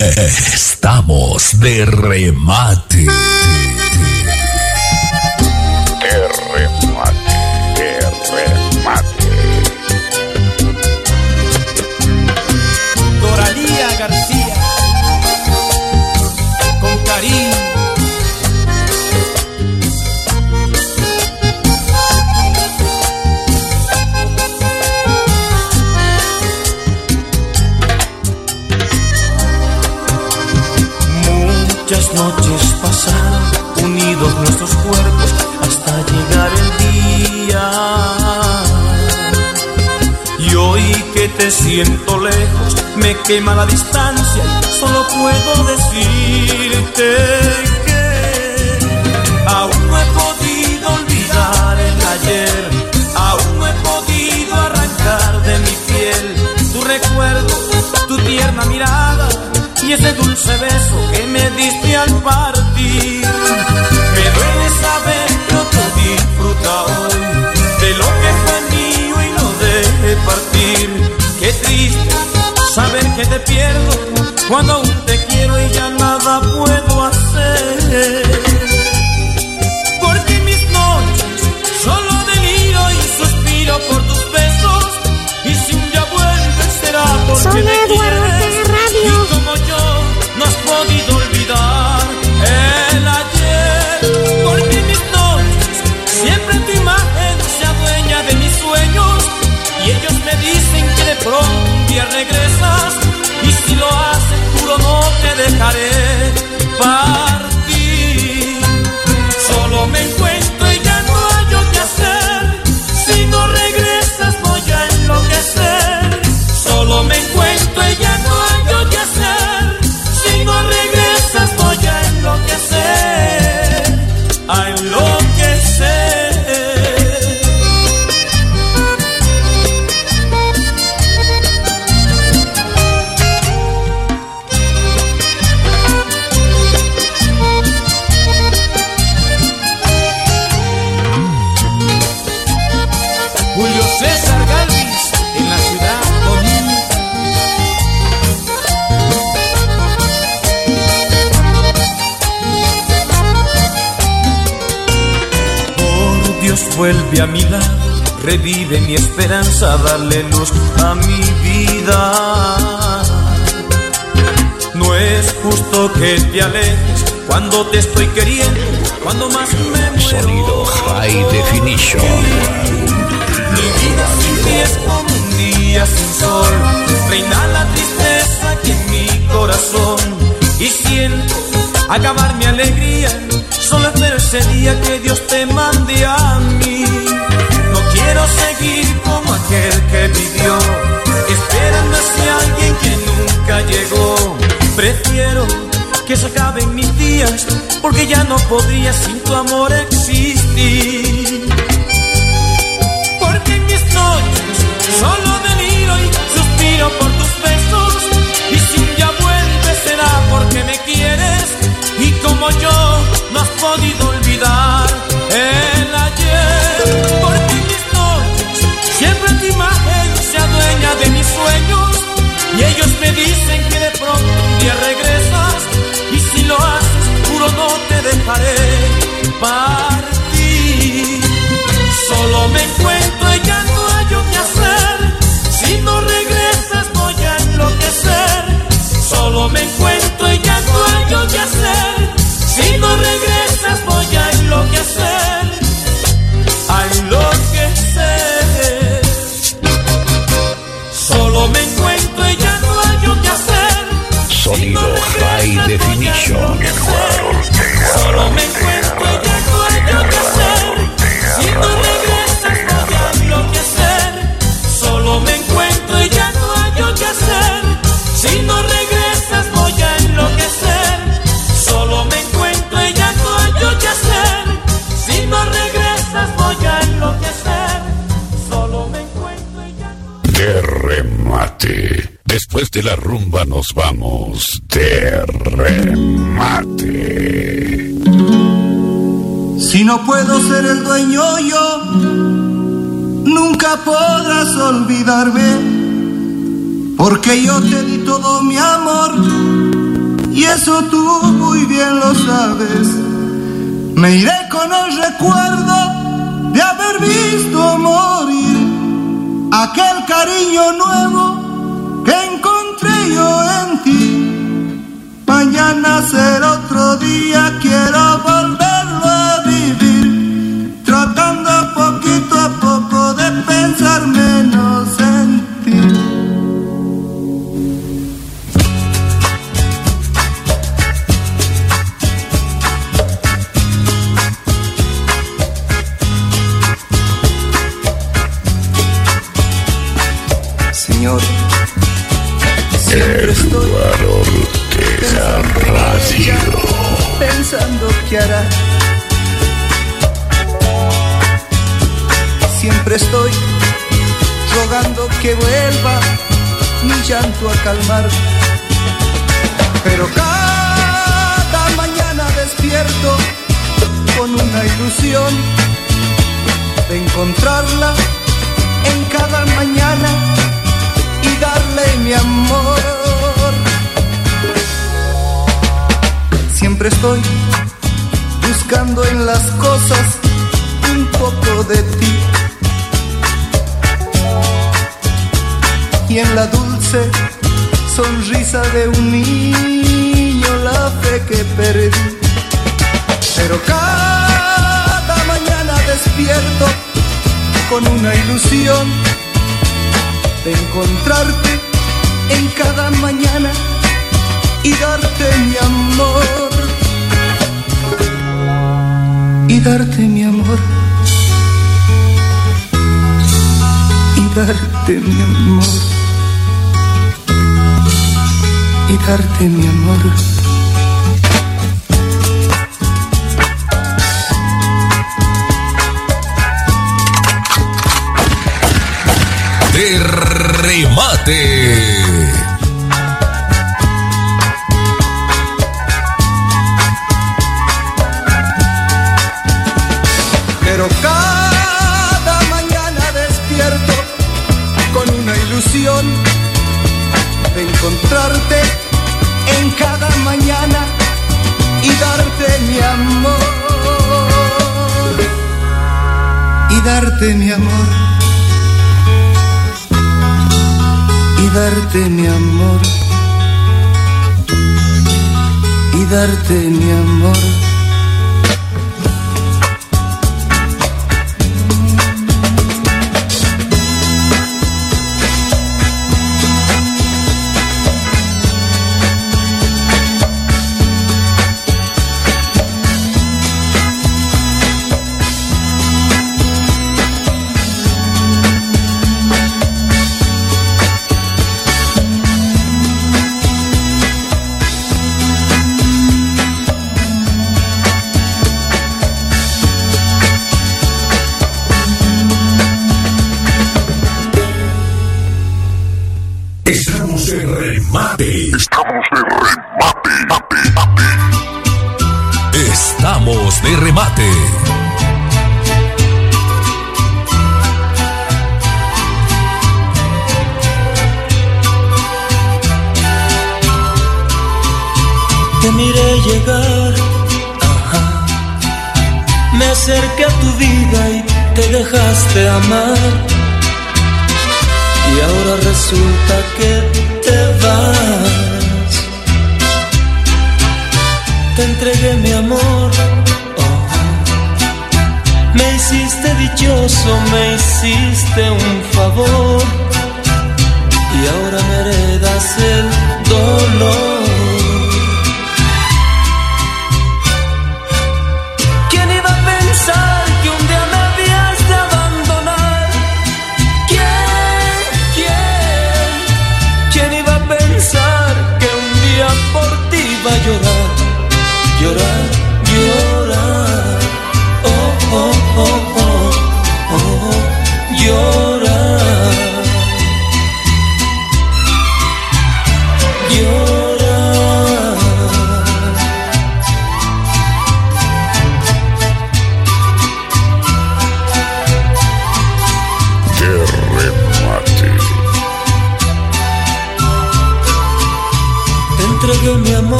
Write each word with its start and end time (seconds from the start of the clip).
Estamos 0.00 1.58
de 1.58 1.84
remate. 1.84 3.06
Siento 41.68 42.18
lejos, 42.18 42.76
me 42.96 43.14
quema 43.26 43.54
la 43.54 43.66
distancia 43.66 44.44
solo 44.80 45.06
puedo 45.06 45.64
decirte 45.64 47.08
que 47.86 48.78
aún 49.46 49.86
no 49.88 49.98
he 50.00 50.06
podido 50.20 50.88
olvidar 50.94 51.78
el 51.78 51.98
ayer, 52.14 52.64
aún 53.16 53.58
no 53.58 53.66
he 53.66 53.72
podido 53.90 54.54
arrancar 54.54 55.42
de 55.42 55.58
mi 55.58 55.74
piel 55.88 56.26
tu 56.72 56.80
recuerdo, 56.80 57.54
tu 58.08 58.16
tierna 58.16 58.64
mirada 58.64 59.28
y 59.82 59.92
ese 59.92 60.12
dulce 60.14 60.56
beso 60.56 60.96
que 61.12 61.26
me 61.26 61.50
diste 61.50 61.96
al 61.96 62.14
partir. 62.22 63.26
Me 64.16 64.24
duele 64.36 64.68
saber 64.84 65.28
que 65.72 65.82
disfruta 66.00 66.82
hoy 66.84 67.18
de 67.82 67.90
lo 68.00 68.08
que 68.22 68.30
fue 68.42 68.58
mío 68.74 69.16
y 69.22 69.30
lo 69.38 69.46
dejé 69.66 70.16
partir. 70.24 71.27
Saber 72.78 73.12
que 73.16 73.26
te 73.26 73.40
pierdo 73.40 73.90
cuando 74.48 74.74
aún 74.74 75.04
te 75.04 75.16
quiero 75.26 75.60
y 75.60 75.68
ya 75.70 75.90
nada 75.90 76.40
puedo 76.42 77.04
hacer. 77.06 78.22
Porque 80.00 80.38
mis 80.48 80.62
noches 80.70 81.40
solo 81.82 82.12
deliro 82.32 82.80
y 82.92 83.00
suspiro 83.18 83.78
por 83.88 84.00
tus 84.06 84.30
besos 84.30 84.84
y 85.44 85.54
si 85.54 85.74
un 85.74 85.90
día 85.90 86.04
vuelves 86.04 86.72
será 86.80 87.04
porque 87.26 87.77
a 157.20 157.26
mi 157.26 157.42
lado, 157.42 157.64
revive 158.22 158.80
mi 158.82 158.94
esperanza, 158.94 159.76
darle 159.78 160.22
luz 160.30 160.52
a 160.82 160.94
mi 160.94 161.20
vida. 161.42 162.56
No 164.74 164.94
es 164.94 165.34
justo 165.42 165.92
que 165.94 166.20
te 166.20 166.42
alejes 166.42 167.04
cuando 167.26 167.66
te 167.66 167.78
estoy 167.78 168.06
queriendo, 168.08 168.60
cuando 169.02 169.28
más 169.30 169.48
me 169.52 169.90
muero. 169.90 170.22
Sonido 170.22 170.64
High 170.64 171.24
Definition. 171.32 172.02
Mi 173.52 173.66
vida 173.80 174.06
sin 174.20 174.36
ti 174.44 174.54
es 174.62 174.78
como 174.86 175.08
un 175.08 175.36
día 175.36 175.86
sin 175.86 176.14
sol. 176.20 176.54
Reina 177.10 177.46
la 177.48 177.64
tristeza 177.72 178.56
que 178.62 178.72
en 178.72 178.90
mi 178.90 179.26
corazón. 179.26 179.98
Y 180.60 180.66
siento 180.66 181.34
acabar 181.88 182.34
mi 182.36 182.44
alegría. 182.44 183.27
Solo 183.68 183.88
espero 183.88 184.16
ese 184.16 184.40
día 184.54 184.80
que 184.80 184.98
Dios 185.00 185.26
te 185.26 185.44
mande 185.44 186.02
a 186.06 186.38
mí. 186.58 186.84
No 187.72 187.80
quiero 187.92 188.22
seguir 188.40 189.00
como 189.02 189.34
aquel 189.34 189.86
que 189.90 190.08
vivió. 190.08 190.58
Esperando 191.36 191.96
a 191.98 192.38
alguien 192.44 192.74
que 192.82 192.92
nunca 193.08 193.60
llegó. 193.70 194.38
Prefiero 194.74 195.46
que 196.06 196.16
se 196.16 196.26
acaben 196.28 196.74
mis 196.74 196.96
días. 196.96 197.46
Porque 197.82 198.06
ya 198.06 198.24
no 198.24 198.38
podría 198.48 198.90
sin 198.94 199.20
tu 199.20 199.34
amor 199.34 199.70
existir. 199.70 201.46
Porque 203.20 203.52
en 203.54 203.66
mis 203.66 203.84
noches 203.92 204.56
solo 204.98 205.30
deliro 205.46 205.94
y 206.04 206.08
suspiro 206.38 206.88
por 206.98 207.10
tus 207.18 207.32
besos. 207.42 207.96
Y 208.50 208.58
si 208.60 208.80
día 208.96 209.10
vuelves 209.20 209.78
será 209.84 210.10
porque 210.30 210.64
me 210.64 210.78
quieres. 210.86 211.44
Y 212.00 212.12
como 212.22 212.48
yo 212.48 212.87
has 213.38 213.48
podido 213.60 214.08
olvidar 214.08 214.86
el 215.30 215.94
ayer. 216.06 217.20
Porque 217.22 217.54
en 217.60 217.66
mis 217.72 217.84
noches 217.98 218.56
siempre 218.98 219.28
tu 219.40 219.46
imagen 219.46 220.06
se 220.30 220.36
adueña 220.38 220.90
de 221.02 221.06
mis 221.10 221.26
sueños. 221.26 221.90
Y 222.56 222.64
ellos 222.70 222.90
me 223.00 223.12
dicen 223.12 223.58
que 223.70 223.78
de 223.78 223.90
pronto 224.02 224.30
un 224.48 224.58
día 224.60 224.74
regresas. 224.90 225.56
Y 226.12 226.18
si 226.30 226.44
lo 226.44 226.56
haces, 226.56 227.04
juro 227.28 227.46
no 227.60 227.68
te 227.88 227.98
dejaré 228.10 228.56
partir. 229.40 231.20
Solo 232.08 232.48
me 232.48 232.62
encuentro 232.62 233.34
y 233.36 233.40
ya 233.46 233.62
no 233.64 233.88
hallo 233.92 234.24
qué 234.30 234.38
hacer. 234.46 234.96
Si 235.60 235.78
no 235.82 236.00
regresas 236.00 236.92
voy 236.94 237.14
a 237.24 237.36
enloquecer. 237.36 238.42
Solo 239.08 239.48
me 239.48 239.60
encuentro 239.60 239.77
Después 282.58 282.72
de 282.72 282.82
la 282.90 282.96
rumba 282.96 283.44
nos 283.44 283.72
vamos 283.72 284.60
de 284.66 285.24
remate. 285.54 286.74
Si 289.60 289.84
no 289.84 290.04
puedo 290.04 290.40
ser 290.40 290.66
el 290.66 290.82
dueño 290.82 291.38
yo, 291.38 291.84
nunca 293.26 293.76
podrás 293.84 294.56
olvidarme, 294.56 296.96
porque 296.96 297.44
yo 297.44 297.62
te 297.62 297.84
di 297.84 297.98
todo 297.98 298.42
mi 298.42 298.56
amor 298.56 299.14
eso 300.48 300.82
tú 300.84 301.22
muy 301.32 301.66
bien 301.66 302.00
lo 302.00 302.14
sabes. 302.14 302.88
Me 303.94 304.16
iré 304.16 304.48
con 304.50 304.72
el 304.72 304.96
recuerdo 304.96 306.52
de 306.52 306.62
haber 306.62 307.00
visto 307.00 307.78
morir 307.78 308.56
aquel 309.52 310.06
cariño 310.06 310.72
nuevo 310.72 311.27
Será 315.78 316.54
otro 316.54 316.96
día, 316.96 317.56
quiero 317.60 317.98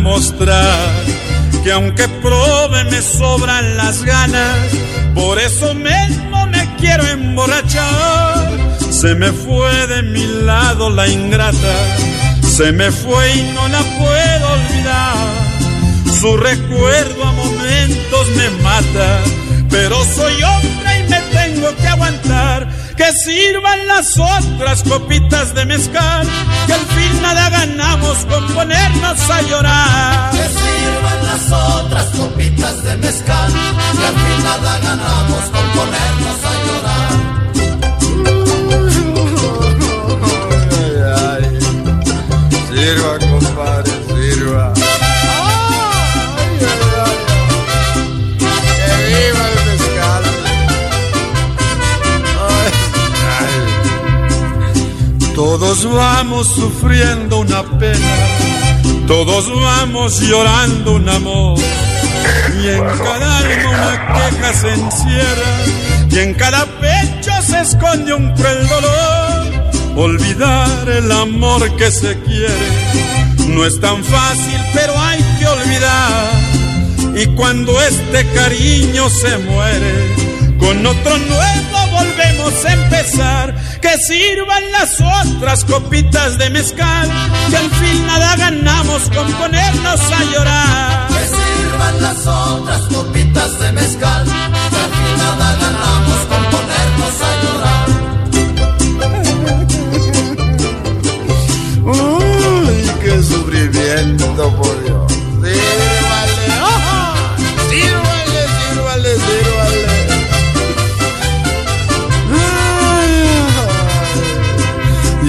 demostrar 0.00 1.04
que 1.62 1.72
aunque 1.72 2.08
prove 2.08 2.84
me 2.84 3.02
sobran 3.02 3.76
las 3.76 4.02
ganas, 4.02 4.56
por 5.14 5.38
eso 5.38 5.74
mismo 5.74 6.46
me 6.46 6.74
quiero 6.76 7.04
emborrachar 7.06 8.70
se 8.90 9.14
me 9.14 9.30
fue 9.32 9.86
de 9.86 10.02
mi 10.02 10.26
lado 10.44 10.90
la 10.90 11.06
ingrata, 11.06 11.74
se 12.42 12.72
me 12.72 12.90
fue 12.90 13.34
y 13.34 13.42
no 13.54 13.68
la 13.68 13.80
puedo 13.80 14.52
olvidar. 14.52 15.16
Su 16.20 16.36
recuerdo 16.36 17.24
a 17.24 17.32
momentos 17.32 18.28
me 18.36 18.50
mata, 18.62 19.20
pero 19.70 19.96
soy 20.04 20.42
hombre 20.42 20.98
y 20.98 21.10
me 21.10 21.20
tengo 21.32 21.74
que 21.76 21.88
aguantar. 21.88 22.68
Que 23.00 23.10
sirvan 23.14 23.86
las 23.86 24.18
otras 24.18 24.82
copitas 24.82 25.54
de 25.54 25.64
mezcal, 25.64 26.28
que 26.66 26.72
al 26.74 26.80
fin 26.80 27.22
nada 27.22 27.48
ganamos 27.48 28.18
con 28.26 28.46
ponernos 28.48 29.30
a 29.30 29.40
llorar. 29.40 30.30
Que 30.32 30.46
sirvan 30.46 31.24
las 31.24 31.50
otras 31.50 32.04
copitas 32.08 32.84
de 32.84 32.96
mezcal, 32.98 33.52
que 33.52 34.06
al 34.06 34.14
fin 34.14 34.44
nada 34.44 34.78
ganamos 34.80 35.44
con 35.44 35.70
ponernos 35.78 36.44
a 36.44 36.52
llorar. 36.66 37.30
Sirva, 42.68 43.19
Todos 55.40 55.90
vamos 55.90 56.48
sufriendo 56.48 57.38
una 57.38 57.62
pena, 57.78 58.14
todos 59.06 59.50
vamos 59.58 60.20
llorando 60.20 60.96
un 60.96 61.08
amor. 61.08 61.58
Y 62.62 62.68
en 62.68 62.84
cada 62.84 63.38
alma 63.38 63.70
una 63.70 64.06
queja 64.12 64.52
se 64.52 64.74
encierra, 64.74 65.52
y 66.10 66.18
en 66.18 66.34
cada 66.34 66.66
pecho 66.66 67.32
se 67.42 67.58
esconde 67.58 68.12
un 68.12 68.30
cruel 68.34 68.68
dolor. 68.68 69.72
Olvidar 69.96 70.86
el 70.90 71.10
amor 71.10 71.74
que 71.76 71.90
se 71.90 72.20
quiere 72.20 72.68
no 73.48 73.64
es 73.64 73.80
tan 73.80 74.04
fácil, 74.04 74.60
pero 74.74 74.92
hay 75.00 75.22
que 75.38 75.46
olvidar. 75.46 77.16
Y 77.16 77.26
cuando 77.34 77.80
este 77.80 78.26
cariño 78.34 79.08
se 79.08 79.38
muere, 79.38 80.14
con 80.58 80.84
otro 80.84 81.16
nuevo 81.16 81.86
volvemos 81.92 82.62
a 82.66 82.72
empezar. 82.74 83.69
Que 83.80 83.96
sirvan 83.96 84.62
las 84.72 85.00
otras 85.00 85.64
copitas 85.64 86.36
de 86.38 86.50
mezcal, 86.50 87.08
que 87.48 87.56
al 87.56 87.70
fin 87.70 88.06
nada 88.06 88.36
ganamos 88.36 89.02
con 89.08 89.32
ponernos 89.32 90.00
a 90.00 90.24
llorar. 90.24 91.08
Que 91.08 91.26
sirvan 91.26 92.02
las 92.02 92.26
otras 92.26 92.82
copitas 92.94 93.58
de 93.58 93.72
mezcal, 93.72 94.24
que 94.24 94.76
al 94.76 94.90
fin 94.90 95.16
nada 95.18 95.56
ganamos 95.60 96.26
con 96.28 96.44
ponernos 96.54 97.22
a 97.28 97.30
llorar. 97.42 97.86
Uy, 101.84 102.90
qué 103.02 103.22
sufrimiento, 103.22 104.56
por 104.56 104.84
Dios. 104.84 105.19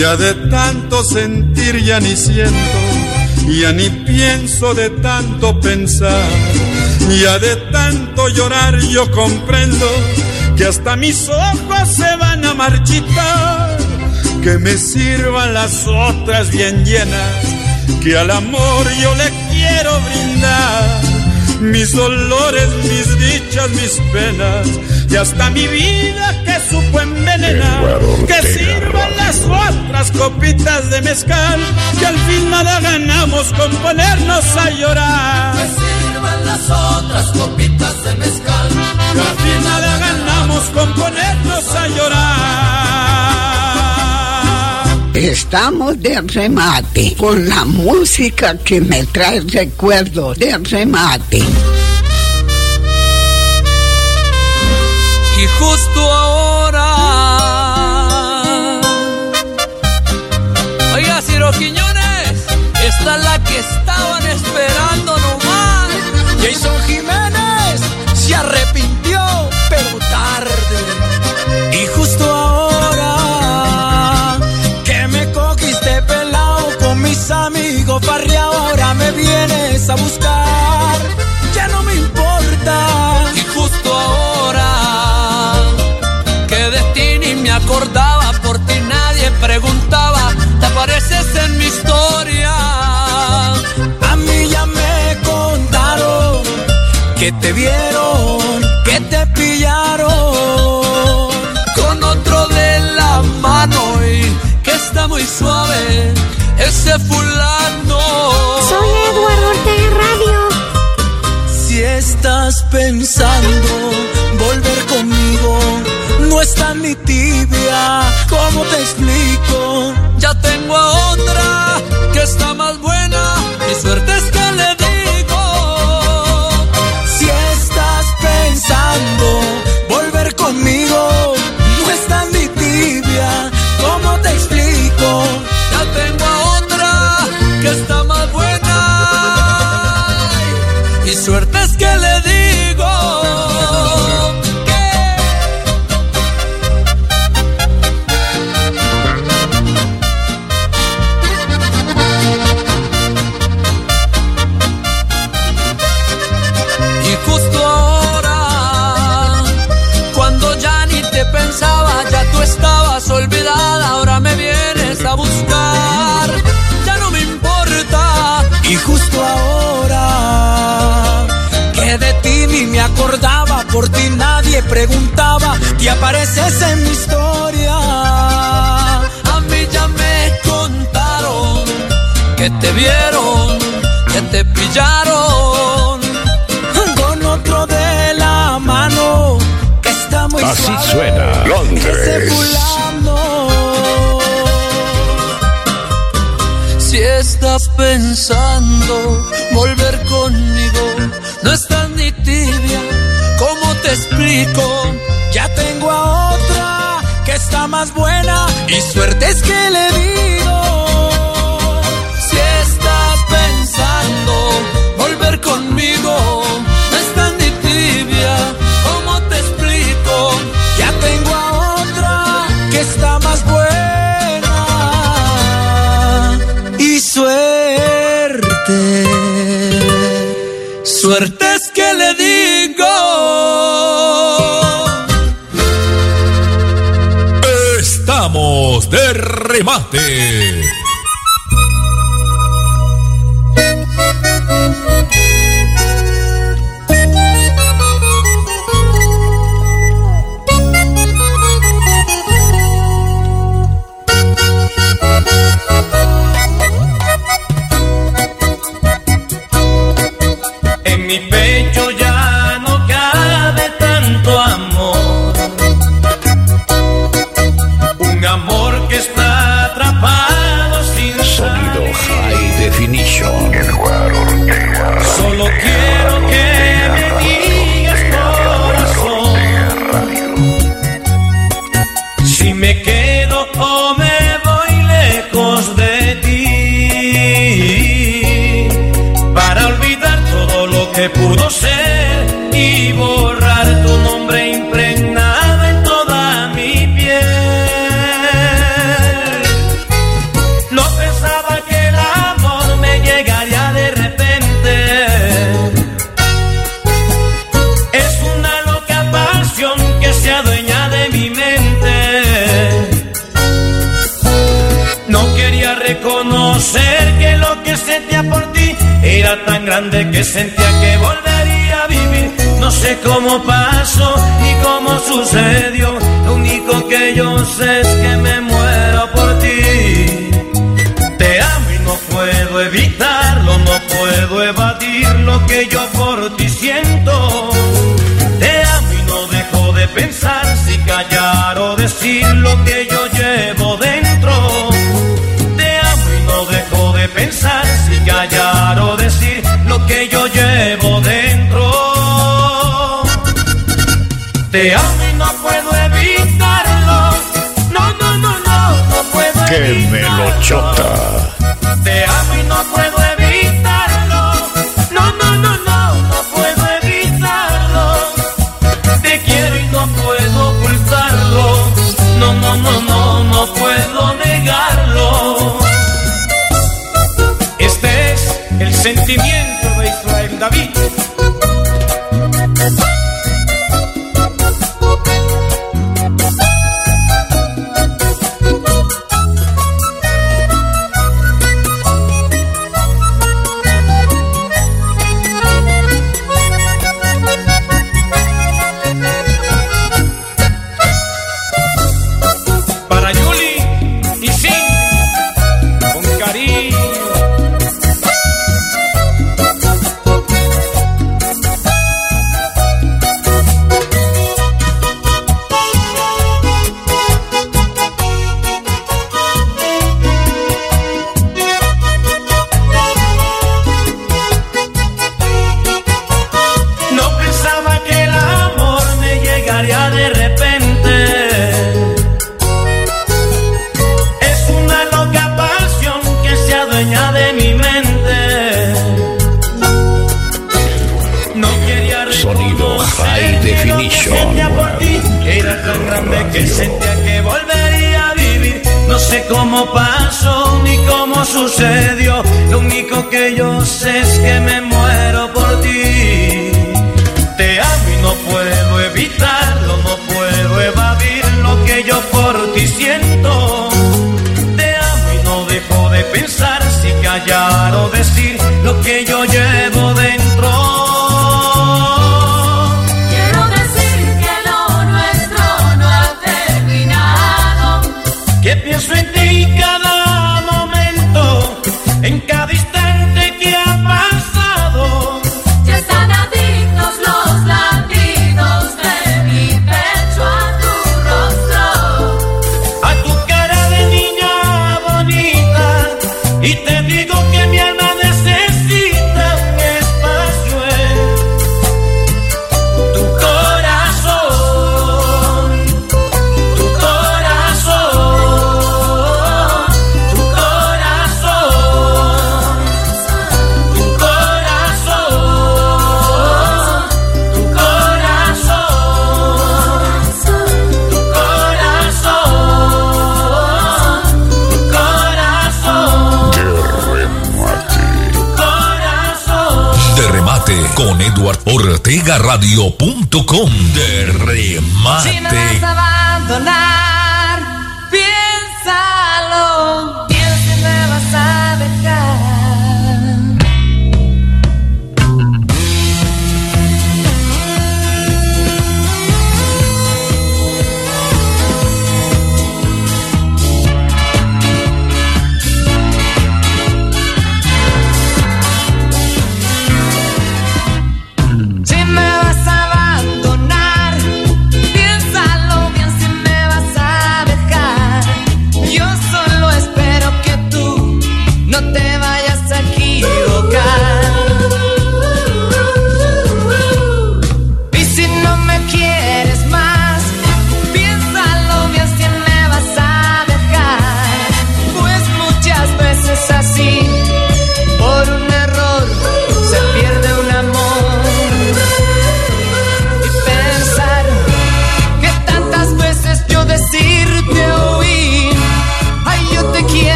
Ya 0.00 0.16
de 0.16 0.32
tanto 0.48 1.04
sentir 1.04 1.76
ya 1.84 2.00
ni 2.00 2.16
siento, 2.16 2.80
ya 3.46 3.70
ni 3.70 3.90
pienso 3.90 4.72
de 4.72 4.88
tanto 4.88 5.60
pensar, 5.60 6.26
ya 7.22 7.38
de 7.38 7.54
tanto 7.70 8.28
llorar 8.30 8.80
yo 8.80 9.10
comprendo 9.10 9.86
que 10.56 10.64
hasta 10.64 10.96
mis 10.96 11.28
ojos 11.28 11.86
se 11.94 12.16
van 12.16 12.46
a 12.46 12.54
marchitar 12.54 13.76
que 14.42 14.56
me 14.56 14.78
sirvan 14.78 15.52
las 15.52 15.86
otras 15.86 16.50
bien 16.50 16.82
llenas, 16.82 17.44
que 18.02 18.16
al 18.16 18.30
amor 18.30 18.86
yo 19.02 19.14
le 19.16 19.30
quiero 19.52 20.00
brindar. 20.00 21.00
Mis 21.60 21.92
dolores, 21.92 22.68
mis 22.84 23.18
dichas, 23.18 23.68
mis 23.72 24.00
penas, 24.14 24.66
y 25.10 25.16
hasta 25.16 25.50
mi 25.50 25.68
vida 25.68 26.42
supo 26.70 27.00
envenenar. 27.00 27.98
Que 28.26 28.42
sirvan 28.48 29.16
las 29.16 29.40
otras 29.44 30.10
copitas 30.12 30.90
de 30.90 31.02
mezcal, 31.02 31.60
que 31.98 32.06
al 32.06 32.18
fin 32.18 32.50
nada 32.50 32.80
ganamos 32.80 33.52
con 33.52 33.70
ponernos 33.76 34.44
a 34.56 34.70
llorar. 34.70 35.56
Que 35.56 35.66
sirvan 35.80 36.46
las 36.46 36.70
otras 36.70 37.26
copitas 37.26 38.04
de 38.04 38.14
mezcal, 38.16 38.68
Que 39.14 39.20
al 39.20 39.36
fin 39.36 39.64
nada 39.64 39.98
ganamos 39.98 40.64
con 40.70 40.94
ponernos 40.94 41.74
a 41.74 41.88
llorar. 41.88 42.60
Estamos 45.14 46.00
de 46.00 46.20
remate 46.22 47.14
con 47.16 47.48
la 47.48 47.64
música 47.64 48.56
que 48.56 48.80
me 48.80 49.04
trae 49.04 49.40
recuerdos 49.40 50.38
de 50.38 50.56
remate. 50.56 51.38
Y 55.36 55.46
justo 55.58 56.00
ahora. 56.00 56.29
¿Cómo 118.60 118.72
te 118.72 118.82
explico? 118.82 119.94
Ya 120.18 120.34
tengo 120.34 120.76
a 120.76 121.12
otra 121.12 121.80
que 122.12 122.22
está 122.22 122.52
más 122.52 122.78
buena 122.78 122.89
grande 446.02 446.32
que 446.32 446.46
sentía 446.46 447.04
que 447.04 447.20
volvería 447.20 448.10
a 448.10 448.14
vivir. 448.14 448.62
No 448.88 448.98
sé 448.98 449.24
cómo 449.28 449.72
pasó 449.72 450.60
ni 450.64 450.76
cómo 450.86 451.24
sucedió. 451.24 451.99
radio.com 532.30 533.50
de 533.72 534.04
remate. 534.24 535.10
Si 535.10 535.20
me 535.20 535.28
vas 535.28 535.62
a 535.64 536.14
abandonar 536.14 536.89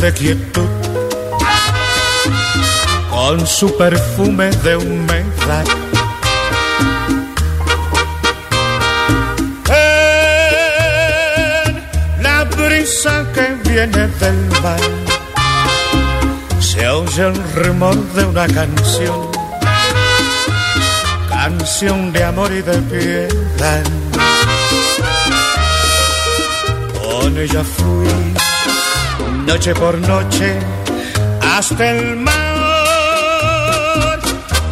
de 0.00 0.12
quietud, 0.12 0.68
con 3.10 3.46
su 3.46 3.76
perfume 3.76 4.50
de 4.62 4.76
humedad. 4.76 5.64
En 11.66 12.22
la 12.22 12.44
brisa 12.44 13.26
que 13.34 13.56
viene 13.68 14.06
del 14.06 14.46
mar, 14.62 14.80
se 16.60 16.88
oye 16.88 17.22
el 17.22 17.52
rumor 17.54 17.96
de 18.14 18.24
una 18.24 18.46
canción, 18.46 19.30
canción 21.28 22.12
de 22.12 22.24
amor 22.24 22.52
y 22.52 22.62
de 22.62 22.78
piedad. 22.92 23.82
Con 27.02 27.36
ella 27.36 27.64
fui 27.64 28.08
noche 29.48 29.74
por 29.74 29.98
noche, 29.98 30.58
hasta 31.56 31.90
el 31.92 32.16
mar, 32.16 32.34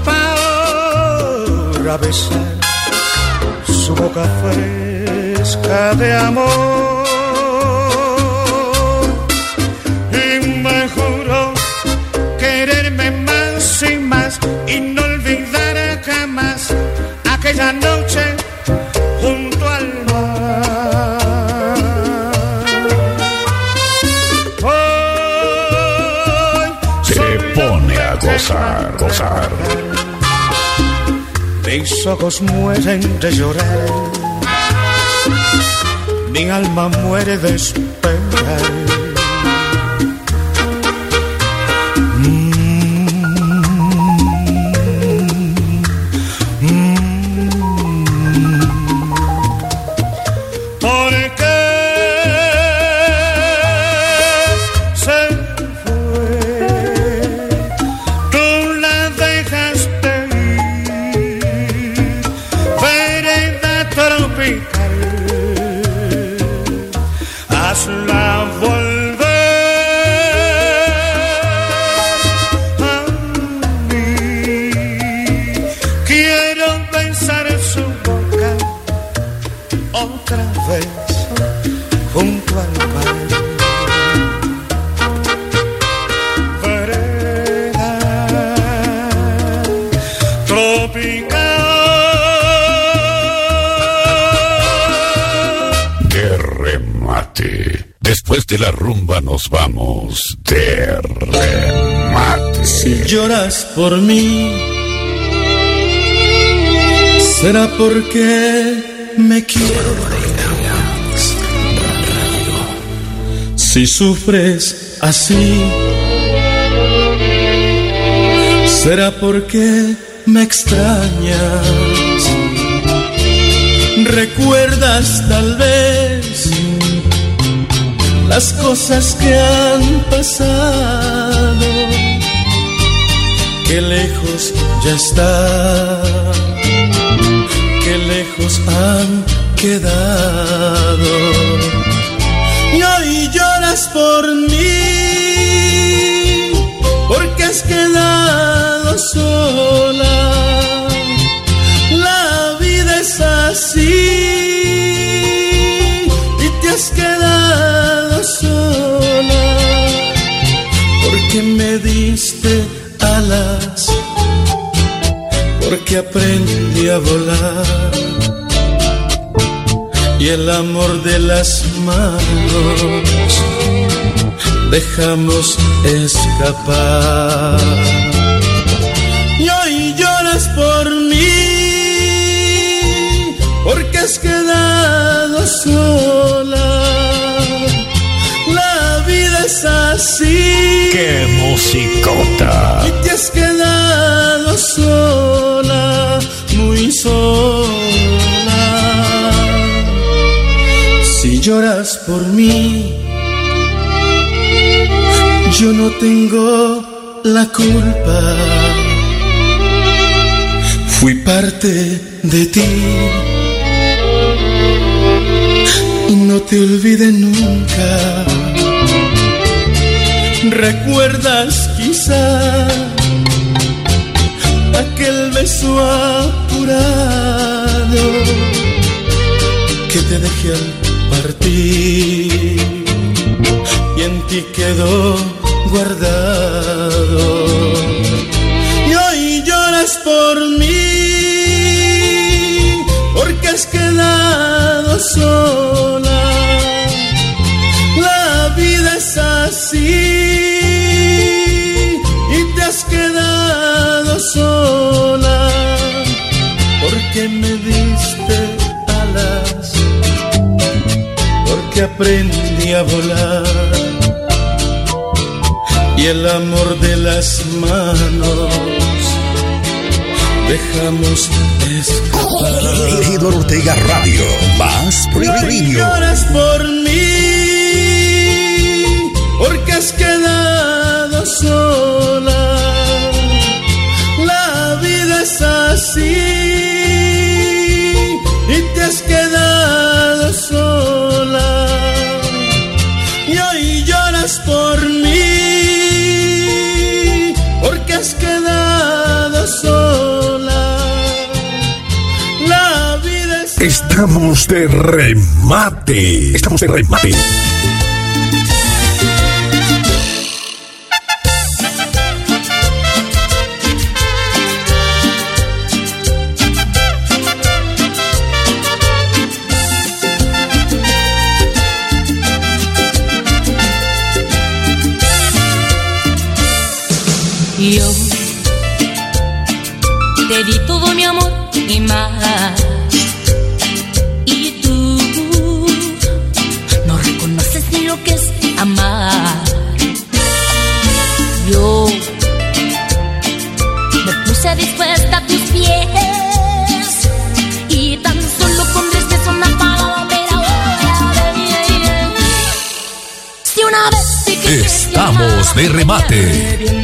para 0.04 1.96
besar 1.96 2.60
su 3.64 3.94
boca 3.94 4.24
fresca 4.42 5.94
de 5.94 6.12
amor. 6.14 6.95
Mis 31.78 32.06
ojos 32.06 32.40
mueren 32.40 33.20
de 33.20 33.30
llorar, 33.32 33.86
mi 36.30 36.48
alma 36.48 36.88
muere 36.88 37.36
de 37.36 37.54
esperar. 37.54 38.85
nos 99.26 99.50
vamos 99.50 100.38
de 100.44 101.00
remate. 101.02 102.64
Si 102.64 103.02
lloras 103.04 103.66
por 103.74 103.98
mí, 103.98 104.52
será 107.40 107.66
porque 107.76 109.12
me 109.18 109.44
quieres. 109.44 111.24
Si 113.56 113.86
sufres 113.86 114.96
así, 115.00 115.60
será 118.82 119.10
porque 119.10 119.96
me 120.26 120.42
extrañas. 120.44 121.66
Recuerdas 124.04 125.28
tal 125.28 125.56
vez 125.56 126.15
las 128.36 128.52
cosas 128.52 129.14
que 129.14 129.34
han 129.34 130.04
pasado, 130.10 131.70
que 133.66 133.80
lejos 133.80 134.52
ya 134.84 134.94
están, 134.94 136.02
que 137.82 137.96
lejos 137.96 138.60
han 138.68 139.24
quedado. 139.56 141.14
Y 142.76 142.82
hoy 142.82 143.30
lloras 143.32 143.88
por 143.94 144.26
mí. 144.34 145.05
Porque 161.26 161.42
me 161.42 161.78
diste 161.78 162.64
alas, 163.00 163.86
porque 165.60 165.98
aprendí 165.98 166.88
a 166.88 166.98
volar 166.98 167.90
y 170.18 170.28
el 170.28 170.50
amor 170.50 171.02
de 171.02 171.18
las 171.18 171.64
manos 171.84 173.32
dejamos 174.70 175.58
escapar. 175.84 177.60
Y 179.38 179.48
hoy 179.48 179.94
lloras 179.98 180.48
por 180.50 180.90
mí, 180.90 181.26
porque 183.64 183.98
has 183.98 184.18
quedado 184.18 185.46
sola. 185.46 186.55
Es 189.46 189.64
así. 189.64 190.88
¡Qué 190.90 191.24
musicota! 191.38 192.84
Y 192.88 192.90
te 193.04 193.10
has 193.12 193.30
quedado 193.30 194.58
sola, 194.58 196.18
muy 196.56 196.90
sola. 196.90 197.68
Si 201.04 201.38
lloras 201.38 201.96
por 202.08 202.26
mí, 202.26 202.92
yo 205.60 205.72
no 205.72 205.90
tengo 206.00 207.20
la 207.22 207.46
culpa. 207.46 208.18
Fui 210.98 211.14
parte 211.30 212.00
de 212.24 212.46
ti 212.46 212.70
y 216.08 216.16
no 216.16 216.40
te 216.40 216.58
olvidé 216.58 217.12
nunca. 217.12 218.45
¿Recuerdas 220.50 221.70
quizá 221.76 222.68
aquel 224.78 225.30
beso 225.32 225.80
apurado 225.80 227.24
que 229.92 230.00
te 230.08 230.18
dejé 230.18 230.52
al 230.52 230.72
partir 231.10 232.60
y 233.96 234.02
en 234.02 234.26
ti 234.28 234.44
quedó 234.54 235.16
guardado? 235.70 237.44
Y 238.88 238.94
hoy 238.94 239.42
lloras 239.44 239.98
por 240.04 240.48
mí 240.58 240.75
porque 257.16 257.28
me 257.30 257.48
diste 257.48 258.56
alas, 258.88 259.72
porque 261.46 261.82
aprendí 261.82 262.72
a 262.74 262.82
volar 262.82 263.44
y 265.96 266.06
el 266.08 266.28
amor 266.28 266.78
de 266.80 266.96
las 266.98 267.42
manos 267.58 268.50
dejamos 270.46 271.30
escapar. 271.80 273.12
Eduardo 273.14 273.38
Ortega 273.38 273.74
Radio, 273.74 274.24
más 274.58 275.08
premio. 275.14 275.78
lloras 275.78 276.22
por 276.24 276.68
mí 276.68 277.00
porque 279.38 279.72
has 279.72 279.92
quedado 279.92 281.24
sola. 281.24 282.58
La 284.18 284.78
vida 284.82 285.22
es 285.22 285.40
así 285.40 286.35
Estamos 303.96 304.46
de 304.46 304.68
remate. 304.68 306.36
Estamos 306.36 306.60
de 306.60 306.66
remate. 306.66 307.55
De 355.56 355.68
remate. 355.68 356.75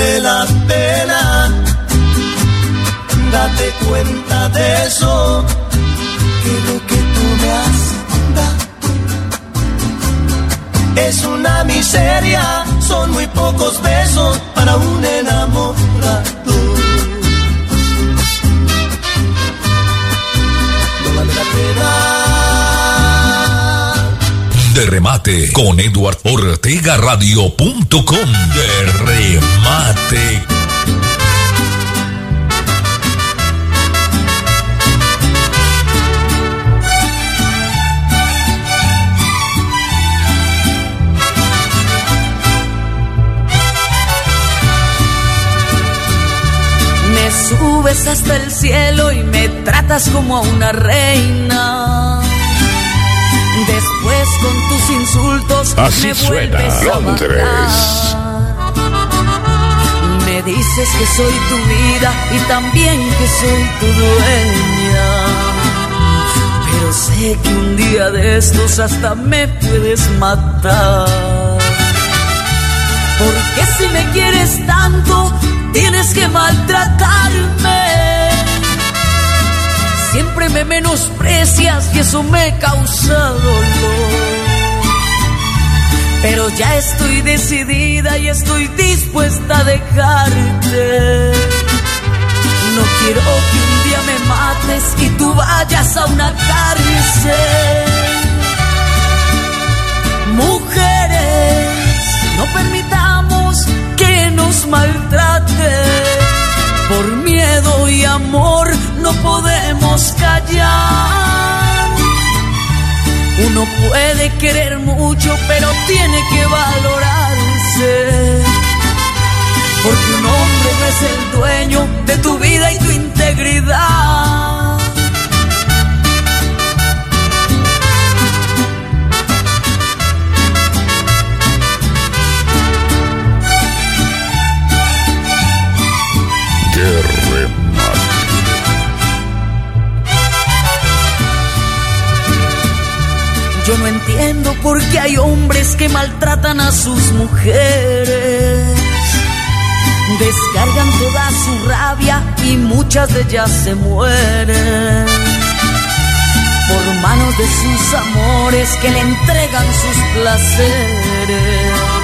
Vale 0.00 0.20
la 0.20 0.46
pena. 0.66 1.50
Date 3.32 3.72
cuenta 3.86 4.48
de 4.48 4.86
eso, 4.86 5.44
que 6.42 6.72
lo 6.72 6.86
que 6.86 6.96
tú 6.96 7.24
me 7.40 7.50
has 7.52 7.90
es 11.08 11.24
una 11.24 11.64
miseria. 11.64 12.64
Son 12.80 13.10
muy 13.12 13.26
pocos 13.28 13.80
besos 13.82 14.38
para 14.54 14.76
un 14.76 15.04
enamorado. 15.04 15.74
No 21.02 21.08
vale 21.16 21.34
la 21.34 21.44
pena. 21.54 21.99
De 24.74 24.86
remate 24.86 25.50
con 25.52 25.80
Edward 25.80 26.18
Ortega 26.22 26.96
Radio.com. 26.96 28.32
De 28.54 28.92
remate. 29.04 30.42
Me 47.12 47.30
subes 47.30 48.06
hasta 48.06 48.36
el 48.36 48.50
cielo 48.52 49.10
y 49.10 49.22
me 49.24 49.48
tratas 49.48 50.08
como 50.10 50.36
a 50.36 50.40
una 50.42 50.70
reina. 50.70 52.19
Después 53.72 54.28
con 54.42 54.68
tus 54.68 54.90
insultos 54.90 55.74
Así 55.78 56.08
me 56.08 56.14
suena 56.14 56.58
Londres. 56.82 57.44
Me 60.26 60.42
dices 60.42 60.88
que 60.98 61.06
soy 61.06 61.34
tu 61.48 61.56
vida 61.56 62.12
y 62.32 62.38
también 62.48 62.98
que 63.18 63.28
soy 63.28 63.62
tu 63.80 63.86
dueña. 63.86 65.08
Pero 66.64 66.92
sé 66.92 67.38
que 67.42 67.48
un 67.48 67.76
día 67.76 68.10
de 68.10 68.38
estos 68.38 68.78
hasta 68.78 69.14
me 69.14 69.46
puedes 69.48 70.08
matar. 70.18 71.06
Porque 73.18 73.72
si 73.76 73.86
me 73.88 74.10
quieres 74.12 74.66
tanto, 74.66 75.32
tienes 75.72 76.12
que 76.14 76.26
maltratarme. 76.28 77.79
Siempre 80.40 80.64
me 80.64 80.80
menosprecias 80.80 81.94
y 81.94 81.98
eso 81.98 82.22
me 82.22 82.56
causa 82.56 83.12
dolor. 83.12 83.64
Pero 86.22 86.48
ya 86.48 86.76
estoy 86.76 87.20
decidida 87.20 88.16
y 88.16 88.28
estoy 88.28 88.66
dispuesta 88.68 89.58
a 89.58 89.64
dejarte. 89.64 91.32
No 92.74 92.82
quiero 93.00 93.20
que 93.20 93.58
un 93.68 93.84
día 93.84 94.00
me 94.06 94.18
mates 94.28 94.94
y 95.02 95.08
tú 95.18 95.34
vayas 95.34 95.96
a 95.98 96.06
una 96.06 96.32
cárcel. 96.34 97.84
Mujeres, 100.36 101.76
no 102.38 102.44
permitamos 102.54 103.66
que 103.98 104.30
nos 104.30 104.66
maltrate. 104.68 106.29
Por 106.90 107.06
miedo 107.18 107.88
y 107.88 108.04
amor 108.04 108.68
no 108.98 109.12
podemos 109.22 110.12
callar. 110.18 111.88
Uno 113.46 113.64
puede 113.88 114.28
querer 114.38 114.78
mucho, 114.80 115.34
pero 115.46 115.68
tiene 115.86 116.18
que 116.30 116.46
valorarse. 116.46 118.42
Porque 119.84 120.12
un 120.18 120.26
hombre 120.26 120.70
no 120.80 120.86
es 120.86 121.02
el 121.12 121.38
dueño 121.38 121.88
de 122.06 122.16
tu 122.18 122.38
vida 122.38 122.72
y 122.72 122.78
tu 122.78 122.90
integridad. 122.90 124.29
Yo 143.66 143.78
no 143.78 143.86
entiendo 143.86 144.52
por 144.62 144.82
qué 144.90 144.98
hay 144.98 145.16
hombres 145.16 145.76
que 145.76 145.88
maltratan 145.88 146.60
a 146.60 146.72
sus 146.72 147.12
mujeres. 147.12 148.80
Descargan 150.18 150.90
toda 150.98 151.30
su 151.30 151.68
rabia 151.68 152.22
y 152.44 152.56
muchas 152.56 153.14
de 153.14 153.20
ellas 153.22 153.48
se 153.48 153.74
mueren. 153.76 155.06
Por 156.68 156.94
manos 157.00 157.38
de 157.38 157.44
sus 157.44 157.94
amores 157.94 158.68
que 158.82 158.90
le 158.90 159.00
entregan 159.00 159.66
sus 159.66 159.96
placeres. 160.14 161.99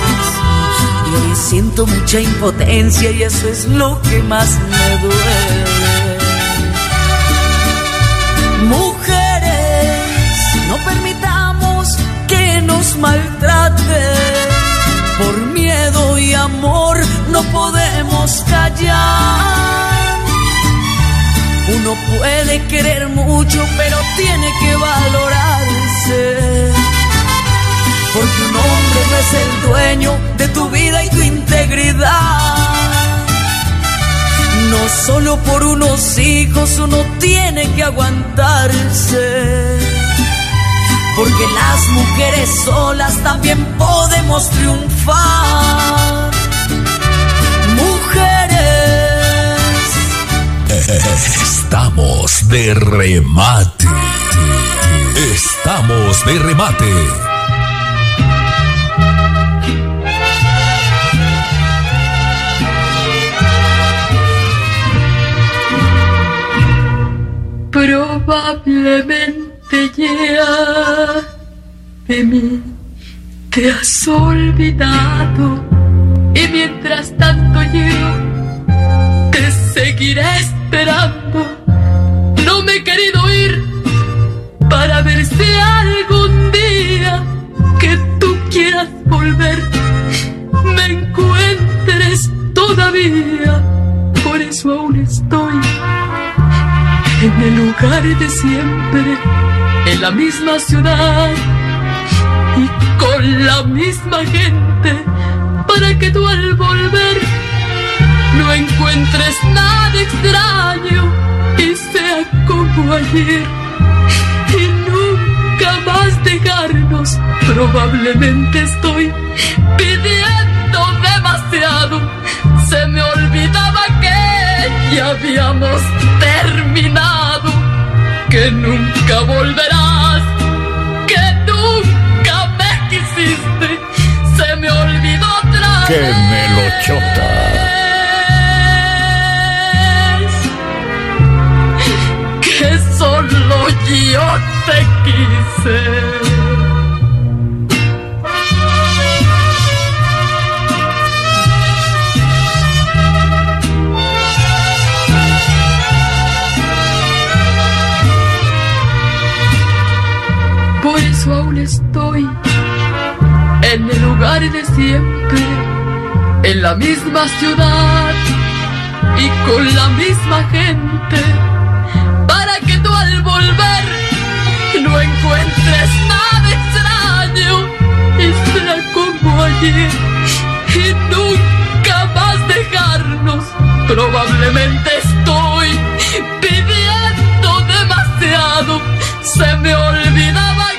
Y 1.17 1.37
siento 1.37 1.87
mucha 1.87 2.21
impotencia 2.21 3.11
y 3.11 3.23
eso 3.23 3.49
es 3.49 3.65
lo 3.67 4.01
que 4.03 4.23
más 4.23 4.51
me 4.71 4.99
duele. 4.99 5.65
Mujeres, 8.69 10.39
no 10.69 10.77
permitamos 10.85 11.97
que 12.29 12.61
nos 12.63 12.97
maltrate. 12.97 14.05
Por 15.19 15.37
miedo 15.53 16.19
y 16.19 16.35
amor 16.35 16.99
no 17.31 17.43
podemos 17.45 18.45
callar. 18.51 19.47
Uno 21.69 21.97
puede 22.19 22.65
querer 22.69 23.09
mucho, 23.09 23.65
pero 23.77 23.97
tiene 24.17 24.53
que 24.61 24.77
valorarse. 24.77 26.73
Porque 28.17 28.43
un 28.49 28.57
hombre 28.57 29.01
no 29.11 29.17
es 29.19 29.35
el 29.35 29.51
dueño 29.69 30.19
de 30.39 30.49
tu 30.49 30.71
vida 30.71 31.05
y 31.05 31.11
tu 31.11 31.21
integridad. 31.21 32.57
No 34.71 34.89
solo 35.05 35.37
por 35.43 35.63
unos 35.63 36.17
hijos 36.17 36.79
uno 36.79 36.97
tiene 37.21 37.71
que 37.75 37.85
aguantarse. 37.85 39.77
Porque 41.15 41.47
las 41.47 41.89
mujeres 41.89 42.49
solas 42.65 43.23
también 43.23 43.63
podemos 43.77 44.49
triunfar. 44.49 46.31
Mujeres. 47.77 48.57
Estamos 51.43 52.49
de 52.49 52.73
remate. 52.73 53.87
Estamos 55.35 56.25
de 56.25 56.39
remate. 56.39 57.36
Probablemente 67.87 69.77
ya 69.97 71.23
de 72.09 72.25
mí 72.25 72.61
te 73.51 73.71
has 73.71 74.09
olvidado 74.09 75.65
y 76.35 76.49
mientras 76.49 77.17
tanto 77.17 77.63
yo 77.63 79.31
te 79.31 79.53
seguiré 79.73 80.25
esperando. 80.41 81.47
No 82.45 82.63
me 82.65 82.73
he 82.73 82.83
querido 82.83 83.21
ir 83.33 83.65
para 84.69 85.03
ver 85.03 85.25
si 85.25 85.45
algún 85.79 86.51
día 86.51 87.23
que 87.79 87.97
tú 88.19 88.37
quieras 88.51 88.89
volver 89.05 89.63
me 90.75 90.87
encuentres 90.87 92.33
todavía. 92.53 93.63
Por 94.25 94.43
eso 94.43 94.73
aún 94.73 94.97
estoy 94.97 95.66
el 97.47 97.57
lugar 97.57 98.03
de 98.03 98.29
siempre, 98.29 99.19
en 99.87 100.01
la 100.01 100.11
misma 100.11 100.59
ciudad 100.59 101.31
y 102.63 102.67
con 102.99 103.47
la 103.47 103.63
misma 103.65 104.19
gente, 104.25 105.05
para 105.69 105.99
que 105.99 106.11
tú 106.11 106.27
al 106.27 106.55
volver 106.55 107.17
no 108.39 108.53
encuentres 108.53 109.37
nada 109.55 110.01
extraño 110.01 111.03
y 111.59 111.75
sea 111.93 112.21
como 112.47 112.93
ayer 112.95 113.45
y 114.61 114.65
nunca 114.91 115.71
más 115.87 116.25
dejarnos. 116.25 117.19
Probablemente 117.47 118.63
estoy 118.63 119.13
pidiendo 119.79 120.81
demasiado. 121.15 122.01
Se 122.69 122.87
me 122.89 123.03
olvidaba 123.03 123.83
que 124.01 124.95
ya 124.97 125.11
habíamos 125.11 125.81
terminado, 126.21 127.16
que 128.37 128.51
nunca 128.51 129.21
volverás, 129.21 130.23
que 131.07 131.23
nunca 131.51 132.37
me 132.59 132.89
quisiste. 132.91 133.69
Se 134.37 134.57
me 134.57 134.71
olvidó 134.71 135.27
otra 135.39 135.85
¡Qué 135.89 135.99
vez. 135.99 136.17
melochota! 136.35 137.29
que 142.43 142.79
solo 142.99 143.69
yo 144.13 144.29
te 144.67 144.79
quise. 145.05 146.46
Estoy 161.67 162.23
en 163.73 163.91
el 163.91 164.03
lugar 164.03 164.41
de 164.41 164.65
siempre, 164.65 165.43
en 166.45 166.63
la 166.63 166.75
misma 166.77 167.27
ciudad 167.41 168.15
y 169.19 169.27
con 169.47 169.75
la 169.75 169.89
misma 170.03 170.39
gente 170.57 171.21
para 172.29 172.55
que 172.67 172.79
tú 172.79 172.93
al 172.93 173.21
volver 173.23 173.85
no 174.81 175.01
encuentres 175.01 175.91
nada 176.15 176.49
extraño 176.59 177.55
y 178.25 178.27
sea 178.53 178.77
como 178.95 179.43
ayer 179.43 179.91
y 180.83 180.87
nunca 181.13 181.97
más 182.15 182.39
dejarnos. 182.47 183.45
Probablemente 183.89 184.91
estoy 185.05 185.69
pidiendo 186.41 187.51
demasiado. 187.75 188.81
Se 189.23 189.57
me 189.57 189.75
olvidaba 189.75 190.76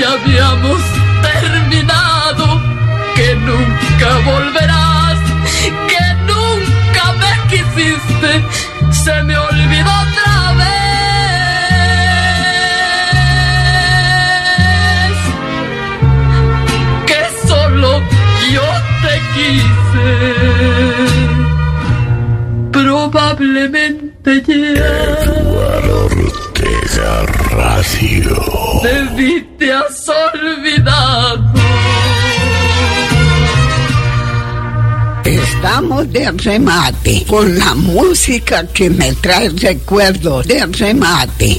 ya 0.00 0.12
habíamos 0.12 0.80
terminado, 1.22 2.46
que 3.14 3.34
nunca 3.36 4.10
volverás, 4.24 5.18
que 5.90 6.04
nunca 6.30 7.04
me 7.20 7.32
quisiste. 7.50 8.32
Se 9.04 9.14
me 9.24 9.36
olvidó 9.36 9.90
otra 9.90 10.52
vez 10.60 10.70
que 17.06 17.20
solo 17.46 17.90
yo 18.54 18.68
te 19.02 19.14
quise. 19.34 20.08
Probablemente 22.72 24.30
ya 24.46 25.69
Radio. 27.80 28.36
de 28.82 29.04
mí 29.16 29.40
te 29.58 29.72
has 29.72 30.06
olvidado. 30.06 31.50
Estamos 35.24 36.12
de 36.12 36.30
remate 36.30 37.24
con 37.26 37.58
la 37.58 37.74
música 37.74 38.66
que 38.66 38.90
me 38.90 39.14
trae 39.14 39.48
recuerdos 39.48 40.46
de 40.46 40.66
remate. 40.66 41.58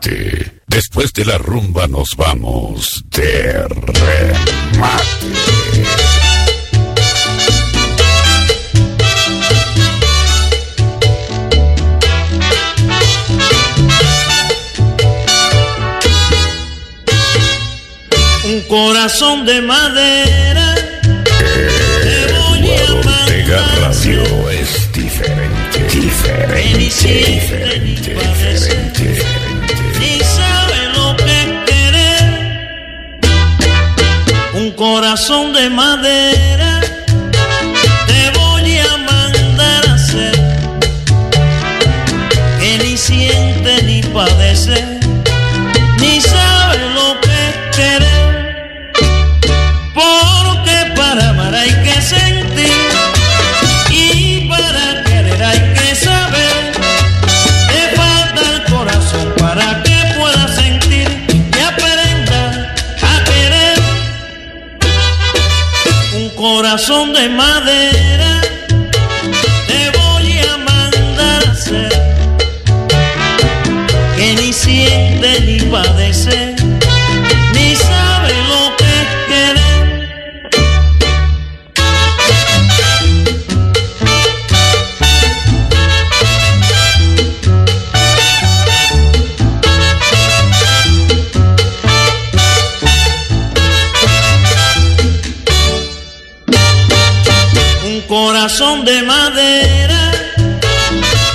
Remate. 0.00 0.60
Después 0.66 1.12
de 1.12 1.24
la 1.24 1.38
rumba 1.38 1.86
nos 1.86 2.10
vamos 2.16 3.04
de 3.10 3.64
remate. 3.68 5.26
Un 18.44 18.60
corazón 18.62 19.46
de 19.46 19.60
madera. 19.62 20.74
Ortega 23.00 23.64
Radio 23.80 24.50
es 24.50 24.92
diferente, 24.92 25.78
diferente, 25.92 26.78
diferente, 26.78 28.14
diferente. 28.14 28.79
Ni 28.79 28.79
corazón 35.10 35.52
de 35.52 35.68
madera. 35.68 36.59
Corazón 67.28 67.99
corazón 98.50 98.84
de 98.84 99.02
madera 99.02 100.10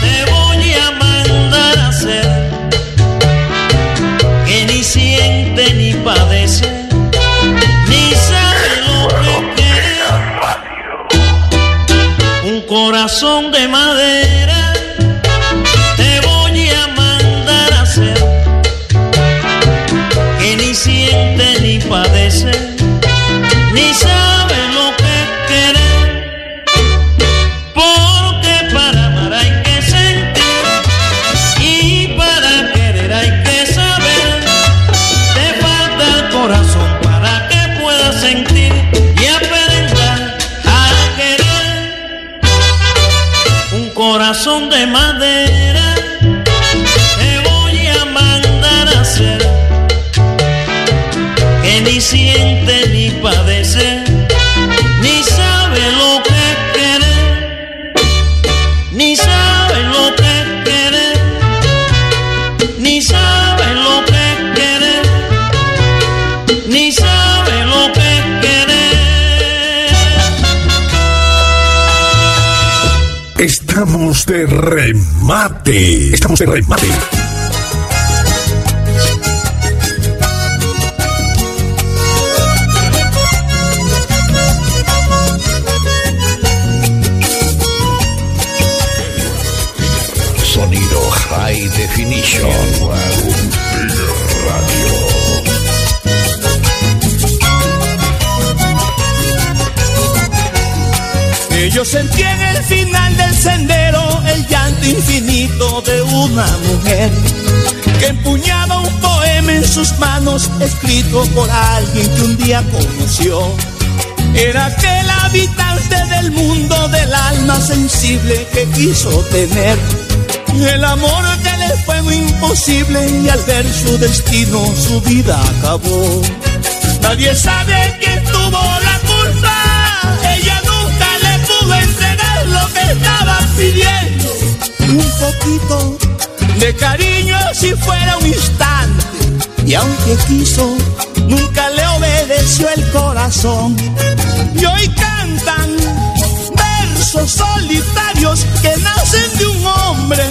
te 0.02 0.32
voy 0.32 0.74
a 0.74 0.92
mandar 0.92 1.78
a 1.78 1.88
hacer 1.88 2.26
que 4.46 4.66
ni 4.66 4.84
siente 4.84 5.74
ni 5.76 5.94
padece 5.94 6.70
ni 7.88 8.14
sabe 8.16 8.70
lo 8.86 9.08
que 9.08 9.34
quiere. 9.56 9.96
un 12.44 12.62
corazón 12.68 13.50
de 13.50 13.66
madera 13.70 14.35
de 74.48 74.58
remate. 74.58 76.14
Estamos 76.14 76.40
de 76.40 76.46
remate. 76.46 76.88
Sonido 90.44 91.10
High 91.10 91.70
Definition. 91.70 92.52
Radio. 94.46 95.16
Que 101.50 101.70
yo 101.70 101.86
infinito 104.86 105.82
de 105.82 106.02
una 106.02 106.46
mujer 106.68 107.12
que 108.00 108.08
empuñaba 108.08 108.80
un 108.80 108.94
poema 109.00 109.54
en 109.54 109.68
sus 109.68 109.98
manos 110.00 110.50
escrito 110.60 111.24
por 111.36 111.50
alguien 111.50 112.16
que 112.16 112.22
un 112.22 112.38
día 112.38 112.64
conoció. 112.72 113.56
Era 114.34 114.66
aquel 114.66 115.10
habitante 115.10 116.06
del 116.08 116.32
mundo 116.32 116.88
del 116.90 117.14
alma 117.14 117.60
sensible 117.60 118.48
que 118.54 118.66
quiso 118.72 119.10
tener 119.32 119.78
el 120.64 120.84
amor 120.86 121.24
que 121.44 121.58
le 121.58 121.70
fue 121.84 122.02
muy 122.02 122.16
imposible 122.16 123.00
y 123.24 123.30
al 123.30 123.40
ver 123.44 123.66
su 123.72 123.98
destino 123.98 124.66
su 124.76 125.02
vida 125.02 125.40
acabó. 125.58 126.22
Nadie 127.02 127.36
sabe 127.36 127.98
quién 128.00 128.24
tuvo 128.24 128.62
la 128.62 129.00
culpa, 129.00 130.20
ella 130.36 130.62
nunca 130.66 131.08
le 131.24 131.40
pudo 131.46 131.74
entregar 131.76 132.48
lo 132.48 132.74
que 132.74 132.82
estaba 132.94 133.40
pidiendo. 133.58 134.15
Un 134.88 135.12
poquito 135.20 135.98
de 136.60 136.76
cariño 136.76 137.38
si 137.54 137.72
fuera 137.74 138.18
un 138.18 138.28
instante, 138.28 139.06
y 139.66 139.74
aunque 139.74 140.16
quiso, 140.28 140.78
nunca 141.28 141.70
le 141.72 141.88
obedeció 141.88 142.70
el 142.70 142.92
corazón. 142.92 143.76
Y 144.56 144.66
hoy 144.66 144.88
cantan 144.90 145.76
versos 146.56 147.32
solitarios 147.32 148.46
que 148.62 148.76
nacen 148.78 149.38
de 149.38 149.46
un 149.48 149.66
hombre 149.66 150.24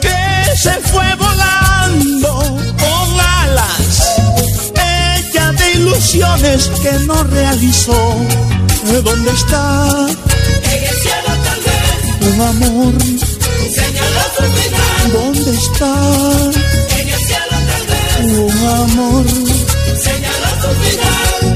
que 0.00 0.56
se 0.56 0.72
fue 0.92 1.14
volando 1.16 2.38
con 2.78 3.20
alas 3.20 4.20
ella 4.74 5.52
de 5.52 5.72
ilusiones 5.72 6.68
que 6.82 6.92
no 7.06 7.24
realizó. 7.24 8.16
¿Dónde 9.02 9.30
está 9.30 10.06
En 10.62 10.84
el 10.84 10.96
cielo 10.96 11.32
tal 11.44 11.60
vez 11.64 12.34
un 12.34 12.40
amor? 12.40 13.25
¿Dónde 15.12 15.50
está 15.50 15.92
En 16.98 17.08
el 17.08 17.20
cielo 17.20 17.56
tal 17.68 17.84
vez 17.86 18.38
un 18.38 18.66
amor? 18.66 19.26
señaló 19.96 20.50
su 20.60 20.70
final. 20.80 21.55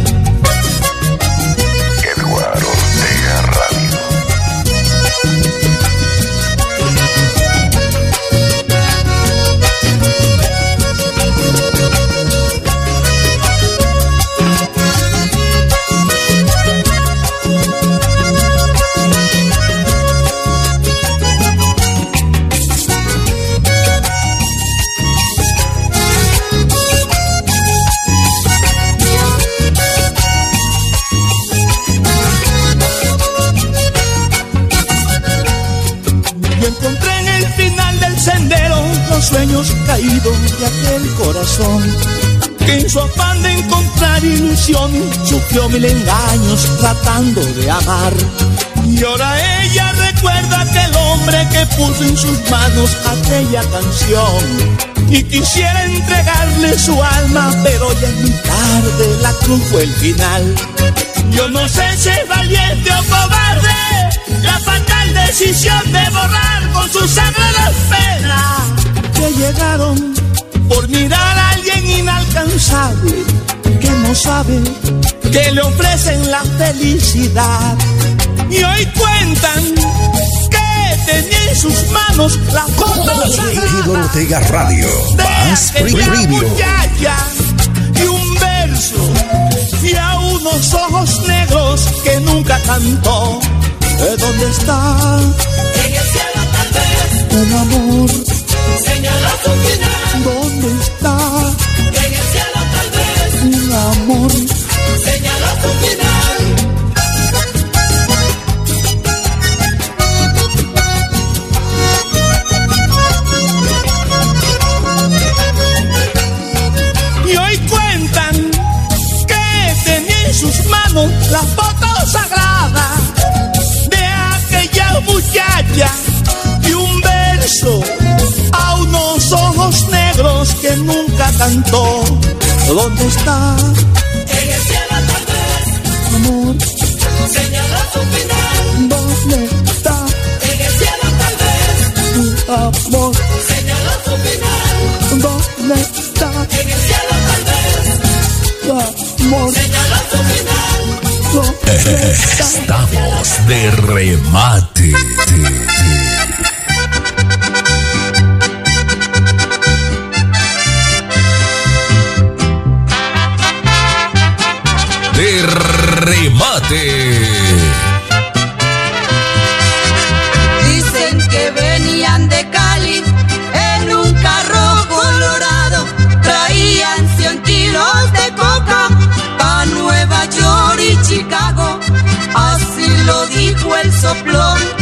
De 40.22 40.66
aquel 40.66 41.14
corazón 41.14 41.96
que 42.58 42.74
en 42.74 42.90
su 42.90 43.00
afán 43.00 43.42
de 43.42 43.52
encontrar 43.52 44.22
ilusión 44.22 44.92
sufrió 45.24 45.66
mil 45.70 45.82
engaños 45.82 46.68
tratando 46.78 47.40
de 47.40 47.70
amar. 47.70 48.12
Y 48.86 49.02
ahora 49.02 49.62
ella 49.62 49.92
recuerda 49.92 50.60
aquel 50.60 50.94
hombre 50.96 51.48
que 51.50 51.66
puso 51.76 52.04
en 52.04 52.16
sus 52.18 52.50
manos 52.50 52.96
aquella 53.06 53.62
canción. 53.62 55.08
Y 55.08 55.22
quisiera 55.24 55.84
entregarle 55.84 56.78
su 56.78 57.02
alma, 57.02 57.50
pero 57.64 57.90
ya 58.00 58.08
es 58.08 58.16
muy 58.16 58.30
tarde, 58.30 59.22
la 59.22 59.32
cruz 59.32 59.62
fue 59.70 59.84
el 59.84 59.92
final. 59.94 60.54
Yo 61.30 61.48
no 61.48 61.68
sé 61.68 61.96
si 61.96 62.08
es 62.08 62.28
valiente 62.28 62.90
o 62.92 63.02
cobarde 63.04 63.80
la 64.42 64.58
fatal 64.60 65.14
decisión 65.26 65.92
de 65.92 66.10
borrar 66.10 66.70
con 66.72 66.90
su 66.90 67.06
sangre 67.08 67.44
las 67.52 67.74
penas 67.94 68.60
que 69.14 69.32
llegaron 69.32 70.14
por 70.68 70.88
mirar 70.88 71.38
a 71.38 71.50
alguien 71.50 71.86
inalcanzable 71.86 73.14
que 73.80 73.90
no 73.90 74.14
sabe 74.14 74.60
que 75.30 75.52
le 75.52 75.60
ofrecen 75.62 76.30
la 76.30 76.42
felicidad. 76.58 77.76
Y 78.50 78.62
hoy 78.62 78.86
cuentan 78.86 79.64
que 80.50 81.12
tenía 81.12 81.50
en 81.50 81.56
sus 81.56 81.90
manos 81.90 82.38
la 82.52 82.66
foto 82.66 83.10
Ejido 83.52 83.92
Ortega 83.92 84.40
Radio. 84.40 84.88
de 85.16 85.24
Más 85.24 85.72
y 87.96 88.02
un 88.02 88.34
verso 88.34 89.09
unos 90.52 90.74
ojos 90.74 91.20
negros 91.26 91.80
que 92.04 92.20
nunca 92.20 92.58
cantó. 92.66 93.38
¿Eh, 93.82 94.16
¿Dónde 94.18 94.50
está 94.50 95.18
En 95.84 95.94
el 95.94 96.02
cielo 96.02 96.42
tal 96.52 96.68
vez 96.76 97.12
el 97.30 97.54
amor? 97.54 98.10
señaló 98.84 99.30
su 99.44 99.50
final. 99.50 100.24
¿Dónde 100.24 100.82
está 100.82 101.16
En 101.86 102.12
el 102.12 102.26
cielo 102.32 102.60
tal 102.72 102.90
vez 102.96 103.34
el 103.42 103.72
amor? 103.74 104.30
señaló 105.04 105.50
su 105.62 105.70
final. 105.86 106.09
Manos 121.06 121.30
la 121.30 121.38
foto 121.40 122.06
sagrada 122.06 122.88
de 123.88 124.04
aquella 124.36 125.00
muchacha 125.00 125.90
y 126.62 126.72
un 126.72 127.00
verso 127.00 127.80
a 128.52 128.74
unos 128.76 129.32
ojos 129.32 129.88
negros 129.88 130.54
que 130.60 130.76
nunca 130.76 131.30
cantó. 131.38 132.04
¿Dónde 132.68 133.06
está, 133.06 133.56
En 134.28 134.50
el 134.50 134.60
cielo 134.62 134.96
tal 135.10 135.24
vez 135.26 136.14
amor? 136.14 136.56
señaló 137.30 137.80
su 137.92 138.00
final. 138.14 138.88
¿Dónde 138.88 139.44
está, 139.70 139.96
En 140.42 140.60
el 140.60 140.72
cielo 140.78 141.06
tal 141.20 141.36
vez 141.42 141.78
amor? 142.48 143.12
señaló 143.48 143.92
su 144.04 144.14
final. 144.24 145.20
¿Dónde 145.20 145.74
está, 145.80 146.30
En 146.60 146.68
el 146.70 146.80
cielo 146.88 147.14
tal 147.28 147.42
vez 147.48 149.24
amor? 149.24 149.52
señaló 149.52 149.99
Estamos 151.72 153.46
de 153.46 153.70
remate. 153.70 154.92
De 165.14 165.42
remate. 166.06 167.69
Soplón 184.10 184.79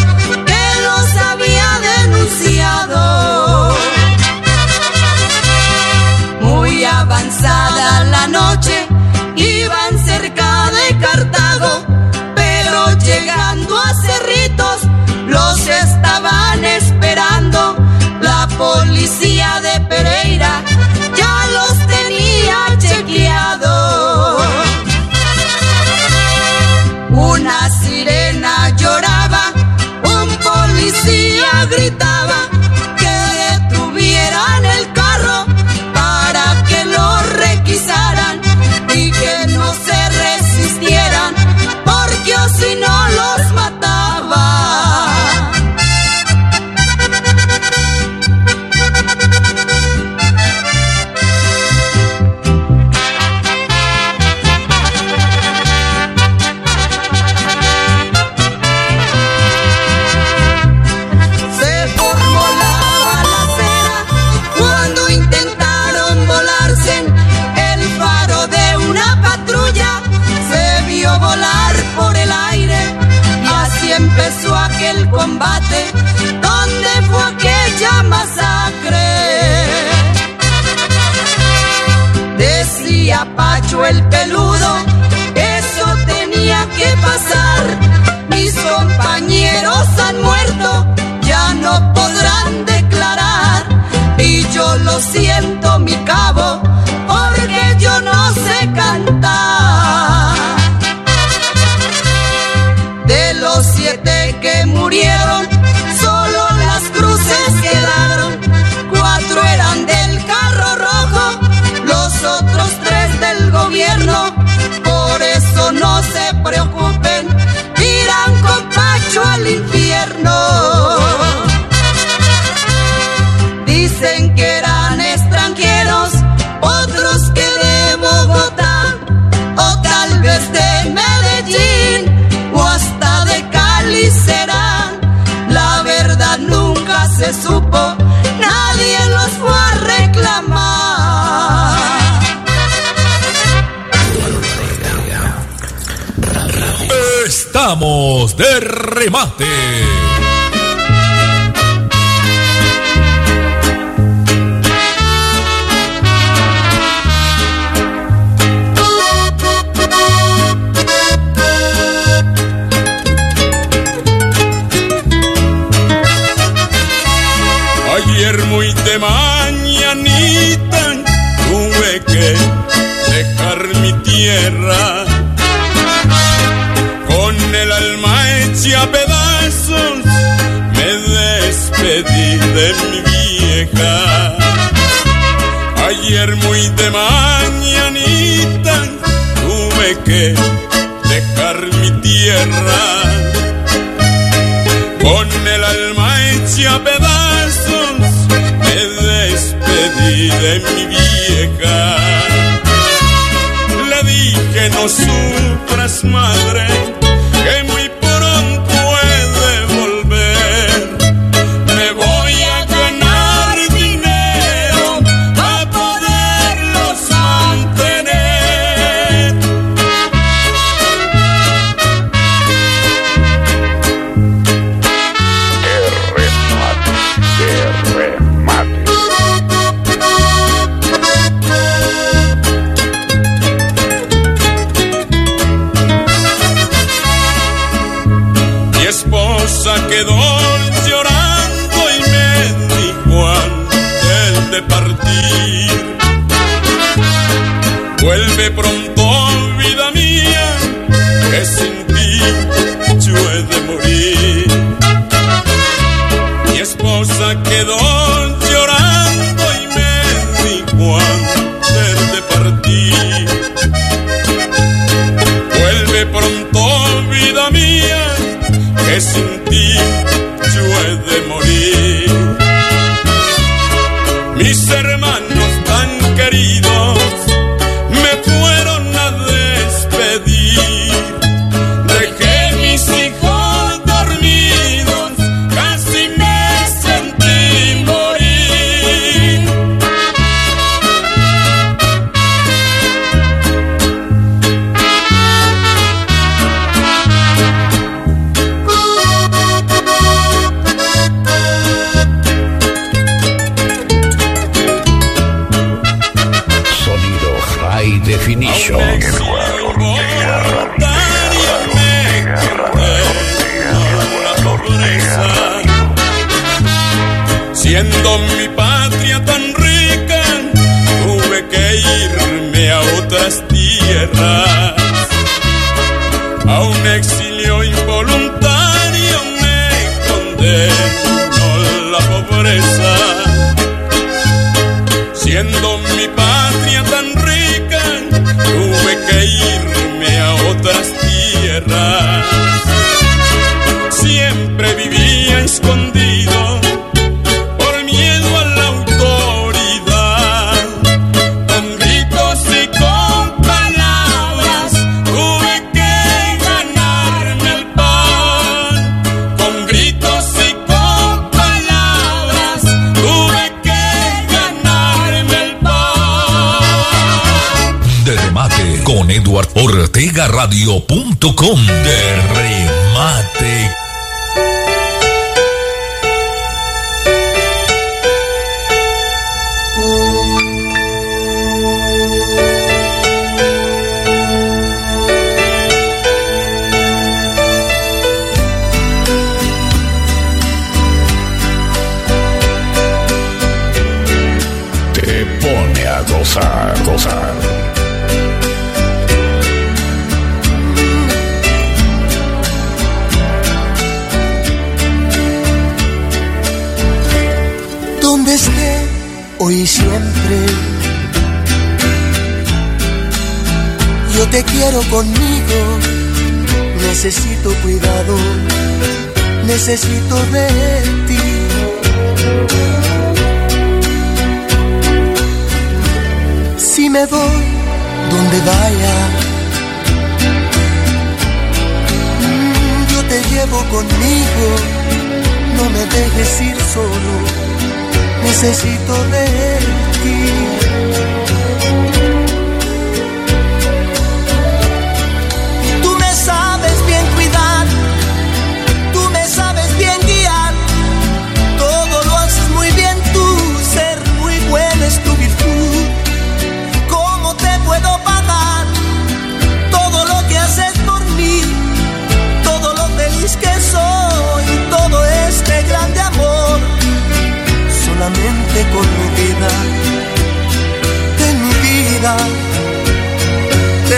yo 94.99 95.48
se 137.33 137.43
supo, 137.43 137.97
nadie 138.41 138.99
los 139.11 139.31
fue 139.33 139.51
a 139.51 139.75
reclamar. 139.75 141.79
Estamos 147.27 148.37
de 148.37 148.61
remate. 148.61 149.98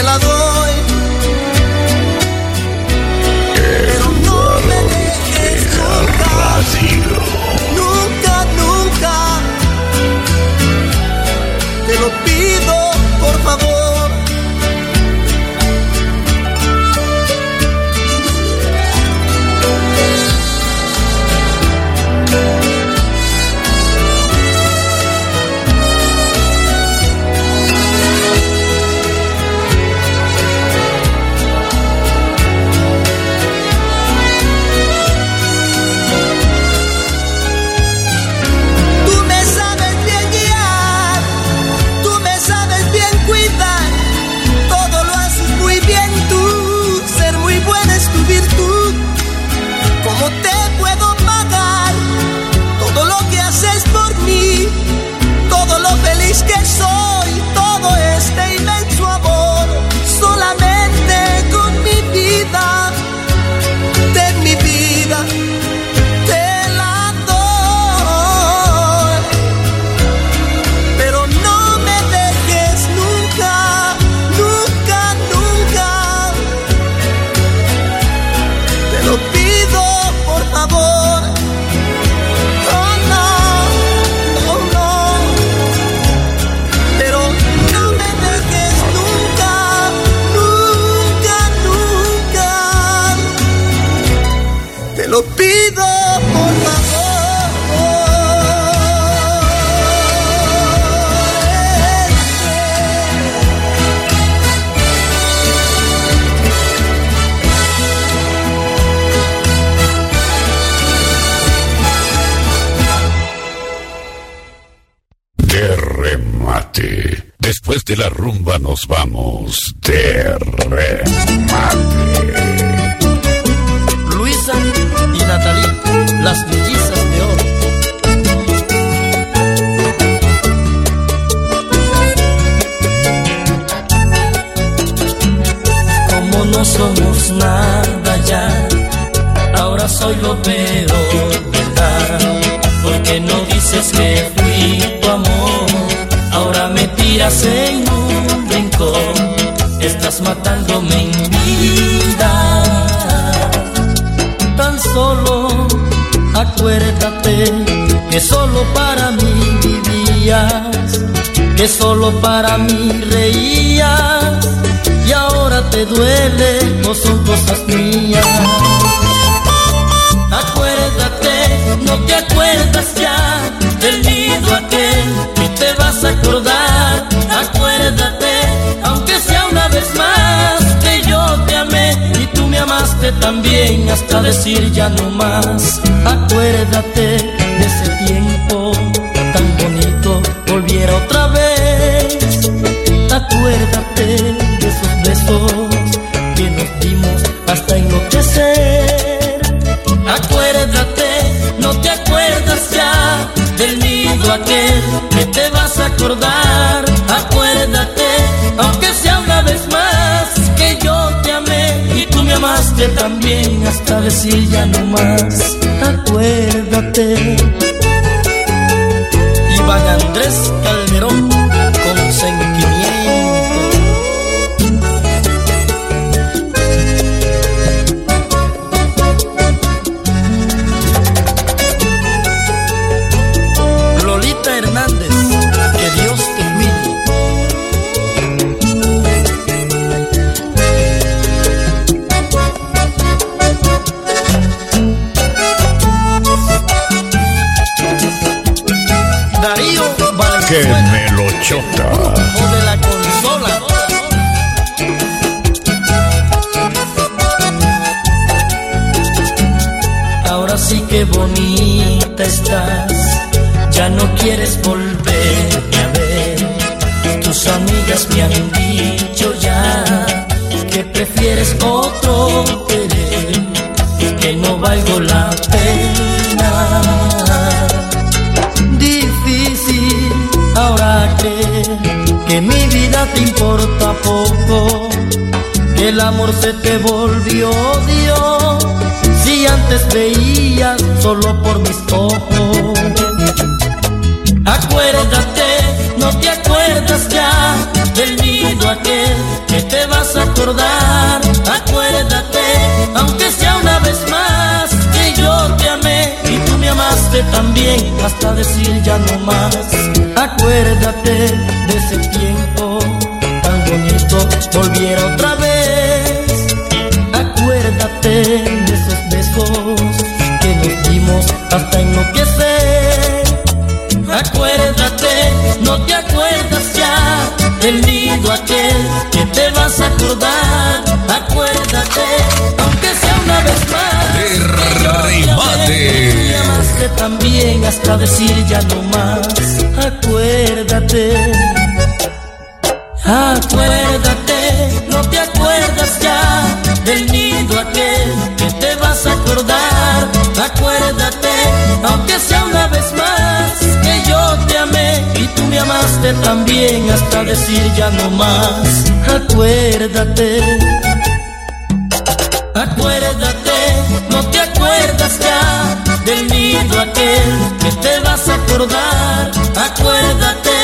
te 0.00 0.06
la 0.06 0.18
doy. 0.18 0.72
Pero 3.54 4.06
no 4.26 4.40
me 4.68 4.78
dejes 4.94 5.60
nunca, 7.80 8.34
nunca. 8.60 9.16
Te 11.86 11.94
lo 11.98 12.08
pido, 12.24 12.74
por 13.20 13.36
favor. 13.42 13.79
Nos 118.58 118.86
vamos 118.86 119.74
de 119.80 120.36
remate. 120.68 121.89
Matándome 150.22 151.02
en 151.02 151.30
vida 151.30 152.32
tan 154.56 154.78
solo 154.80 155.66
acuérdate 156.34 157.44
que 158.10 158.20
solo 158.20 158.64
para 158.74 159.10
mí 159.12 159.58
vivías, 159.62 161.00
que 161.56 161.68
solo 161.68 162.10
para 162.20 162.58
mí 162.58 162.92
reías 163.10 164.48
y 165.06 165.12
ahora 165.12 165.68
te 165.70 165.86
duele, 165.86 166.50
no 166.82 166.94
son 166.94 167.24
cosas 167.24 167.60
mías. 167.66 168.26
Acuérdate, 170.42 171.76
no 171.86 171.94
te 172.06 172.14
acuerdas 172.14 172.94
ya 172.94 173.19
también 183.20 183.88
hasta 183.88 184.22
decir 184.22 184.70
ya 184.72 184.88
no 184.90 185.10
más. 185.10 185.80
Acuérdate 186.04 187.00
de 187.00 187.66
ese 187.66 187.88
tiempo 188.06 188.72
tan 189.32 189.56
bonito, 189.58 190.20
volviera 190.46 190.94
otra 190.96 191.28
vez. 191.28 192.50
Acuérdate 193.10 194.04
de 194.60 194.68
esos 194.68 194.92
besos 195.04 195.52
que 196.36 196.50
nos 196.50 196.80
dimos 196.80 197.22
hasta 197.48 197.76
enloquecer. 197.76 199.40
Acuérdate, 200.06 201.10
no 201.58 201.70
te 201.80 201.90
acuerdas 201.90 202.70
ya 202.70 203.32
del 203.56 203.78
nido 203.78 204.32
aquel 204.32 204.82
que 205.10 205.24
te 205.26 205.48
vas 205.50 205.78
a 205.78 205.86
acordar. 205.86 206.19
Me 212.80 212.86
amaste 212.86 212.88
también 212.88 213.66
hasta 213.66 214.00
decir 214.00 214.48
ya 214.50 214.66
no 214.66 214.84
más. 214.86 215.58
Acuérdate. 215.82 217.36
Iván 219.56 219.86
Andrés 219.88 220.52
Calderón 220.64 221.39
Bonita 261.04 262.24
estás, 262.24 262.92
ya 263.72 263.88
no 263.88 264.14
quieres 264.16 264.60
volverme 264.62 265.76
a 265.78 265.88
ver. 265.98 267.20
Tus 267.22 267.46
amigas 267.46 268.06
me 268.10 268.22
han 268.22 268.52
dicho 268.52 269.32
ya 269.40 269.84
que 270.70 270.84
prefieres 270.84 271.56
otro 271.64 272.66
querer, 272.68 274.16
que 274.20 274.36
no 274.36 274.58
valgo 274.58 275.00
la 275.00 275.30
pena. 275.50 276.82
Difícil 278.78 280.12
ahora 280.54 281.16
creer 281.18 281.78
que 282.28 282.40
mi 282.40 282.66
vida 282.68 283.06
te 283.14 283.20
importa 283.22 283.92
poco, 284.02 284.88
que 285.76 285.88
el 285.88 286.00
amor 286.00 286.32
se 286.34 286.52
te 286.52 286.78
volvió 286.78 287.50
odio, 287.50 288.39
si 288.39 288.39
antes 289.72 291.02
solo 291.02 291.42
por 291.42 291.58
mis 291.60 291.78
ojos. 291.92 292.78
Acuérdate, 294.44 295.48
no 295.98 296.08
te 296.18 296.28
acuerdas 296.28 297.08
ya 297.08 297.54
del 297.94 298.16
nido 298.16 298.68
aquel 298.68 299.16
que 299.46 299.62
te 299.62 299.86
vas 299.86 300.16
a 300.16 300.22
acordar. 300.22 301.20
Acuérdate, 301.52 302.46
aunque 302.96 303.30
sea 303.30 303.56
una 303.58 303.78
vez 303.80 303.98
más 304.10 304.70
que 304.92 305.20
yo 305.20 305.56
te 305.56 305.68
amé 305.68 306.16
y 306.24 306.36
tú 306.46 306.58
me 306.58 306.68
amaste 306.68 307.22
también 307.30 307.94
hasta 308.04 308.34
decir 308.34 308.82
ya 308.82 308.98
no 308.98 309.18
más. 309.20 309.56
Acuérdate 310.16 311.12
de 311.12 311.76
ese 311.76 311.96
tiempo 312.08 312.78
tan 313.42 313.64
bonito, 313.66 314.28
volviera 314.52 315.14
otra 315.14 315.34
vez. 315.36 316.56
Acuérdate 317.12 318.69
besos 319.20 319.90
que 320.40 320.54
nos 320.56 320.88
dimos 320.88 321.26
hasta 321.50 321.80
enloquecer. 321.80 323.22
Acuérdate, 324.10 325.14
no 325.60 325.80
te 325.86 325.94
acuerdas 325.94 326.66
ya 326.74 326.96
del 327.60 327.80
nido 327.82 328.32
aquel 328.32 328.76
que 329.12 329.24
te 329.26 329.50
vas 329.50 329.80
a 329.80 329.86
acordar. 329.86 330.84
Acuérdate, 331.20 332.06
aunque 332.62 332.88
sea 333.00 333.16
una 333.24 333.40
vez 333.40 333.60
más. 333.74 334.14
De 334.16 334.28
remate. 334.84 335.78
y 335.92 336.12
tú 336.12 336.18
me 336.18 336.36
amaste 336.36 336.88
también 336.96 337.64
hasta 337.64 337.96
decir 337.98 338.46
ya 338.46 338.62
no 338.62 338.82
más. 338.94 339.28
Acuérdate. 339.86 341.32
Acuérdate, 343.04 344.40
no 344.88 345.00
te 345.08 345.18
acuerdas 345.18 345.39
me 356.00 356.08
amaste 356.08 356.12
también 356.24 356.90
hasta 356.90 357.24
decir 357.24 357.62
ya 357.76 357.90
no 357.90 358.10
más. 358.10 358.84
Acuérdate. 359.08 360.40
Acuérdate, 362.54 363.58
no 364.10 364.24
te 364.30 364.40
acuerdas 364.40 365.18
ya 365.18 365.76
del 366.04 366.28
nido 366.28 366.80
aquel 366.80 367.38
que 367.60 367.72
te 367.82 367.98
vas 368.00 368.28
a 368.28 368.34
acordar. 368.34 369.30
Acuérdate, 369.56 370.58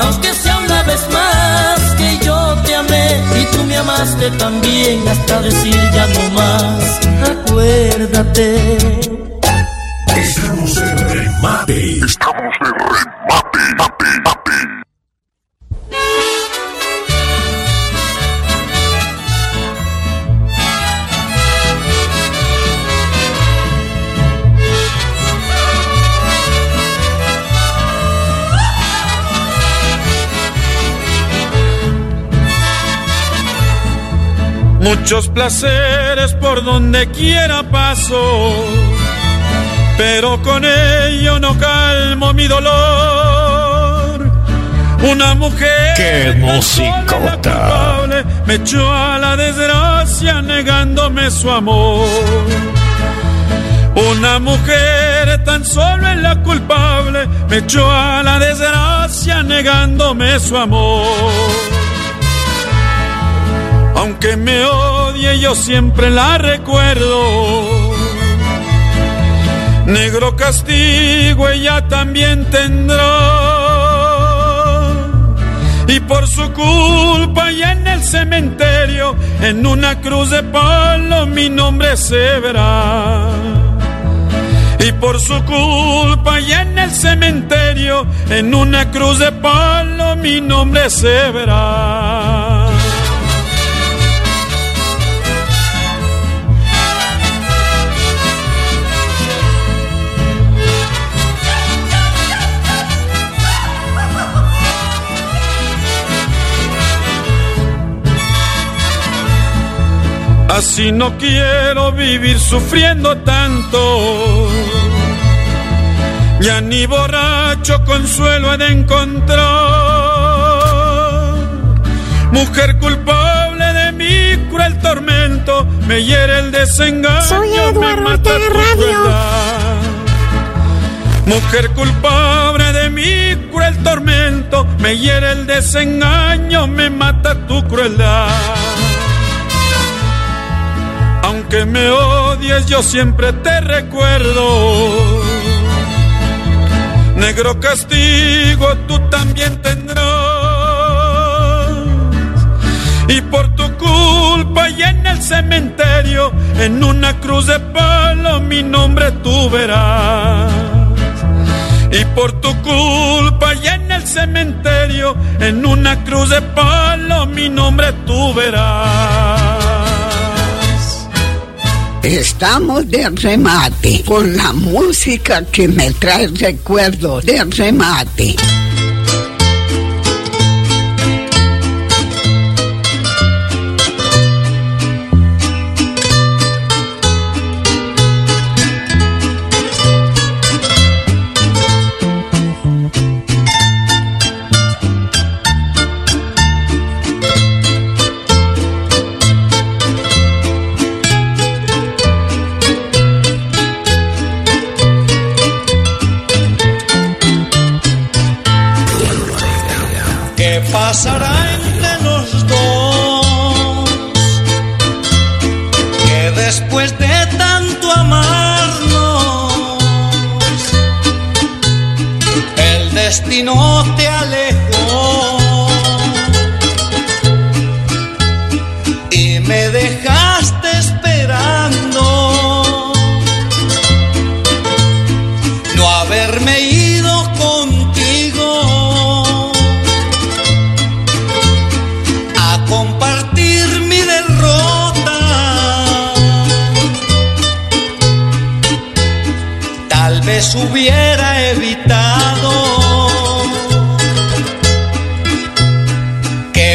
aunque 0.00 0.34
sea 0.34 0.58
una 0.58 0.82
vez 0.84 1.00
más 1.10 1.80
que 1.96 2.18
yo 2.24 2.56
te 2.64 2.74
amé 2.74 3.20
y 3.40 3.44
tú 3.56 3.64
me 3.64 3.76
amaste 3.76 4.30
también 4.32 5.06
hasta 5.08 5.40
decir 5.42 5.80
ya 5.94 6.06
no 6.06 6.30
más. 6.30 7.00
Acuérdate. 7.30 9.31
Muchos 34.94 35.28
placeres 35.28 36.34
por 36.34 36.62
donde 36.62 37.10
quiera 37.12 37.62
paso, 37.62 38.54
pero 39.96 40.42
con 40.42 40.66
ello 40.66 41.38
no 41.40 41.58
calmo 41.58 42.34
mi 42.34 42.46
dolor. 42.46 44.30
Una 45.10 45.34
mujer 45.34 45.94
¡Qué 45.96 46.34
musicota! 46.38 47.16
culpable 47.16 48.24
me 48.46 48.54
echó 48.56 48.92
a 48.92 49.18
la 49.18 49.34
desgracia 49.34 50.42
negándome 50.42 51.30
su 51.30 51.50
amor. 51.50 52.06
Una 54.10 54.38
mujer 54.40 55.42
tan 55.42 55.64
solo 55.64 56.06
es 56.06 56.18
la 56.18 56.42
culpable 56.42 57.26
me 57.48 57.56
echó 57.56 57.90
a 57.90 58.22
la 58.22 58.38
desgracia 58.38 59.42
negándome 59.42 60.38
su 60.38 60.54
amor. 60.54 61.81
Aunque 64.02 64.36
me 64.36 64.64
odie 64.64 65.38
yo 65.38 65.54
siempre 65.54 66.10
la 66.10 66.36
recuerdo. 66.36 67.92
Negro 69.86 70.34
castigo 70.34 71.48
ella 71.48 71.86
también 71.86 72.50
tendrá. 72.50 73.04
Y 75.86 76.00
por 76.00 76.26
su 76.26 76.52
culpa 76.52 77.52
ya 77.52 77.74
en 77.74 77.86
el 77.86 78.02
cementerio, 78.02 79.14
en 79.40 79.64
una 79.64 80.00
cruz 80.00 80.30
de 80.30 80.42
palo 80.42 81.28
mi 81.28 81.48
nombre 81.48 81.96
se 81.96 82.40
verá. 82.40 83.30
Y 84.80 84.90
por 84.94 85.20
su 85.20 85.40
culpa 85.44 86.40
ya 86.40 86.62
en 86.62 86.76
el 86.76 86.90
cementerio, 86.90 88.04
en 88.30 88.52
una 88.52 88.90
cruz 88.90 89.20
de 89.20 89.30
palo 89.30 90.16
mi 90.16 90.40
nombre 90.40 90.90
se 90.90 91.30
verá. 91.30 92.41
Así 110.52 110.92
no 110.92 111.16
quiero 111.16 111.92
vivir 111.92 112.38
sufriendo 112.38 113.16
tanto. 113.16 114.50
Ya 116.40 116.60
ni 116.60 116.84
borracho 116.84 117.82
consuelo 117.86 118.52
he 118.52 118.58
de 118.58 118.68
encontrar. 118.68 119.40
Mujer 122.32 122.78
culpable 122.78 123.64
de 123.64 123.92
mi 123.92 124.50
cruel 124.50 124.78
tormento, 124.80 125.64
me 125.86 126.04
hiere 126.04 126.40
el 126.40 126.52
desengaño. 126.52 127.22
Soy 127.22 127.48
me 127.72 127.96
mata 127.96 128.30
Radio. 128.30 128.50
crueldad. 128.50 129.76
Mujer 131.24 131.70
culpable 131.70 132.72
de 132.74 132.90
mi 132.90 133.50
cruel 133.50 133.82
tormento, 133.82 134.66
me 134.80 134.98
hiere 134.98 135.32
el 135.32 135.46
desengaño, 135.46 136.66
me 136.66 136.90
mata 136.90 137.46
tu 137.46 137.66
crueldad. 137.66 138.61
Aunque 141.52 141.70
me 141.70 141.90
odies, 141.90 142.64
yo 142.64 142.82
siempre 142.82 143.30
te 143.30 143.60
recuerdo. 143.60 145.22
Negro 147.16 147.60
castigo 147.60 148.74
tú 148.88 148.98
también 149.10 149.60
tendrás. 149.60 150.02
Y 153.06 153.20
por 153.20 153.54
tu 153.54 153.70
culpa 153.76 154.70
y 154.70 154.82
en 154.82 155.06
el 155.06 155.20
cementerio, 155.20 156.32
en 156.58 156.82
una 156.82 157.20
cruz 157.20 157.46
de 157.46 157.60
palo, 157.60 158.40
mi 158.40 158.62
nombre 158.62 159.12
tú 159.22 159.50
verás. 159.50 160.50
Y 161.90 162.02
por 162.14 162.32
tu 162.40 162.50
culpa 162.62 163.52
y 163.62 163.66
en 163.66 163.92
el 163.92 164.06
cementerio, 164.06 165.14
en 165.38 165.66
una 165.66 166.02
cruz 166.02 166.30
de 166.30 166.40
palo, 166.40 167.26
mi 167.26 167.50
nombre 167.50 167.92
tú 168.06 168.32
verás. 168.32 169.41
Estamos 172.02 172.90
de 172.90 173.08
remate 173.10 174.02
con 174.04 174.36
la 174.36 174.52
música 174.52 175.44
que 175.44 175.68
me 175.68 175.92
trae 175.92 176.26
recuerdos 176.26 177.24
de 177.24 177.44
remate. 177.44 178.34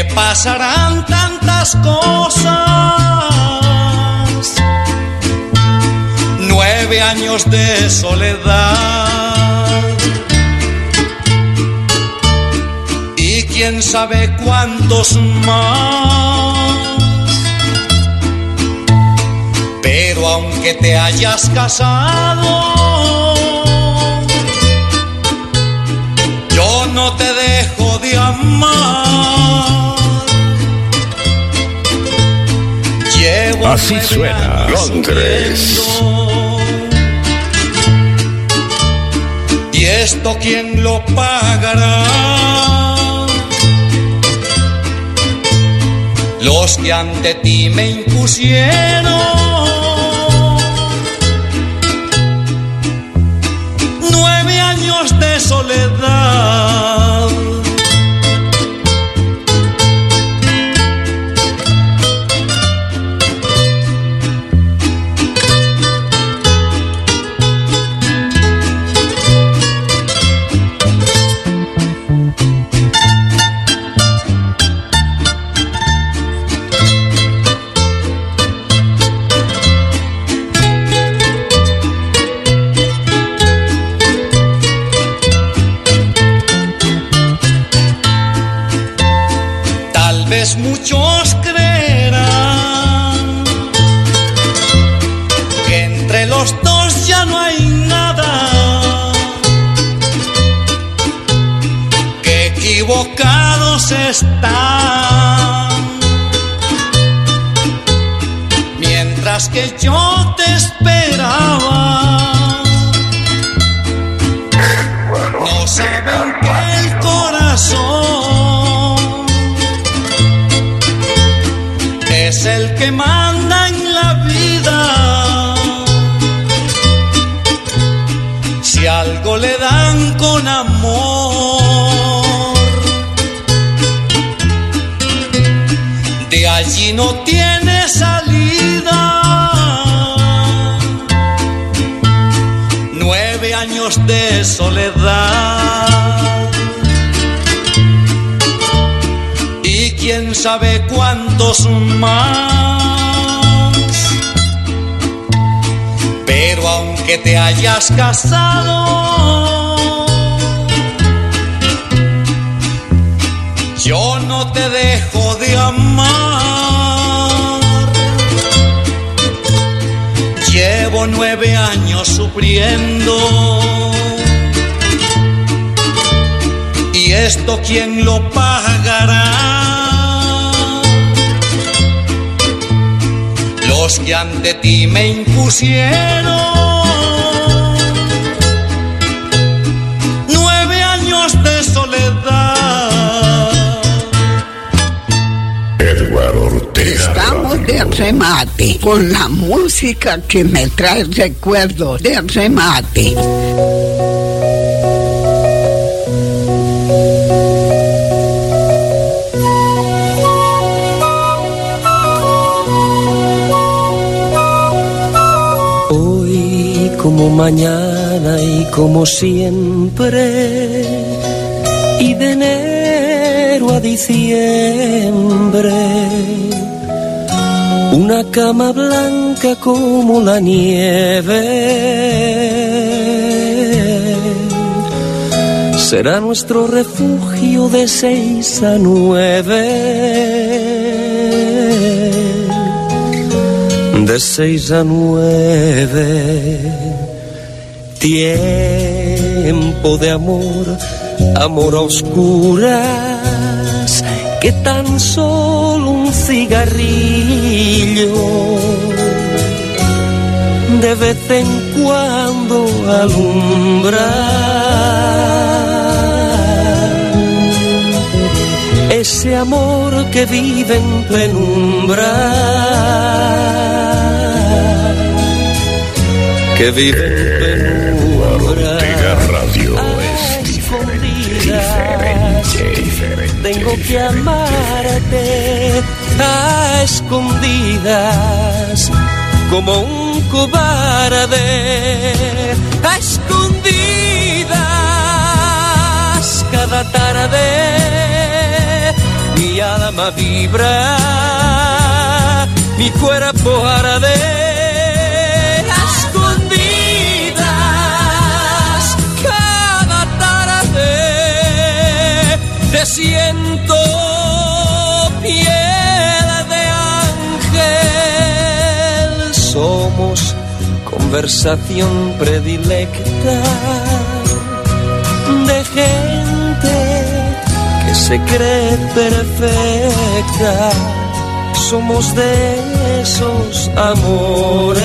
Que 0.08 0.14
pasaran 0.14 1.06
tantas 1.06 1.76
cosas. 1.78 2.54
Nueve 6.40 7.02
años 7.02 7.50
de 7.50 7.90
soledad. 7.90 9.08
Y 13.18 13.44
quién 13.44 13.82
sabe 13.82 14.36
cuántos 14.44 15.16
más. 15.46 16.58
Pero 19.82 20.28
aunque 20.28 20.74
te 20.76 20.98
hayas 20.98 21.50
casado, 21.50 23.36
yo 26.50 26.86
no 26.94 27.14
te 27.14 27.34
dejo 27.34 28.00
de 28.00 28.18
amar. 28.18 29.97
Así 33.66 34.00
suena 34.02 34.68
Londres. 34.70 35.82
¿Y 39.74 39.86
esto 39.86 40.38
quién 40.42 40.84
lo 40.84 41.04
pagará? 41.06 42.06
Los 46.42 46.78
que 46.78 46.94
ante 46.94 47.36
ti 47.36 47.70
me 47.70 47.90
impusieron. 47.90 49.57
Casado, 157.96 158.78
yo 163.84 164.20
no 164.20 164.52
te 164.52 164.70
dejo 164.70 165.36
de 165.36 165.58
amar. 165.58 166.08
Llevo 170.52 171.08
nueve 171.08 171.56
años 171.56 172.08
sufriendo. 172.08 173.62
Y 176.94 177.12
esto 177.12 177.62
quién 177.66 178.04
lo 178.04 178.30
pagará? 178.32 179.24
Los 183.68 184.00
que 184.00 184.16
ante 184.16 184.56
ti 184.56 184.88
me 184.88 185.08
impusieron. 185.10 186.57
Remate 198.08 198.80
con 198.82 199.12
la 199.12 199.28
música 199.28 200.22
que 200.22 200.42
me 200.46 200.66
trae 200.68 201.04
recuerdos 201.04 202.02
de 202.02 202.22
remate. 202.22 203.14
Hoy 215.90 216.92
como 216.98 217.30
mañana 217.30 218.42
y 218.42 218.64
como 218.72 219.06
siempre, 219.06 220.22
y 222.00 222.14
de 222.14 222.32
enero 222.32 223.74
a 223.74 223.82
diciembre, 223.82 224.78
una 227.98 228.24
cama 228.32 228.72
blanca 228.72 229.56
como 229.56 230.22
la 230.22 230.40
nieve. 230.40 231.44
Será 235.90 236.20
nuestro 236.20 236.68
refugio 236.68 237.70
de 237.70 237.88
seis 237.88 238.62
a 238.62 238.78
nueve 238.78 239.64
de 244.08 244.20
seis 244.20 244.72
a 244.72 244.84
nueve. 244.84 246.08
Tiempo 248.00 249.98
de 249.98 250.12
amor, 250.12 250.66
amor 251.36 251.76
a 251.76 251.82
oscuras, 251.82 252.74
que 254.42 254.52
tan 254.68 255.00
solo 255.00 255.92
un 255.92 256.14
cigarrillo 256.14 257.37
de 260.82 260.96
vez 260.96 261.18
en 261.30 261.48
cuando 261.76 262.66
alumbra. 263.02 264.10
Ese 268.90 269.36
amor 269.36 270.10
que 270.12 270.26
vive 270.26 270.76
en 270.78 271.04
penumbra 271.04 272.14
que 276.58 276.72
vive 276.72 277.06
en 277.06 277.96
penumbra. 277.96 278.80
Radio 279.28 279.76
es 280.00 280.44
diferente, 280.44 281.22
diferente. 282.82 283.34
Tengo 283.44 283.72
que 283.88 284.00
amarte 284.00 285.84
a 286.22 286.84
escondidas, 286.84 288.92
como 289.50 289.80
un 289.80 290.22
cobarde, 290.30 291.40
a 292.84 292.98
escondidas 292.98 293.26
cada 296.52 296.84
tarde. 296.92 298.94
Mi 299.38 299.60
alma 299.60 300.12
vibra, 300.12 300.96
mi 302.78 302.92
cuerpo 302.92 303.66
arde. 303.66 304.48
te 312.78 312.86
siento 312.86 313.77
conversación 321.08 322.16
predilecta 322.20 323.42
de 325.48 325.64
gente 325.64 326.78
que 327.86 327.96
se 327.96 328.20
cree 328.24 328.78
perfecta. 328.94 330.70
Somos 331.70 332.14
de 332.14 333.02
esos 333.02 333.72
amores 333.78 334.84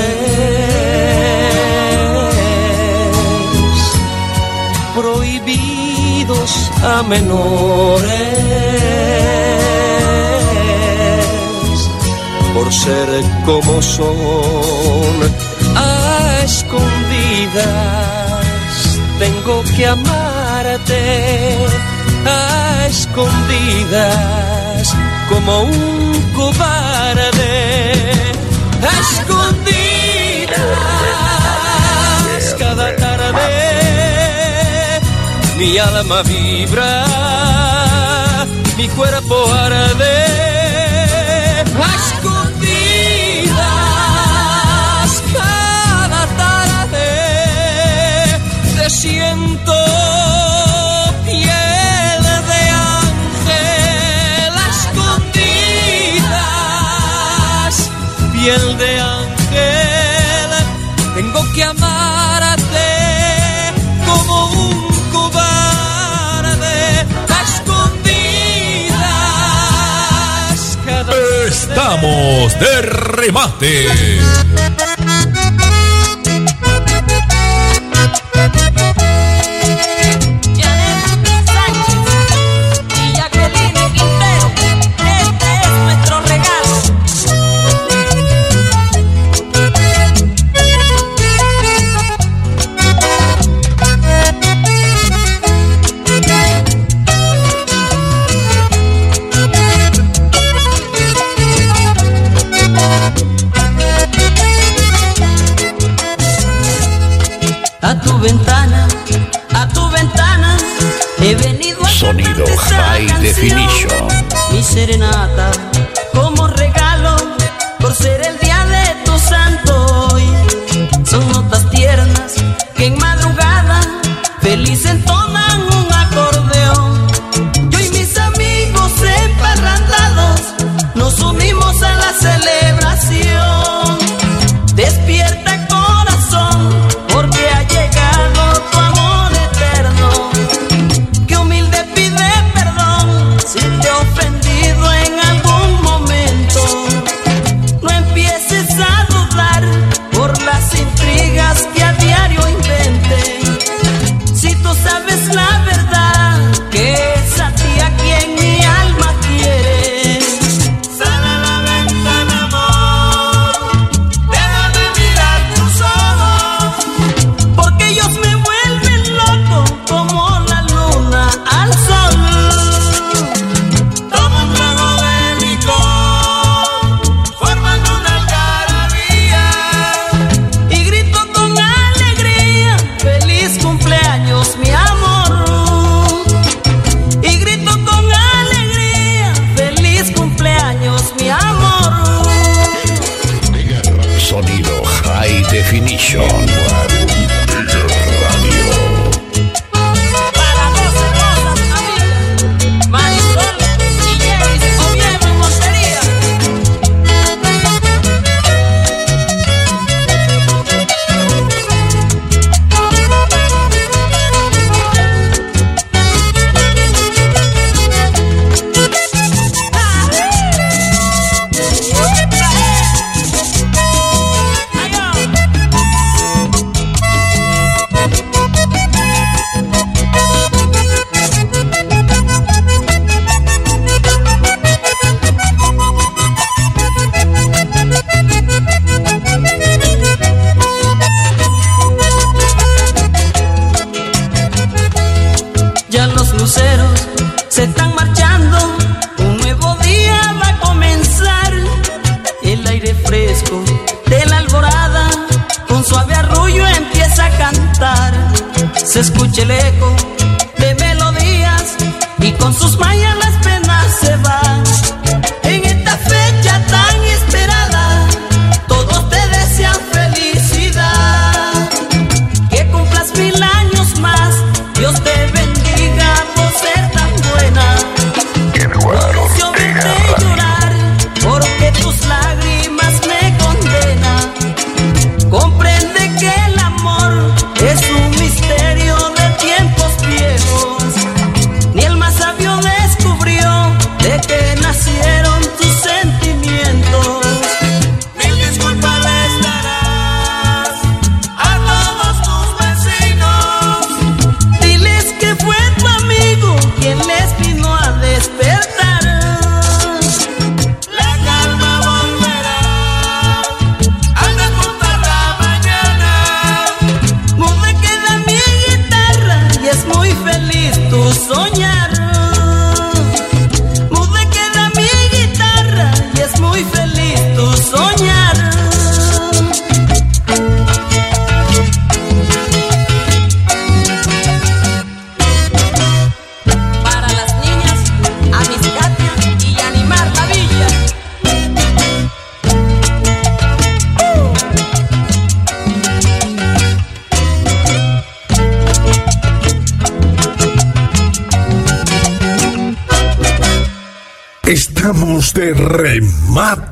prohibidos 4.94 6.70
a 6.85 7.03
menores 7.03 8.03
por 12.55 12.73
ser 12.73 13.09
como 13.44 13.82
son 13.82 15.52
escondidas. 16.44 17.64
Tengo 19.19 19.62
que 19.77 19.86
amarte 19.86 21.56
a 22.27 22.86
escondidas 22.86 24.94
como 25.28 25.62
un 25.62 26.32
cobarde. 26.35 28.02
A 28.82 28.90
escondidas 29.01 29.73
cada 32.59 32.97
tarde 32.97 33.40
mi 35.56 35.78
alma 35.78 36.23
vibra 36.23 37.05
mi 38.77 38.89
cuerpo 38.89 39.52
arde 39.52 40.52
siento 48.93 49.73
piel 51.24 52.23
de 52.51 52.62
ángel 53.01 54.55
escondidas, 54.70 55.74
piel 58.32 58.64
de 58.77 59.01
ángel, 59.01 60.51
tengo 61.14 61.40
que 61.55 61.64
amarte 61.64 62.90
como 64.05 64.35
un 64.47 65.10
cobarde 65.10 66.78
escondidas. 67.44 68.93
Cada 70.85 71.12
Estamos 71.48 72.59
de 72.60 72.82
remate. 72.82 73.89
High 113.43 113.51
canción. 113.51 114.09
Definition. 114.09 114.52
Mi 114.52 114.62
serenata, 114.62 115.22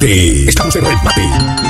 remate. 0.00 0.48
Estamos 0.48 0.74
de 0.74 0.80
remate. 0.80 1.69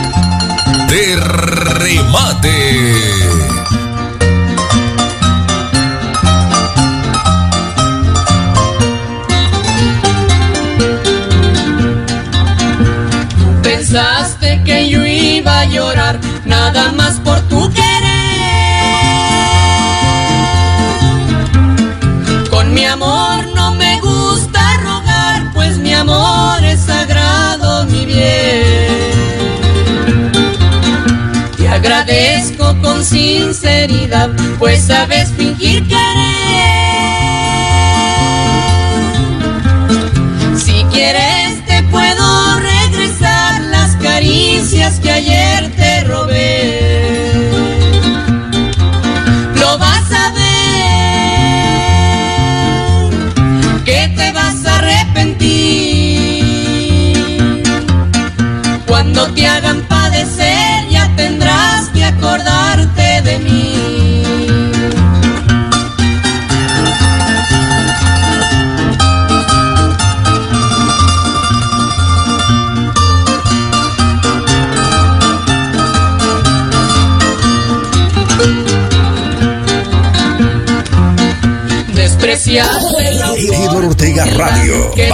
Ortega 83.85 84.25
Radio. 84.27 84.91
de 84.95 85.09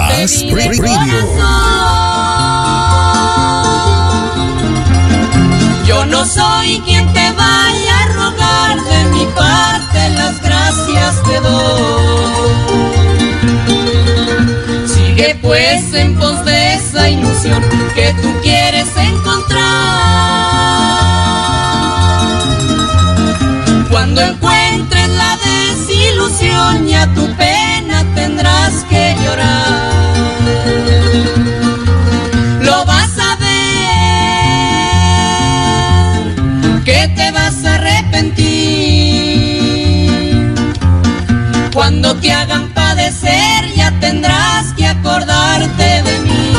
Preview. 0.51 0.95
Yo 5.87 6.05
no 6.07 6.25
soy 6.25 6.81
quien 6.85 7.13
te 7.13 7.33
vaya 7.33 7.99
a 8.03 8.07
rogar 8.13 8.83
de 8.85 9.05
mi 9.11 9.25
parte 9.27 10.11
las 10.11 10.43
gracias 10.43 11.23
te 11.23 11.41
doy. 11.41 12.55
Sigue 14.87 15.39
pues 15.43 15.95
en 15.95 16.19
pos 16.19 16.45
de 16.45 16.75
esa 16.75 17.09
ilusión 17.09 17.63
que 17.95 18.15
tú 18.21 18.33
quieres 18.43 18.89
encontrar. 18.97 19.63
Cuando 23.91 24.21
encuentres 24.23 25.09
la 25.11 25.39
desilusión 25.45 26.87
ya 26.87 27.07
tu 27.15 27.27
pena 27.37 27.56
que 28.85 29.15
llorar. 29.23 30.15
Lo 32.63 32.85
vas 32.85 33.11
a 33.19 33.37
ver, 33.37 33.55
que 36.85 37.09
te 37.17 37.31
vas 37.33 37.65
a 37.65 37.75
arrepentir. 37.75 38.47
Cuando 41.73 42.15
te 42.17 42.33
hagan 42.33 42.69
padecer 42.71 43.75
ya 43.77 43.93
tendrás 44.01 44.73
que 44.75 44.87
acordarte 44.87 46.03
de 46.03 46.19
mí. 46.21 46.53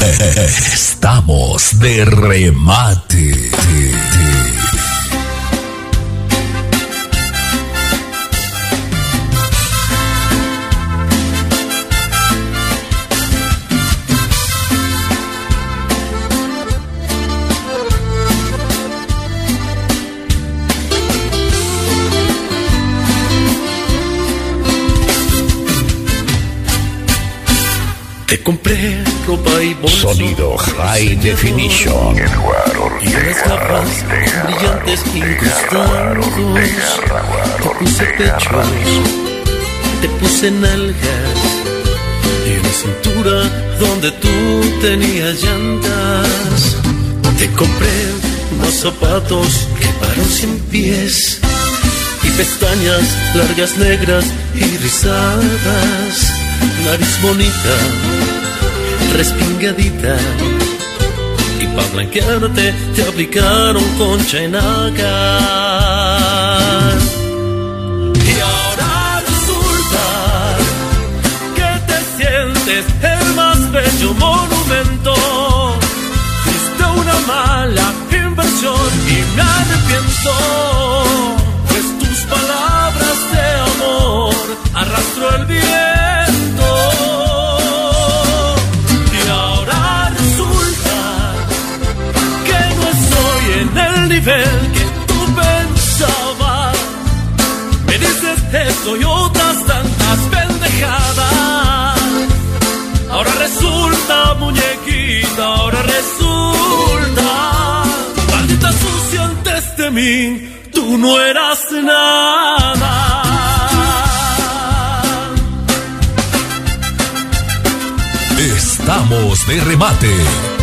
Estamos 0.74 1.78
de 1.78 2.04
remate. 2.04 3.50
Te 28.34 28.42
compré 28.42 29.04
ropa 29.28 29.62
y 29.62 29.74
bolsos. 29.74 30.16
Sonido 30.16 30.56
High 30.58 31.20
Definition. 31.20 32.16
Y 32.16 33.06
unas 33.06 33.48
gafas 33.48 34.04
brillantes 34.44 35.04
incrustados. 35.14 36.26
Te 37.62 37.68
puse 37.78 38.04
pechos, 38.18 38.66
te 40.00 40.08
puse 40.18 40.50
nalgas. 40.50 41.38
Y 42.44 42.58
una 42.58 42.72
cintura 42.72 43.76
donde 43.78 44.10
tú 44.10 44.80
tenías 44.82 45.40
llantas. 45.40 46.76
Te 47.38 47.48
compré 47.52 47.98
unos 48.58 48.74
zapatos 48.74 49.68
que 49.78 49.86
paran 50.04 50.28
sin 50.28 50.58
pies. 50.72 51.38
Y 52.24 52.30
pestañas 52.30 53.16
largas, 53.36 53.76
negras 53.76 54.24
y 54.56 54.76
rizadas. 54.78 56.33
Nariz 56.84 57.22
bonita, 57.22 57.74
respingadita. 59.16 60.16
Y 61.58 61.66
pa' 61.74 61.86
blanquearte 61.94 62.74
te 62.94 63.02
aplicaron 63.02 63.84
concha 63.96 64.38
en 64.42 64.52
nácar. 64.52 65.02
Y 68.14 68.40
ahora 68.50 69.22
resulta 69.30 70.04
que 71.56 71.70
te 71.88 71.98
sientes 72.16 72.84
el 73.02 73.24
más 73.34 73.60
bello 73.72 74.12
monumento. 74.14 75.14
Fuiste 76.44 76.84
una 77.00 77.18
mala 77.26 77.86
inversión 78.12 78.90
y 79.08 79.16
me 79.34 79.42
arrepiento. 79.42 80.32
Pues 81.68 81.86
tus 81.98 82.18
palabras 82.34 83.18
de 83.32 83.44
amor 83.72 84.34
arrastró 84.74 85.24
el 85.36 85.44
viento. 85.46 85.83
Nivel 94.24 94.72
que 94.72 94.84
tú 95.06 95.34
pensabas. 95.34 96.76
Me 97.86 97.98
dices 97.98 98.42
esto 98.52 98.96
y 98.96 99.04
otras 99.04 99.64
tantas 99.66 100.18
pendejadas. 100.30 102.00
Ahora 103.10 103.30
resulta, 103.38 104.34
muñequita, 104.34 105.44
ahora 105.44 105.82
resulta. 105.82 107.84
Maldita 108.32 108.72
sucia 108.72 109.24
antes 109.24 109.76
de 109.76 109.90
mí, 109.90 110.70
tú 110.72 110.96
no 110.98 111.20
eras 111.20 111.60
nada. 111.82 113.20
Estamos 118.38 119.46
de 119.46 119.60
remate. 119.60 120.53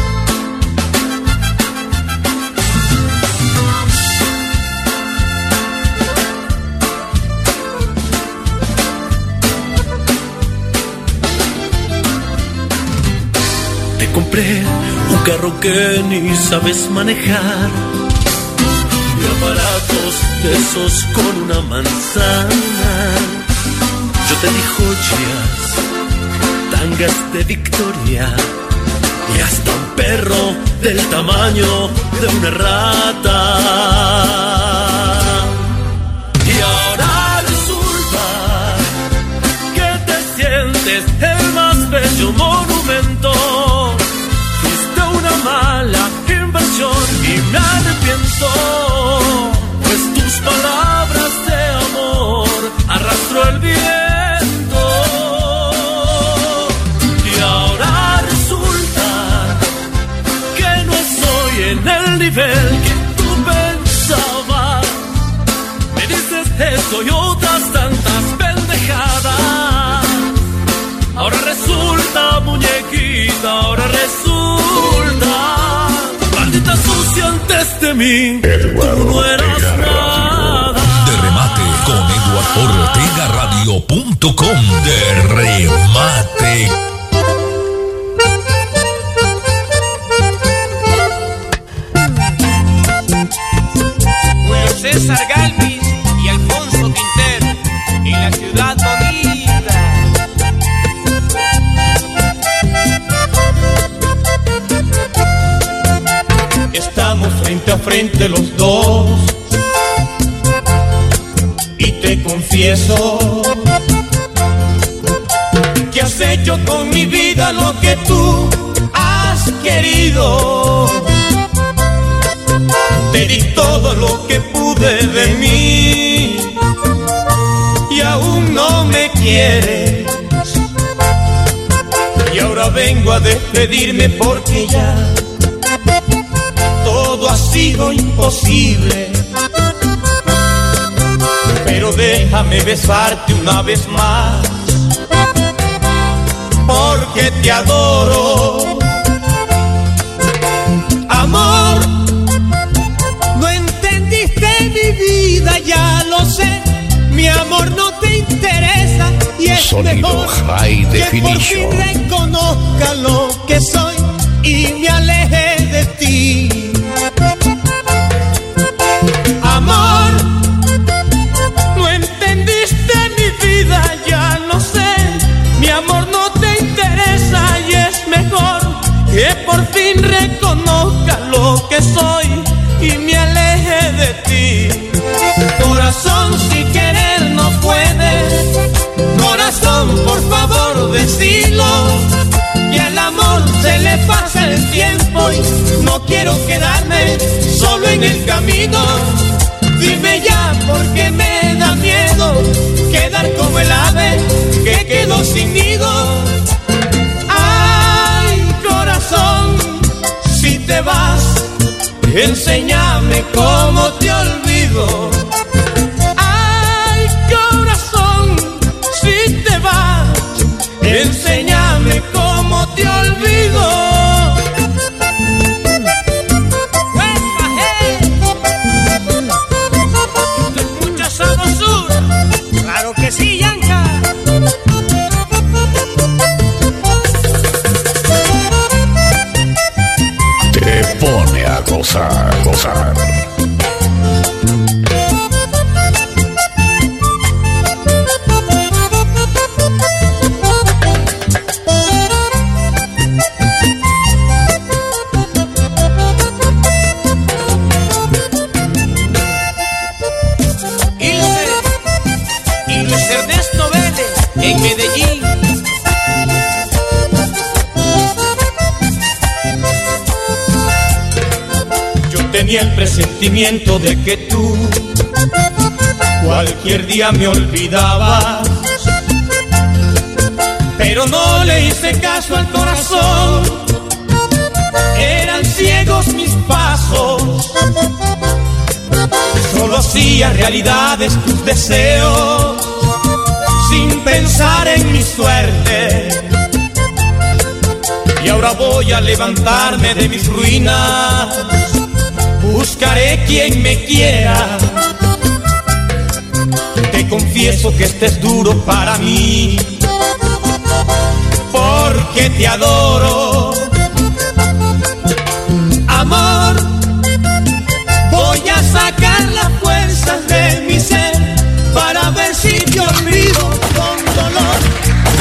Compré 14.11 14.63
un 15.09 15.17
carro 15.23 15.59
que 15.59 16.03
ni 16.09 16.35
sabes 16.35 16.89
manejar. 16.89 17.69
Y 19.19 19.23
aparatos 19.35 20.13
de 20.43 20.51
esos 20.61 20.93
con 21.15 21.43
una 21.43 21.61
manzana. 21.61 22.91
Yo 24.27 24.35
te 24.41 24.47
di 24.47 24.63
joyas, 24.75 25.59
tangas 26.71 27.33
de 27.33 27.43
victoria. 27.43 28.27
Y 29.35 29.41
hasta 29.41 29.71
un 29.71 29.85
perro 29.95 30.55
del 30.81 30.99
tamaño 31.09 31.89
de 32.21 32.27
una 32.37 32.49
rata. 32.49 33.37
Y 36.45 36.61
y 47.23 47.41
me 47.51 47.57
arrepiento. 47.57 48.49
Pues 49.83 50.13
tus 50.13 50.33
palabras 50.49 51.33
de 51.47 51.59
amor 51.85 52.71
arrastró 52.87 53.49
el 53.49 53.59
viento. 53.59 54.83
Y 57.25 57.41
ahora 57.41 58.21
resulta 58.29 59.09
que 60.57 60.83
no 60.85 60.93
estoy 60.93 61.53
en 61.71 61.87
el 61.87 62.19
nivel 62.19 62.69
que 62.85 62.95
tú 63.17 63.29
pensabas. 63.51 64.87
Me 65.95 66.07
dices 66.07 66.47
esto 66.59 67.03
y 67.03 67.09
otras 67.09 67.61
tantas 67.73 68.23
pendejadas. 68.37 70.05
Ahora 71.15 71.37
resulta, 71.45 72.39
muñequita, 72.39 73.51
ahora 73.51 73.85
resulta 73.87 75.70
mí 78.01 78.41
Eduardo 78.41 79.05
no 79.05 79.23
eras 79.23 79.61
nada. 79.77 80.73
De 81.05 81.17
remate 81.21 81.61
con 81.85 82.01
Eduardo 82.17 82.81
Ortega 82.81 83.27
Radio.com. 83.27 84.83
De 84.83 84.99
remate. 85.35 86.69
Julio 94.47 94.67
César 94.81 95.19
Galvis 95.29 95.50
frente 107.83 108.29
los 108.29 108.55
dos 108.57 109.09
y 111.77 111.91
te 111.93 112.21
confieso 112.21 113.41
que 115.91 116.01
has 116.01 116.21
hecho 116.21 116.59
con 116.65 116.89
mi 116.89 117.05
vida 117.05 117.51
lo 117.53 117.79
que 117.79 117.95
tú 118.07 118.49
has 118.93 119.51
querido. 119.63 120.87
Te 123.11 123.27
di 123.27 123.41
todo 123.55 123.95
lo 123.95 124.27
que 124.27 124.39
pude 124.39 125.07
de 125.07 125.27
mí 125.35 126.35
y 127.89 128.01
aún 128.01 128.53
no 128.53 128.85
me 128.85 129.09
quieres. 129.11 130.05
Y 132.33 132.39
ahora 132.39 132.69
vengo 132.69 133.11
a 133.11 133.19
despedirme 133.19 134.09
porque 134.09 134.67
ya 134.67 135.13
ha 137.31 137.37
sido 137.37 137.93
imposible. 137.93 139.09
Pero 141.65 141.93
déjame 141.93 142.61
besarte 142.61 143.33
una 143.33 143.61
vez 143.61 143.87
más, 143.87 144.45
porque 146.67 147.31
te 147.41 147.51
adoro. 147.51 148.79
Amor, 151.07 151.77
no 153.39 153.47
entendiste 153.47 154.49
mi 154.75 154.87
vida, 155.05 155.57
ya 155.59 156.03
lo 156.09 156.25
sé. 156.25 156.61
Mi 157.11 157.27
amor 157.27 157.71
no 157.71 157.91
te 157.99 158.17
interesa 158.17 159.07
y 159.39 159.47
es 159.47 159.61
Sonido 159.61 159.93
mejor 159.93 160.27
High 160.47 160.89
que 160.91 161.21
por 161.21 161.39
fin 161.39 161.69
reconozca 161.71 162.93
lo 162.95 163.29
que 163.47 163.61
soy 163.61 163.90
reconozca 179.93 181.19
lo 181.31 181.67
que 181.69 181.81
soy 181.81 182.25
y 182.81 182.97
me 182.97 183.15
aleje 183.15 183.91
de 183.93 184.13
ti. 184.27 184.91
Corazón, 185.63 186.39
si 186.39 186.63
querer 186.65 187.21
no 187.31 187.49
puedes. 187.61 188.33
Corazón, 189.21 189.89
por 190.05 190.19
favor, 190.29 190.91
decilo. 190.91 191.65
Y 192.71 192.77
al 192.77 192.97
amor 192.97 193.43
se 193.61 193.77
le 193.79 193.97
pasa 194.07 194.47
el 194.47 194.71
tiempo 194.71 195.31
y 195.31 195.83
no 195.83 196.03
quiero 196.05 196.33
quedarme 196.45 197.17
solo 197.57 197.87
en 197.87 198.03
el 198.03 198.25
camino. 198.25 198.79
Dime 199.79 200.21
ya 200.21 200.53
porque 200.67 201.09
me 201.11 201.55
da 201.55 201.75
miedo 201.75 202.33
quedar 202.91 203.31
como 203.35 203.59
el 203.59 203.71
ave 203.71 204.19
que 204.63 204.85
quedó 204.85 205.23
sin 205.23 205.53
nido. 205.53 205.89
Enséñame 212.15 213.23
cómo 213.33 213.93
te 213.99 214.11
olvido. 214.11 215.10
Gozar, 241.81 242.33
gozar. 242.45 243.20
El 273.21 273.29
presentimiento 273.29 273.77
de 273.77 274.03
que 274.03 274.17
tú 274.17 274.57
cualquier 276.25 276.87
día 276.87 277.11
me 277.11 277.27
olvidabas, 277.27 278.47
pero 280.77 281.05
no 281.05 281.43
le 281.43 281.67
hice 281.67 281.99
caso 281.99 282.35
al 282.35 282.49
corazón. 282.49 283.43
Eran 284.97 285.45
ciegos 285.45 286.07
mis 286.07 286.31
pasos, 286.47 287.51
solo 289.53 289.77
hacía 289.77 290.31
realidades 290.33 291.13
tus 291.23 291.45
deseos, 291.45 292.57
sin 293.69 293.99
pensar 294.01 294.67
en 294.67 294.91
mi 294.91 295.03
suerte. 295.03 296.09
Y 298.23 298.29
ahora 298.29 298.53
voy 298.53 298.91
a 298.91 299.01
levantarme 299.01 299.93
de 299.93 300.09
mis 300.09 300.25
ruinas 300.27 301.60
buscaré 302.41 303.23
quien 303.27 303.61
me 303.61 303.83
quiera. 303.85 304.57
Te 306.91 307.07
confieso 307.07 307.75
que 307.77 307.85
este 307.85 308.07
es 308.07 308.21
duro 308.21 308.53
para 308.65 308.97
mí, 308.97 309.57
porque 311.51 312.29
te 312.31 312.47
adoro. 312.47 313.53
Amor, 315.87 316.55
voy 318.11 318.49
a 318.49 318.63
sacar 318.63 319.21
las 319.33 319.51
fuerzas 319.61 320.27
de 320.27 320.65
mi 320.67 320.79
ser 320.79 321.13
para 321.73 322.09
ver 322.11 322.33
si 322.35 322.59
te 322.59 322.79
olvido 322.79 323.49
con 323.75 324.15
dolor. 324.15 324.59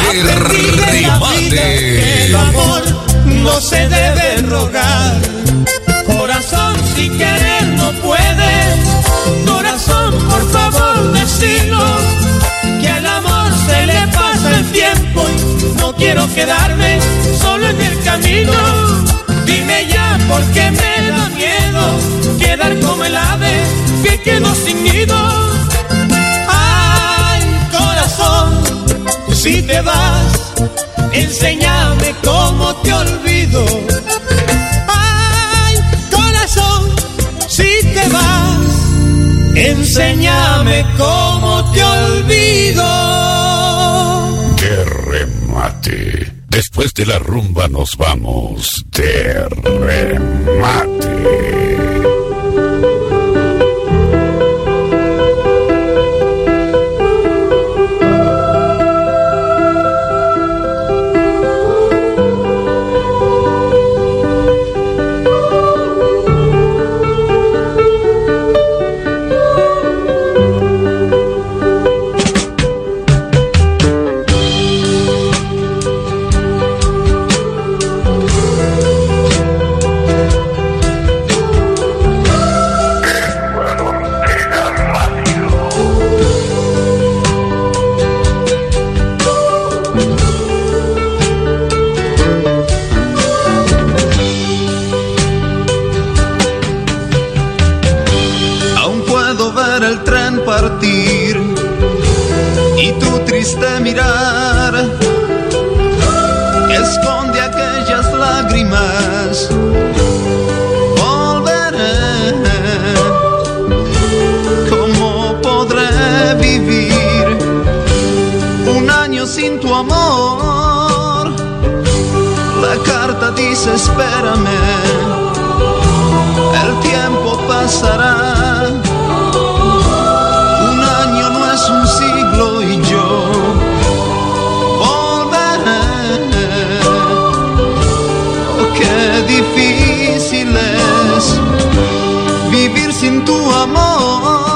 Aprendí 0.09 1.01
la 1.03 1.19
vida 1.19 1.63
que 1.63 2.25
el 2.27 2.37
amor 2.37 2.83
no 3.27 3.61
se 3.61 3.89
debe 3.89 4.37
rogar. 4.49 5.21
Si 7.11 7.19
querer 7.19 7.67
no 7.77 7.93
puedes. 8.03 8.79
Corazón, 9.47 10.15
por 10.29 10.51
favor, 10.51 11.13
decilo. 11.13 11.79
Que 12.81 12.89
al 12.89 13.07
amor 13.07 13.53
se 13.67 13.87
le 13.87 14.07
pasa 14.09 14.59
el 14.59 14.65
tiempo 14.71 15.25
y 15.29 15.81
no 15.81 15.95
quiero 15.95 16.33
quedarme 16.35 16.99
solo 17.41 17.69
en 17.69 17.81
el 17.81 18.03
camino. 18.03 18.53
Dime 19.45 19.87
ya 19.89 20.19
por 20.29 20.43
qué 20.53 20.71
me 20.71 21.11
da 21.11 21.29
miedo 21.31 22.39
quedar 22.39 22.79
como 22.81 23.05
el 23.05 23.17
ave 23.17 23.63
que 24.03 24.21
quedó 24.23 24.55
sin 24.55 24.83
nido. 24.85 25.17
Ay, 26.49 27.41
corazón, 27.71 28.63
si 29.33 29.63
te 29.63 29.81
vas, 29.81 30.53
enséñame 31.13 32.15
cómo 32.23 32.75
te 32.77 32.93
olvido. 32.93 33.65
Enséñame 39.91 40.87
cómo 40.97 41.73
te 41.73 41.83
olvido. 41.83 42.85
¡Qué 44.57 44.85
remate! 44.85 46.33
Después 46.49 46.95
de 46.95 47.07
la 47.07 47.19
rumba 47.19 47.67
nos 47.67 47.97
vamos 47.97 48.69
de 48.93 49.49
remate. 49.49 51.11
Dice 123.51 123.75
espérame, 123.75 124.61
el 126.63 126.71
tiempo 126.89 127.31
pasará. 127.49 128.69
Un 130.71 130.79
año 131.03 131.31
no 131.31 131.53
es 131.53 131.63
un 131.77 131.85
siglo 131.99 132.63
y 132.63 132.81
yo 132.91 133.07
volveré. 134.85 135.87
Oh, 138.61 138.67
qué 138.79 138.97
difícil 139.35 140.57
es 140.57 141.25
vivir 142.53 142.93
sin 142.93 143.25
tu 143.25 143.37
amor. 143.53 144.50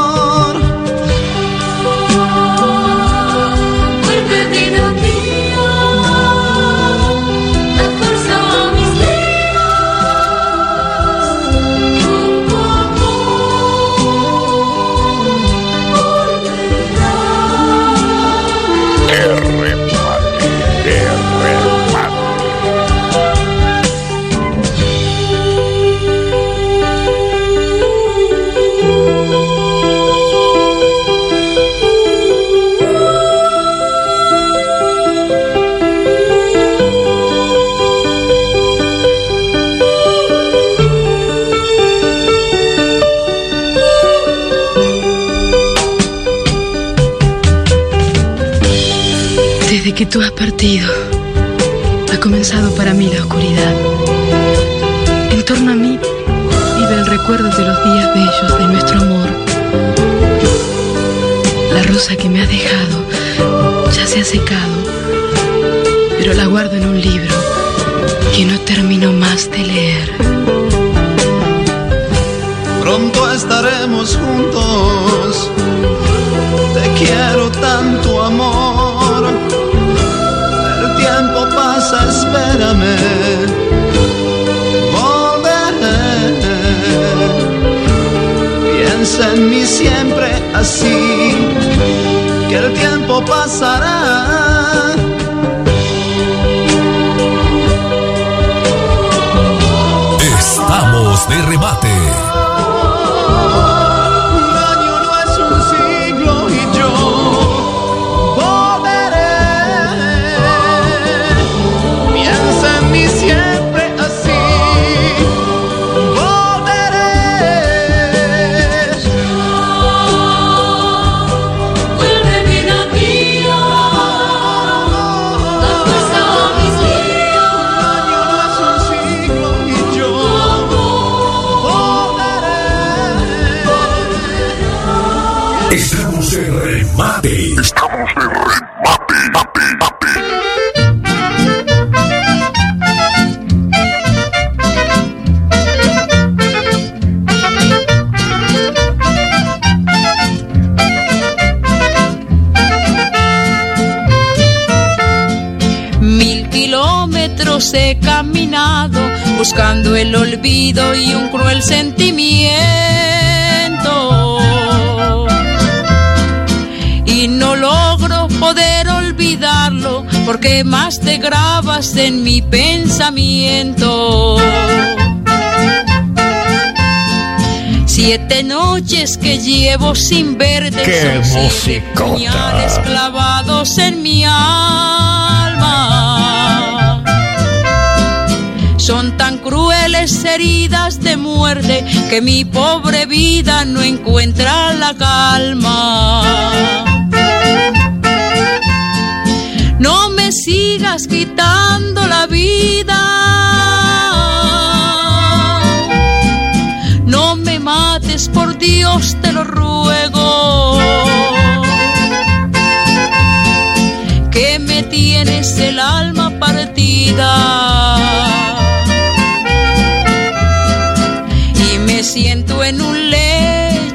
Que 49.96 50.06
tú 50.06 50.20
has 50.20 50.32
partido, 50.32 50.90
ha 52.12 52.18
comenzado 52.18 52.74
para 52.74 52.92
mí 52.92 53.08
la 53.14 53.20
oscuridad. 53.20 53.74
En 55.30 55.44
torno 55.44 55.70
a 55.70 55.76
mí 55.76 56.00
vive 56.78 56.94
el 56.94 57.06
recuerdo 57.06 57.48
de 57.48 57.64
los 57.64 57.84
días 57.84 58.12
bellos 58.12 58.58
de 58.58 58.66
nuestro 58.66 59.00
amor. 59.00 59.28
La 61.72 61.82
rosa 61.84 62.16
que 62.16 62.28
me 62.28 62.42
has 62.42 62.48
dejado 62.48 63.06
ya 63.92 64.04
se 64.04 64.20
ha 64.20 64.24
secado, 64.24 64.74
pero 66.18 66.34
la 66.34 66.46
guardo 66.46 66.74
en 66.74 66.86
un 66.86 67.00
libro 67.00 67.34
que 68.34 68.44
no 68.46 68.58
termino 68.62 69.12
más 69.12 69.48
de 69.48 69.58
leer. 69.58 70.12
Pronto 72.80 73.32
estaremos 73.32 74.16
juntos. 74.16 75.50
Te 76.74 77.04
quiero 77.04 77.48
tanto 77.52 78.24
amor. 78.24 79.63
Espérame. 82.54 82.96
Volveré. 84.92 85.98
Piensa 88.72 89.32
en 89.32 89.50
mí 89.50 89.66
siempre 89.66 90.28
así. 90.54 91.48
Que 92.48 92.56
el 92.56 92.72
tiempo 92.74 93.24
pasará. 93.24 94.94
Estamos 100.38 101.28
de 101.28 101.42
remate. 101.42 102.33
He 157.54 157.96
caminado 158.00 158.98
buscando 159.38 159.94
el 159.94 160.12
olvido 160.16 160.92
y 160.96 161.14
un 161.14 161.28
cruel 161.28 161.62
sentimiento. 161.62 162.48
Y 167.06 167.28
no 167.28 167.54
logro 167.54 168.26
poder 168.40 168.88
olvidarlo 168.88 170.04
porque 170.26 170.64
más 170.64 170.98
te 170.98 171.18
grabas 171.18 171.94
en 171.94 172.24
mi 172.24 172.42
pensamiento. 172.42 174.36
Siete 177.86 178.42
noches 178.42 179.16
que 179.16 179.38
llevo 179.38 179.94
sin 179.94 180.36
verte 180.36 180.82
¡Qué 180.82 181.22
musicota! 181.38 182.04
puñales 182.04 182.80
clavados 182.80 183.78
en 183.78 184.02
mi 184.02 184.24
alma. 184.24 184.73
Crueles 189.44 190.24
heridas 190.24 191.00
de 191.00 191.16
muerte 191.18 191.84
que 192.08 192.22
mi 192.22 192.46
pobre 192.46 193.04
vida 193.04 193.64
no 193.66 193.82
encuentra 193.82 194.72
la 194.72 194.94
calma. 194.94 196.22
No 199.78 200.08
me 200.10 200.32
sigas 200.32 201.06
quitando 201.06 202.06
la 202.06 202.26
vida. 202.26 203.00
No 207.04 207.36
me 207.36 207.60
mates, 207.60 208.28
por 208.30 208.56
Dios 208.56 209.14
te 209.20 209.30
lo 209.30 209.44
ruego. 209.44 210.78
Que 214.30 214.58
me 214.58 214.82
tienes 214.84 215.58
el 215.58 215.78
alma 215.78 216.30
partida. 216.40 217.73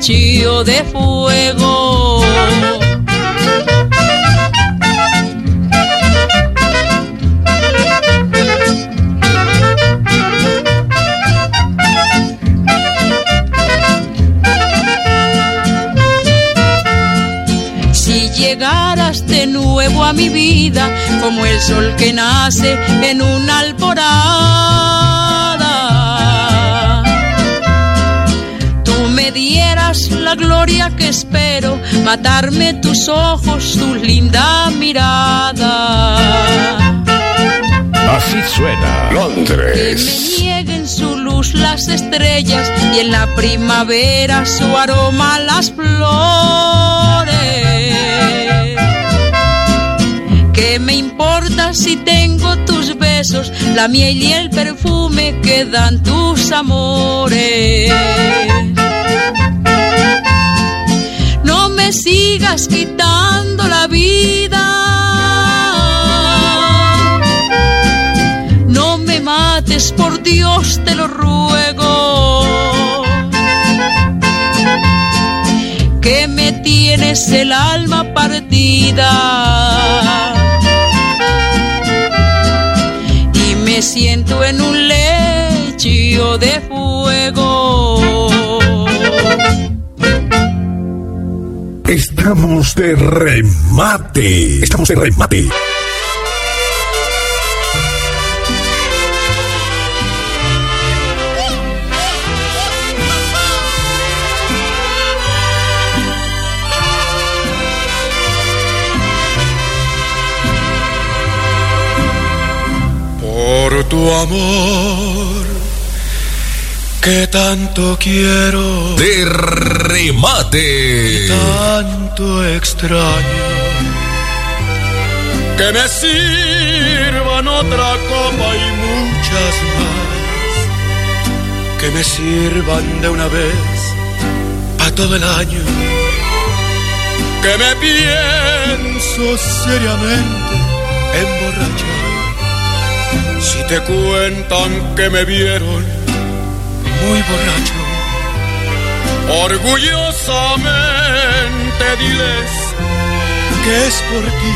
De 0.09 0.83
fuego. 0.91 2.23
Si 17.91 18.29
llegaras 18.31 19.27
de 19.27 19.45
nuevo 19.45 20.03
a 20.03 20.13
mi 20.13 20.29
vida 20.29 20.89
como 21.21 21.45
el 21.45 21.59
sol 21.61 21.93
que 21.97 22.13
nace 22.13 22.79
en 23.03 23.21
una 23.21 23.59
alborada, 23.59 24.48
que 30.99 31.07
espero, 31.07 31.79
matarme 32.03 32.75
tus 32.75 33.07
ojos, 33.07 33.75
tu 33.79 33.95
linda 33.95 34.69
mirada. 34.69 36.17
Así 38.15 38.37
suena 38.53 39.11
Londres. 39.11 40.35
Que 40.37 40.43
me 40.43 40.43
nieguen 40.43 40.87
su 40.87 41.17
luz 41.17 41.53
las 41.53 41.87
estrellas 41.87 42.71
y 42.93 42.99
en 42.99 43.11
la 43.11 43.33
primavera 43.35 44.45
su 44.45 44.77
aroma 44.77 45.39
las 45.39 45.71
flores. 45.71 47.39
¿Qué 50.53 50.79
me 50.79 50.95
importa 50.95 51.73
si 51.73 51.95
tengo 51.95 52.57
tus 52.65 52.97
besos, 52.97 53.51
la 53.75 53.87
miel 53.87 54.21
y 54.21 54.33
el 54.33 54.49
perfume 54.49 55.39
que 55.41 55.65
dan 55.65 56.03
tus 56.03 56.51
amores? 56.51 57.93
Sigas 61.91 62.67
quitando 62.67 63.67
la 63.67 63.87
vida. 63.87 64.65
No 68.67 68.97
me 68.97 69.19
mates, 69.19 69.91
por 69.93 70.21
Dios 70.21 70.79
te 70.85 70.95
lo 70.95 71.07
ruego. 71.07 72.43
Que 76.01 76.27
me 76.27 76.51
tienes 76.51 77.29
el 77.29 77.51
alma 77.51 78.13
partida. 78.13 79.11
Y 83.33 83.55
me 83.55 83.81
siento 83.81 84.43
en 84.43 84.61
un 84.61 84.87
lecho 84.87 86.37
de 86.37 86.61
fuego. 86.67 87.68
Estamos 92.29 92.75
de 92.75 92.95
remate. 92.95 94.63
Estamos 94.63 94.87
de 94.87 94.93
remate. 94.93 95.49
Por 113.19 113.83
tu 113.85 114.13
amor 114.13 115.08
que 117.01 117.27
tanto 117.27 117.97
quiero. 117.99 118.95
De 118.95 119.25
remate. 119.25 121.27
tanto 121.27 122.45
extraño 122.45 123.49
que 125.57 125.71
me 125.73 125.87
sirvan 125.89 127.47
otra 127.47 127.97
copa 128.11 128.55
y 128.55 128.71
muchas 128.85 129.55
más 129.75 130.09
que 131.79 131.87
me 131.91 132.03
sirvan 132.03 133.01
de 133.01 133.09
una 133.09 133.27
vez 133.27 133.93
a 134.85 134.91
todo 134.91 135.15
el 135.17 135.23
año 135.23 135.63
que 137.43 137.53
me 137.63 137.71
pienso 137.87 139.25
seriamente 139.65 140.55
emborrachar 141.21 142.09
si 143.41 143.59
te 143.67 143.77
cuentan 143.81 144.95
que 144.95 145.09
me 145.09 145.25
vieron 145.25 145.68
muy 147.01 147.21
borracho 147.21 147.73
Orgullosamente 149.29 151.97
diles 151.99 152.51
que 153.63 153.87
es 153.87 153.95
por 154.11 154.23
ti, 154.23 154.55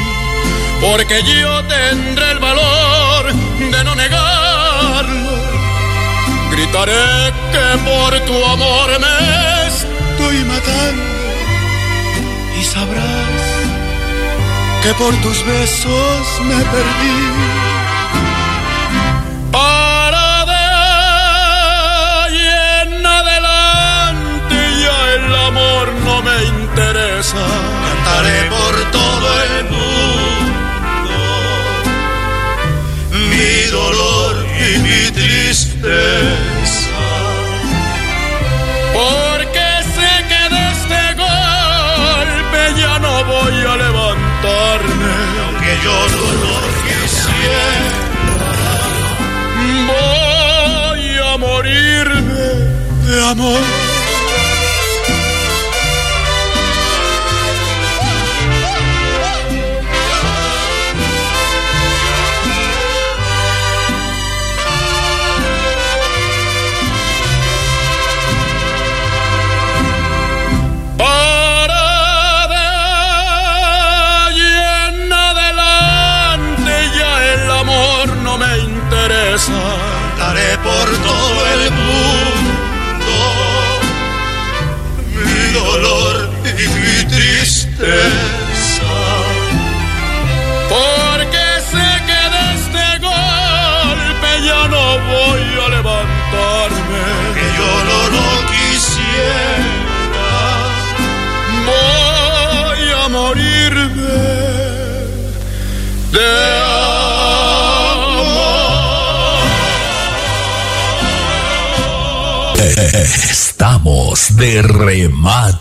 porque 0.82 1.22
yo 1.24 1.64
tendré 1.66 2.32
el 2.32 2.40
valor 2.40 3.32
de 3.34 3.84
no 3.84 3.94
negarlo. 3.94 5.30
Gritaré 6.52 7.32
que 7.52 7.78
por 7.86 8.20
tu 8.22 8.44
amor 8.46 9.00
me 9.00 9.68
estoy 9.68 10.44
matando 10.46 11.04
y 12.60 12.64
sabrás 12.64 13.44
que 14.82 14.92
por 14.96 15.16
tus 15.22 15.46
besos 15.46 16.42
me 16.46 16.56
perdí. 16.56 17.63
Cantaré 27.32 28.50
por 28.50 28.92
todo 28.92 29.28
el 29.44 29.64
mundo 29.66 29.84
mi 33.32 33.72
dolor 33.72 34.46
y 34.60 34.80
mi 34.80 35.12
tristeza. 35.12 36.90
Porque 38.94 39.68
sé 39.96 40.12
que 40.30 40.44
de 40.54 40.62
este 40.74 41.04
golpe 41.24 42.60
ya 42.78 43.00
no 43.00 43.14
voy 43.24 43.56
a 43.72 43.76
levantarme. 43.78 45.14
Aunque 45.46 45.74
yo 45.82 45.98
no 46.16 46.26
lo 46.44 46.56
quisiera. 46.84 47.94
Voy 49.88 51.04
a 51.20 51.38
morirme 51.38 52.46
de 53.08 53.16
amor. 53.32 53.93
De 114.44 114.62
remate. 114.62 115.53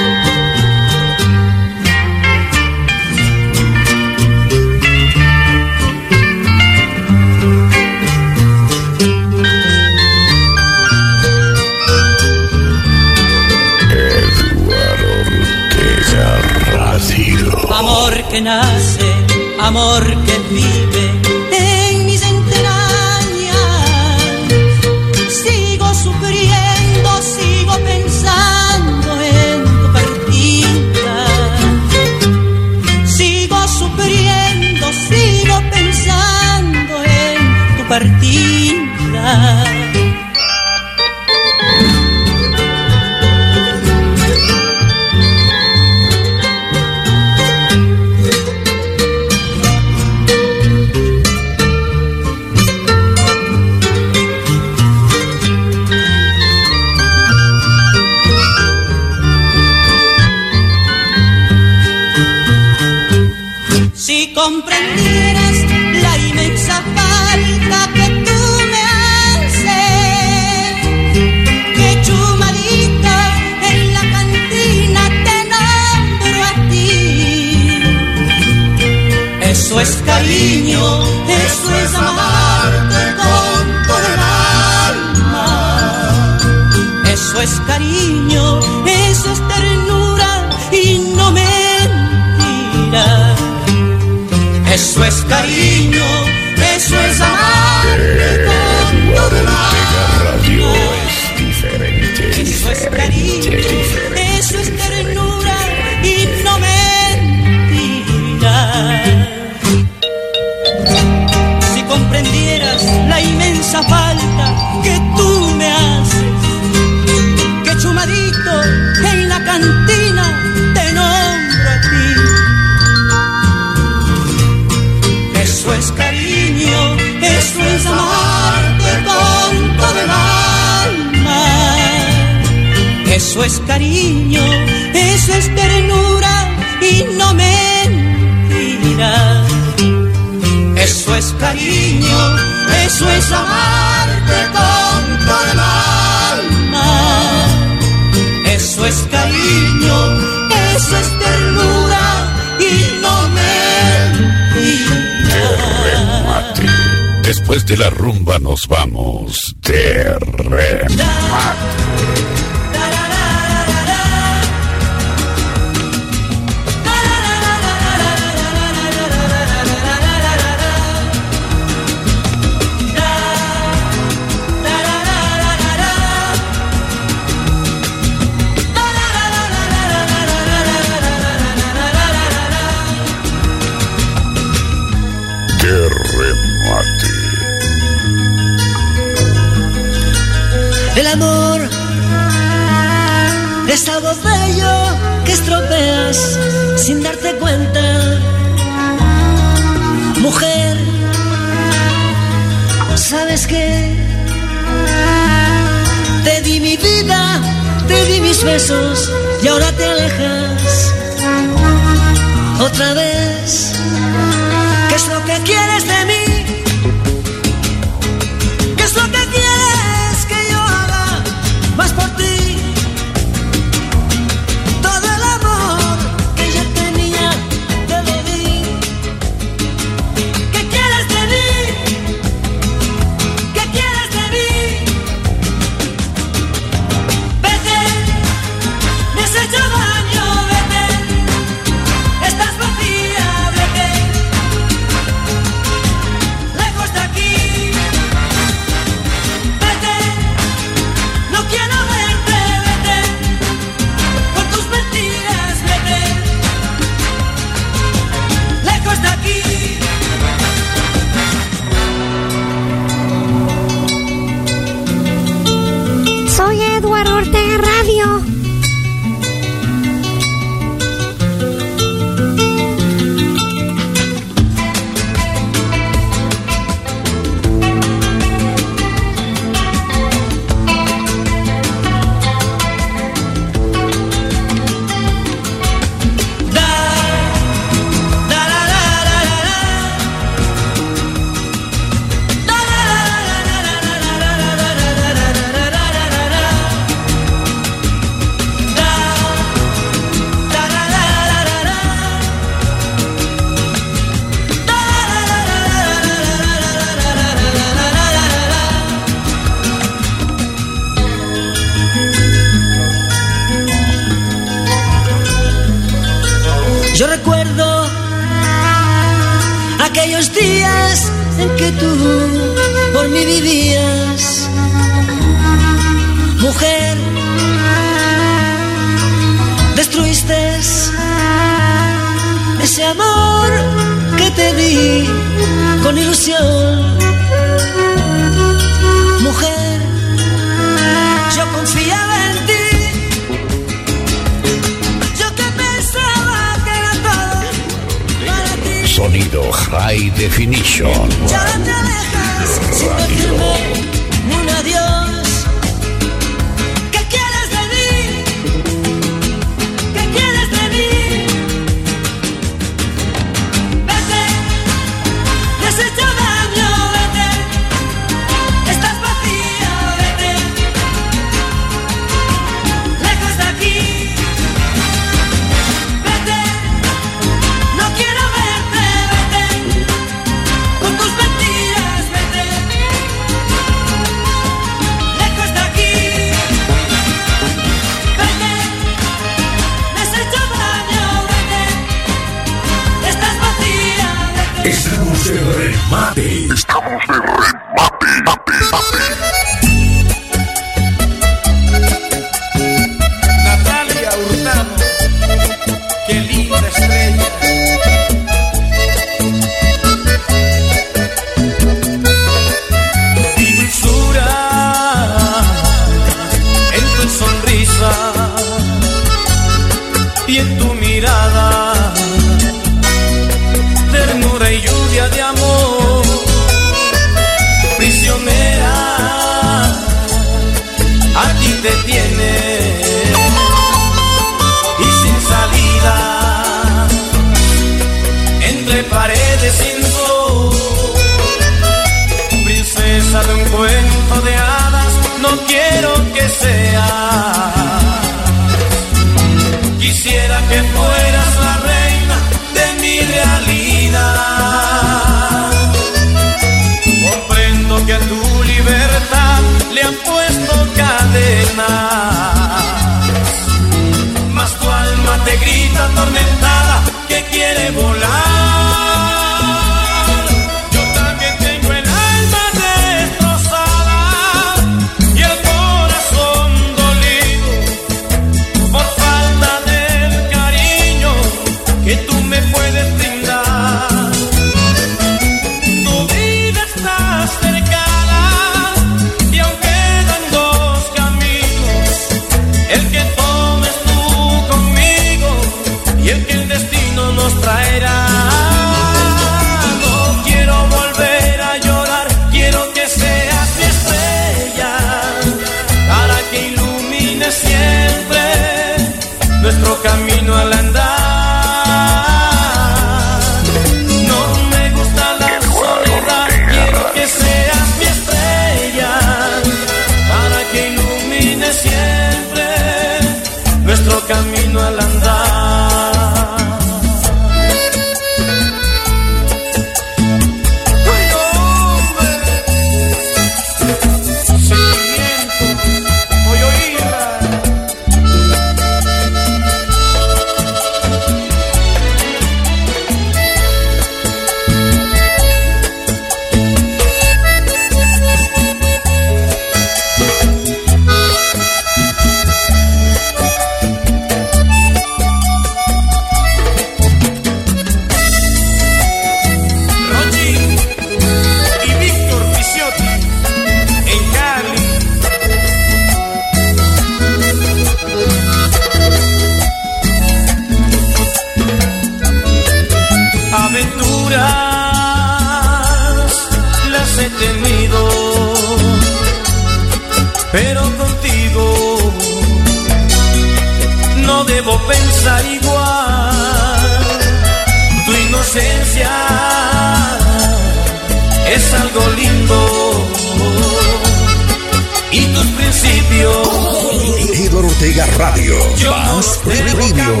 Ortega 597.62 597.86
Radio. 597.96 598.56
Yo 598.56 598.72
más 598.72 599.20
no. 599.22 600.00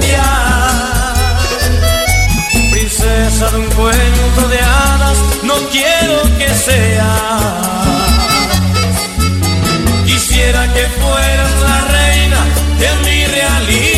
Princesa 2.72 3.50
de 3.52 3.56
un 3.56 3.66
cuento 3.66 4.48
de 4.48 4.58
hadas, 4.58 5.16
no 5.44 5.54
quiero 5.70 6.22
que 6.38 6.48
sea. 6.48 7.62
Quisiera 10.04 10.72
que 10.74 10.86
fueras 11.00 11.60
la 11.60 11.80
reina 11.84 12.44
de 12.80 12.96
mi 13.04 13.26
realidad. 13.26 13.91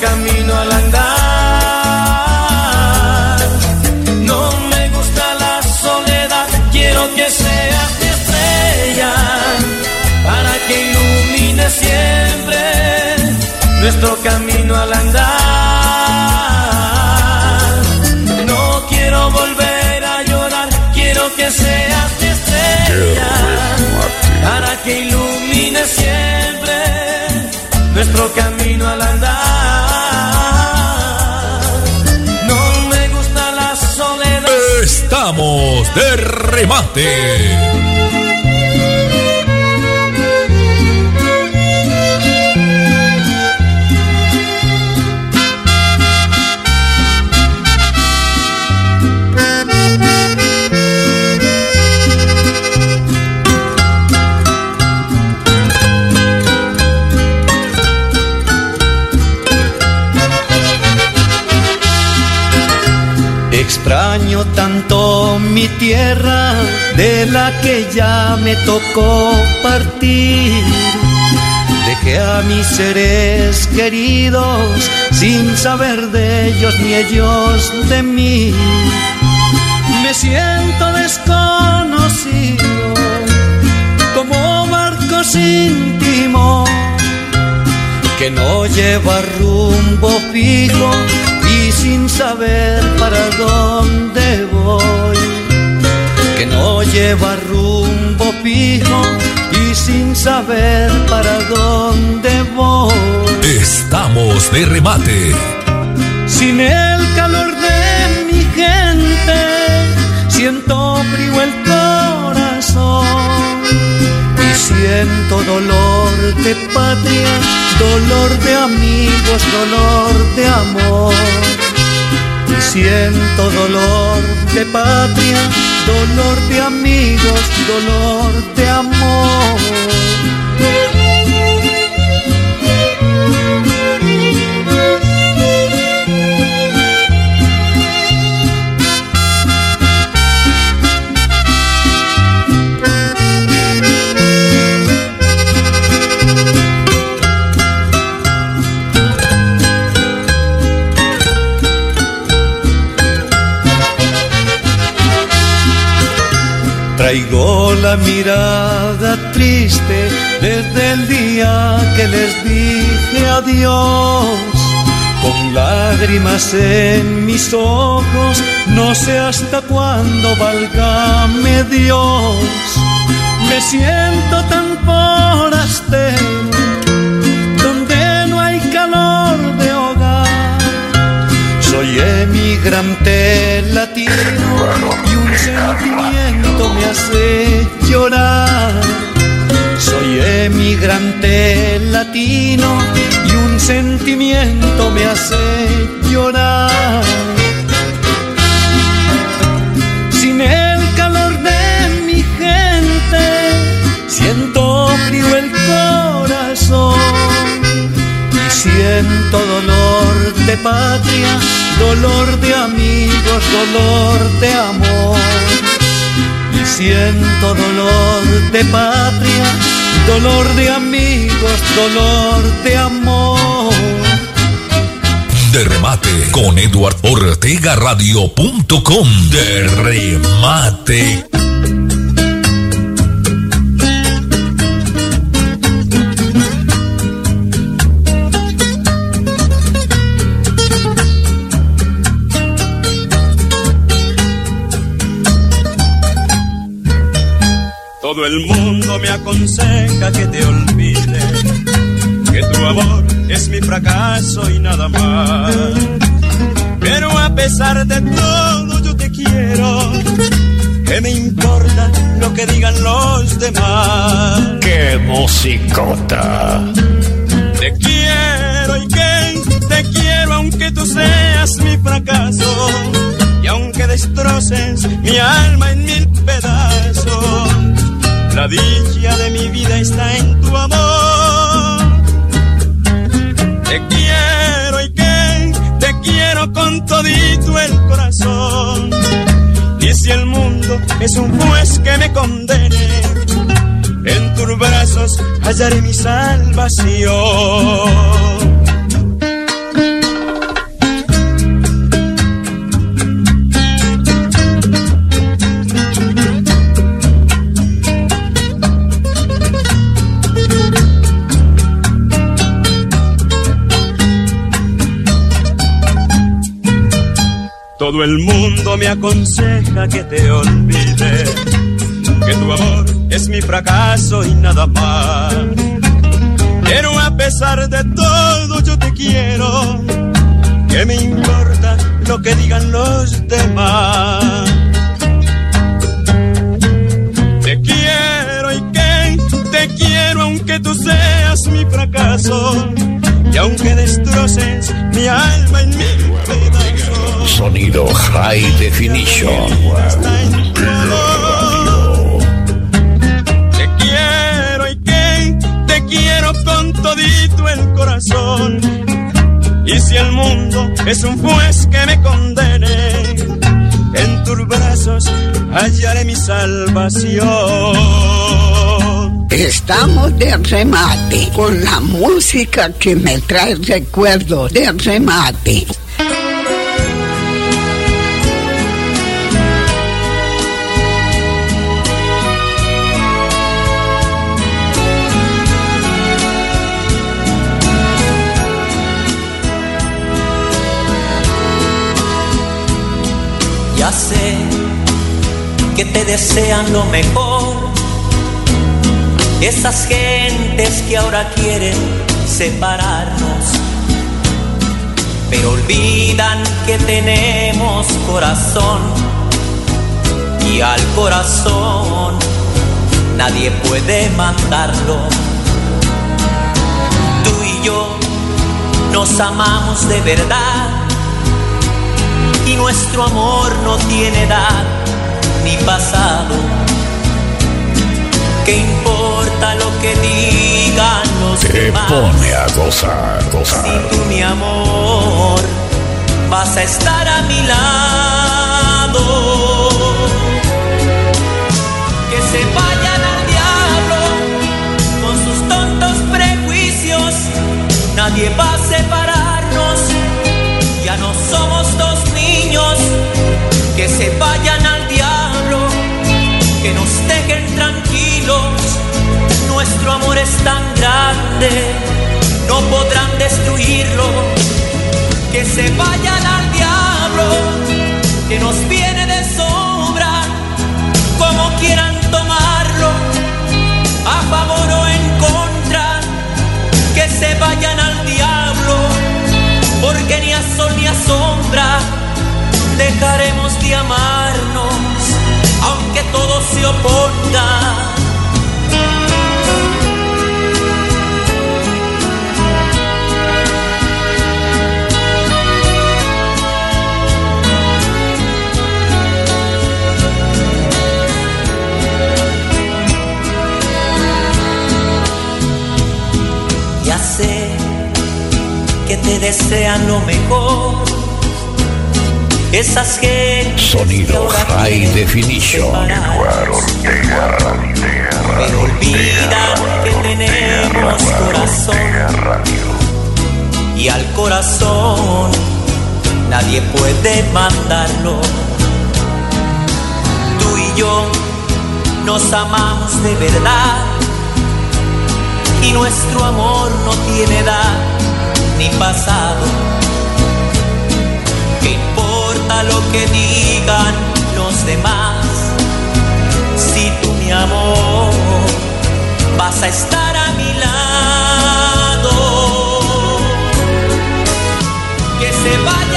camino 0.00 0.56
al 0.56 0.72
andar. 0.72 1.08
No 4.30 4.50
me 4.70 4.88
gusta 4.90 5.34
la 5.34 5.62
soledad, 5.62 6.46
quiero 6.70 7.14
que 7.14 7.30
seas 7.30 7.90
mi 8.00 8.08
estrella 8.16 9.12
para 10.24 10.52
que 10.66 10.74
ilumine 10.88 11.70
siempre 11.70 12.62
nuestro 13.80 14.16
camino 14.22 14.76
al 14.76 14.92
andar. 14.92 15.28
No 18.46 18.86
quiero 18.88 19.30
volver 19.30 20.04
a 20.04 20.22
llorar, 20.22 20.68
quiero 20.94 21.34
que 21.34 21.50
seas 21.50 22.10
mi 22.20 22.28
estrella 22.28 23.30
para 24.42 24.82
que 24.82 25.00
ilumine 25.00 25.84
siempre 25.84 26.78
nuestro 27.94 28.32
camino 28.32 28.86
al 28.86 29.02
andar. 29.02 29.87
de 35.30 36.16
remate. 36.16 37.78
Extraño 63.52 64.17
mi 65.52 65.66
tierra 65.78 66.54
de 66.96 67.26
la 67.26 67.52
que 67.60 67.86
ya 67.94 68.36
me 68.42 68.54
tocó 68.56 69.32
partir. 69.62 70.62
Dejé 71.86 72.18
a 72.18 72.42
mis 72.42 72.66
seres 72.66 73.66
queridos 73.74 74.90
sin 75.12 75.56
saber 75.56 76.10
de 76.10 76.48
ellos 76.48 76.74
ni 76.80 76.94
ellos 76.94 77.72
de 77.88 78.02
mí. 78.02 78.54
Me 80.02 80.14
siento 80.14 80.92
desconocido 80.92 82.64
como 84.14 84.66
barco 84.68 85.24
sin 85.24 85.98
que 88.18 88.30
no 88.30 88.66
lleva 88.66 89.20
rumbo 89.38 90.10
fijo 90.32 90.90
sin 91.88 92.08
saber 92.08 92.80
para 92.98 93.22
dónde 93.44 94.46
voy. 94.52 95.18
Que 96.36 96.44
no 96.46 96.82
lleva 96.82 97.36
rumbo 97.50 98.26
fijo 98.42 99.00
y 99.60 99.74
sin 99.74 100.14
saber 100.14 100.90
para 101.08 101.34
dónde 101.54 102.32
voy. 102.54 102.92
Estamos 103.60 104.52
de 104.52 104.66
remate. 104.66 105.18
Sin 106.26 106.60
el 106.60 107.00
calor 107.16 107.50
de 107.66 107.78
mi 108.30 108.42
gente, 108.60 109.40
siento 110.28 111.02
frío 111.10 111.36
el 111.46 111.52
corazón 111.72 113.06
y 114.46 114.48
siento 114.68 115.34
dolor 115.54 116.10
de 116.44 116.54
patria, 116.74 117.32
dolor 117.86 118.30
de 118.46 118.54
amigos, 118.68 119.40
dolor 119.58 120.12
de 120.36 120.44
amor. 120.46 121.77
Siento 122.60 123.50
dolor 123.50 124.22
de 124.52 124.64
patria, 124.66 125.38
dolor 125.86 126.40
de 126.48 126.60
amigos, 126.60 127.40
dolor 127.66 128.32
de 128.56 128.68
amor. 128.68 129.97
Traigo 157.08 157.72
la 157.72 157.96
mirada 157.96 159.16
triste 159.32 160.10
desde 160.42 160.92
el 160.92 161.08
día 161.08 161.78
que 161.96 162.06
les 162.06 162.44
dije 162.44 163.26
adiós. 163.26 164.26
Con 165.22 165.54
lágrimas 165.54 166.52
en 166.52 167.24
mis 167.24 167.54
ojos, 167.54 168.42
no 168.66 168.94
sé 168.94 169.18
hasta 169.18 169.62
cuándo 169.62 170.36
valgame 170.36 171.64
Dios. 171.64 172.36
Me 173.48 173.58
siento 173.62 174.44
tan 174.50 174.66
forastero, 174.84 176.37
Soy 181.88 182.00
emigrante 182.00 183.62
latino 183.72 184.12
y 185.10 185.14
un 185.14 185.38
sentimiento 185.38 186.68
me 186.74 186.84
hace 186.84 187.66
llorar. 187.88 188.82
Soy 189.78 190.20
emigrante 190.20 191.80
latino 191.90 192.78
y 193.24 193.34
un 193.36 193.58
sentimiento 193.58 194.90
me 194.90 195.06
hace 195.06 195.36
llorar. 196.10 197.02
Sin 200.10 200.42
el 200.42 200.94
calor 200.94 201.38
de 201.38 202.02
mi 202.04 202.22
gente, 202.22 203.24
siento 204.08 204.88
frío 205.06 205.36
el 205.38 205.50
corazón 205.52 207.00
y 208.34 208.50
siento 208.50 209.38
dolor 209.38 210.27
de 210.48 210.56
patria, 210.56 211.38
dolor 211.78 212.40
de 212.40 212.54
amigos, 212.54 213.42
dolor 213.52 214.40
de 214.40 214.50
amor. 214.54 215.18
Y 216.54 216.64
siento 216.64 217.54
dolor 217.54 218.22
de 218.50 218.64
patria, 218.64 219.44
dolor 220.06 220.46
de 220.54 220.70
amigos, 220.70 221.58
dolor 221.76 222.42
de 222.64 222.76
amor. 222.78 223.74
De 225.52 225.64
remate 225.64 226.30
con 226.30 226.58
Eduard 226.58 226.96
Ortega 227.02 227.76
Radio.com. 227.76 229.06
De 229.28 229.68
remate. 229.68 231.37
Todo 248.18 248.26
el 248.26 248.46
mundo 248.46 248.98
me 248.98 249.08
aconseja 249.10 250.10
que 250.10 250.26
te 250.26 250.44
olvide, 250.44 251.20
que 252.32 252.40
tu 252.52 252.66
amor 252.66 253.04
es 253.28 253.48
mi 253.48 253.60
fracaso 253.60 254.50
y 254.50 254.58
nada 254.58 254.88
más. 254.88 255.54
Pero 256.80 257.16
a 257.16 257.32
pesar 257.32 257.86
de 257.86 258.00
todo 258.00 258.82
yo 258.82 258.96
te 258.96 259.08
quiero, 259.12 259.92
que 260.84 261.00
me 261.00 261.10
importa 261.10 261.92
lo 262.18 262.34
que 262.34 262.44
digan 262.46 262.82
los 262.82 263.38
demás. 263.38 264.40
¡Qué 264.62 264.98
musicota! 265.06 266.60
Te 267.60 267.72
quiero 267.74 268.82
y 268.82 268.88
que 268.88 269.42
te 269.68 269.84
quiero 269.92 270.32
aunque 270.34 270.72
tú 270.72 270.84
seas 270.86 271.56
mi 271.58 271.76
fracaso 271.76 272.68
y 273.44 273.46
aunque 273.46 273.86
destroces 273.86 274.88
mi 275.02 275.16
alma 275.18 275.70
en 275.70 275.84
mil 275.84 276.08
pedazos. 276.26 277.77
La 278.38 278.46
dicha 278.46 279.16
de 279.16 279.30
mi 279.32 279.48
vida 279.48 279.80
está 279.80 280.16
en 280.16 280.40
tu 280.40 280.56
amor. 280.56 281.80
Te 283.64 283.82
quiero 283.88 284.80
y 284.80 284.92
que 284.92 285.52
te 285.80 286.00
quiero 286.04 286.52
con 286.52 286.86
todito 286.86 287.58
el 287.58 287.72
corazón. 287.88 288.90
Y 289.80 289.92
si 289.92 290.12
el 290.12 290.24
mundo 290.26 290.78
es 291.00 291.16
un 291.16 291.36
juez 291.36 291.80
que 291.80 291.98
me 291.98 292.12
condene, 292.12 293.02
en 294.04 294.34
tus 294.36 294.56
brazos 294.56 295.20
hallaré 295.42 295.82
mi 295.82 295.92
salvación. 295.92 297.08
Todo 317.90 318.04
el 318.04 318.18
mundo 318.18 318.76
me 318.76 318.86
aconseja 318.86 319.88
que 319.88 320.04
te 320.04 320.30
olvide, 320.30 321.24
que 322.26 322.34
tu 322.34 322.52
amor 322.52 322.84
es 323.08 323.30
mi 323.30 323.40
fracaso 323.40 324.22
y 324.26 324.34
nada 324.34 324.66
más. 324.66 325.34
Pero 326.64 327.00
a 327.00 327.16
pesar 327.16 327.66
de 327.66 327.82
todo 327.94 328.60
yo 328.60 328.78
te 328.78 328.92
quiero, 328.92 329.80
que 330.68 330.84
me 330.84 330.96
importa 330.96 331.78
lo 332.06 332.20
que 332.20 332.34
digan 332.34 332.70
los 332.70 333.26
demás. 333.26 334.52
Te 337.42 337.58
quiero 337.62 338.52
y 338.52 338.60
que 338.70 339.16
te 339.50 339.68
quiero 339.76 340.22
aunque 340.24 340.60
tú 340.60 340.74
seas 340.74 341.40
mi 341.46 341.64
fracaso 341.64 342.68
y 343.38 343.40
aunque 343.40 343.72
destroces 343.72 344.74
mi 344.94 345.06
alma 345.06 345.62
en 345.62 345.70
mil 345.70 346.12
pedazos. 346.26 347.30
Sonido 347.30 347.86
High 347.86 348.58
Definition. 348.58 349.48
Te 353.56 353.68
quiero 353.78 354.68
y 354.68 354.76
que 354.78 355.38
te 355.68 355.84
quiero 355.84 356.32
con 356.44 356.72
todito 356.72 357.48
el 357.48 357.74
corazón. 357.74 358.60
Y 359.66 359.78
si 359.78 359.96
el 359.96 360.10
mundo 360.10 360.68
es 360.84 361.04
un 361.04 361.16
juez 361.18 361.68
que 361.70 361.86
me 361.86 362.02
condene, 362.02 363.14
en 363.94 364.24
tus 364.24 364.48
brazos 364.48 364.48
brazos 364.48 365.04
hallaré 365.52 366.04
mi 366.04 366.16
salvación. 366.16 367.26
Estamos 369.30 370.18
de 370.18 370.36
remate 370.38 371.28
con 371.36 371.62
la 371.62 371.80
música 371.80 372.72
que 372.72 372.96
me 372.96 373.18
trae 373.18 373.54
recuerdos 373.56 374.52
de 374.52 374.72
remate. 374.72 375.66
Ya 393.76 393.92
sé 393.92 394.36
que 395.76 395.84
te 395.84 396.04
desean 396.04 396.72
lo 396.72 396.84
mejor. 396.86 397.37
Esas 399.40 399.86
gentes 399.86 400.82
que 400.88 400.96
ahora 400.96 401.30
quieren 401.30 401.76
separarnos, 402.26 403.44
pero 405.30 405.52
olvidan 405.52 406.42
que 406.66 406.76
tenemos 406.78 407.86
corazón 408.10 408.80
y 410.44 410.60
al 410.60 410.84
corazón 410.96 412.16
nadie 413.16 413.52
puede 413.52 414.10
mandarlo. 414.10 414.98
Tú 417.22 417.30
y 417.44 417.64
yo 417.64 417.96
nos 418.92 419.20
amamos 419.20 419.88
de 419.88 420.00
verdad 420.00 420.68
y 422.44 422.56
nuestro 422.56 423.04
amor 423.04 423.54
no 423.62 423.76
tiene 423.76 424.24
edad 424.24 424.64
ni 425.44 425.56
pasado. 425.64 426.67
¿Qué 428.48 428.56
importa 428.56 429.54
lo 429.56 429.78
que 429.82 429.94
digan 430.00 431.02
los 431.20 431.40
Te 431.40 431.52
demás? 431.52 431.92
pone 431.92 432.32
a 432.32 432.46
gozar, 432.56 433.22
gozar. 433.30 433.88
Tú, 433.90 433.98
mi 434.08 434.22
amor, 434.22 435.38
vas 436.30 436.56
a 436.56 436.62
estar 436.62 437.06
a 437.06 437.20
mi 437.24 437.42
lado. 437.46 439.04
Que 442.10 442.22
se 442.22 442.42
vayan 442.54 443.02
al 443.12 443.26
diablo 443.34 444.00
con 445.02 445.14
sus 445.26 445.46
tontos 445.46 445.96
prejuicios. 446.10 447.14
Nadie 447.96 448.30
va 448.30 448.57
Nuestro 459.88 460.04
amor 460.04 460.18
es 460.18 460.44
tan 460.44 460.62
grande, 460.74 461.48
no 462.46 462.60
podrán 462.68 463.18
destruirlo. 463.18 464.04
Que 465.32 465.46
se 465.46 465.70
vayan 465.70 466.26
al 466.26 466.52
diablo, 466.52 467.24
que 468.28 468.38
nos 468.38 468.68
viene 468.68 469.06
de 469.06 469.24
sobra, 469.34 470.12
como 471.16 471.56
quieran 471.58 471.98
tomarlo, 472.10 472.90
a 474.04 474.20
favor 474.28 474.68
o 474.78 474.86
en 474.88 475.08
contra. 475.20 476.00
Que 476.94 477.08
se 477.08 477.34
vayan 477.36 477.80
al 477.80 478.04
diablo, 478.04 478.74
porque 479.80 480.20
ni 480.20 480.34
a 480.34 480.42
sol 480.54 480.76
ni 480.76 480.86
a 480.86 480.94
sombra 481.06 481.78
dejaremos 482.76 483.58
de 483.62 483.74
amarnos, 483.74 484.74
aunque 485.62 486.02
todo 486.12 486.42
se 486.42 486.66
oponga. 486.66 487.97
Te 509.02 509.18
desean 509.18 509.86
lo 509.88 510.00
mejor. 510.00 510.84
Esas 512.52 512.98
gentes 512.98 513.70
Sonido 513.70 514.28
High 514.28 514.86
Definition. 514.94 515.70
pero 518.38 518.60
olvidan 518.62 519.84
que 519.84 519.90
tenemos 520.02 521.02
corazón 521.02 521.76
y 523.76 523.88
al 523.88 524.04
corazón 524.12 525.30
nadie 526.30 526.62
puede 526.62 527.22
mandarlo. 527.32 528.20
Tú 530.40 530.56
y 530.56 530.78
yo 530.78 531.10
nos 532.04 532.32
amamos 532.32 533.02
de 533.02 533.14
verdad 533.14 533.76
y 535.62 535.72
nuestro 535.72 536.24
amor 536.24 536.70
no 536.84 536.92
tiene 537.12 537.38
edad 537.40 537.87
ni 538.58 538.68
pasado. 538.70 539.46
¿Qué 541.62 541.70
importa 541.72 542.64
lo 542.64 542.80
que 542.90 543.06
digan 543.06 543.94
los 544.36 544.66
demás? 544.66 545.24
Si 546.56 546.90
tú, 547.00 547.12
mi 547.14 547.30
amor, 547.30 548.10
vas 549.38 549.62
a 549.62 549.68
estar 549.68 550.16
a 550.16 550.32
mi 550.32 550.52
lado. 550.64 552.10
Que 555.20 555.32
se 555.32 555.56
vayan 555.58 555.87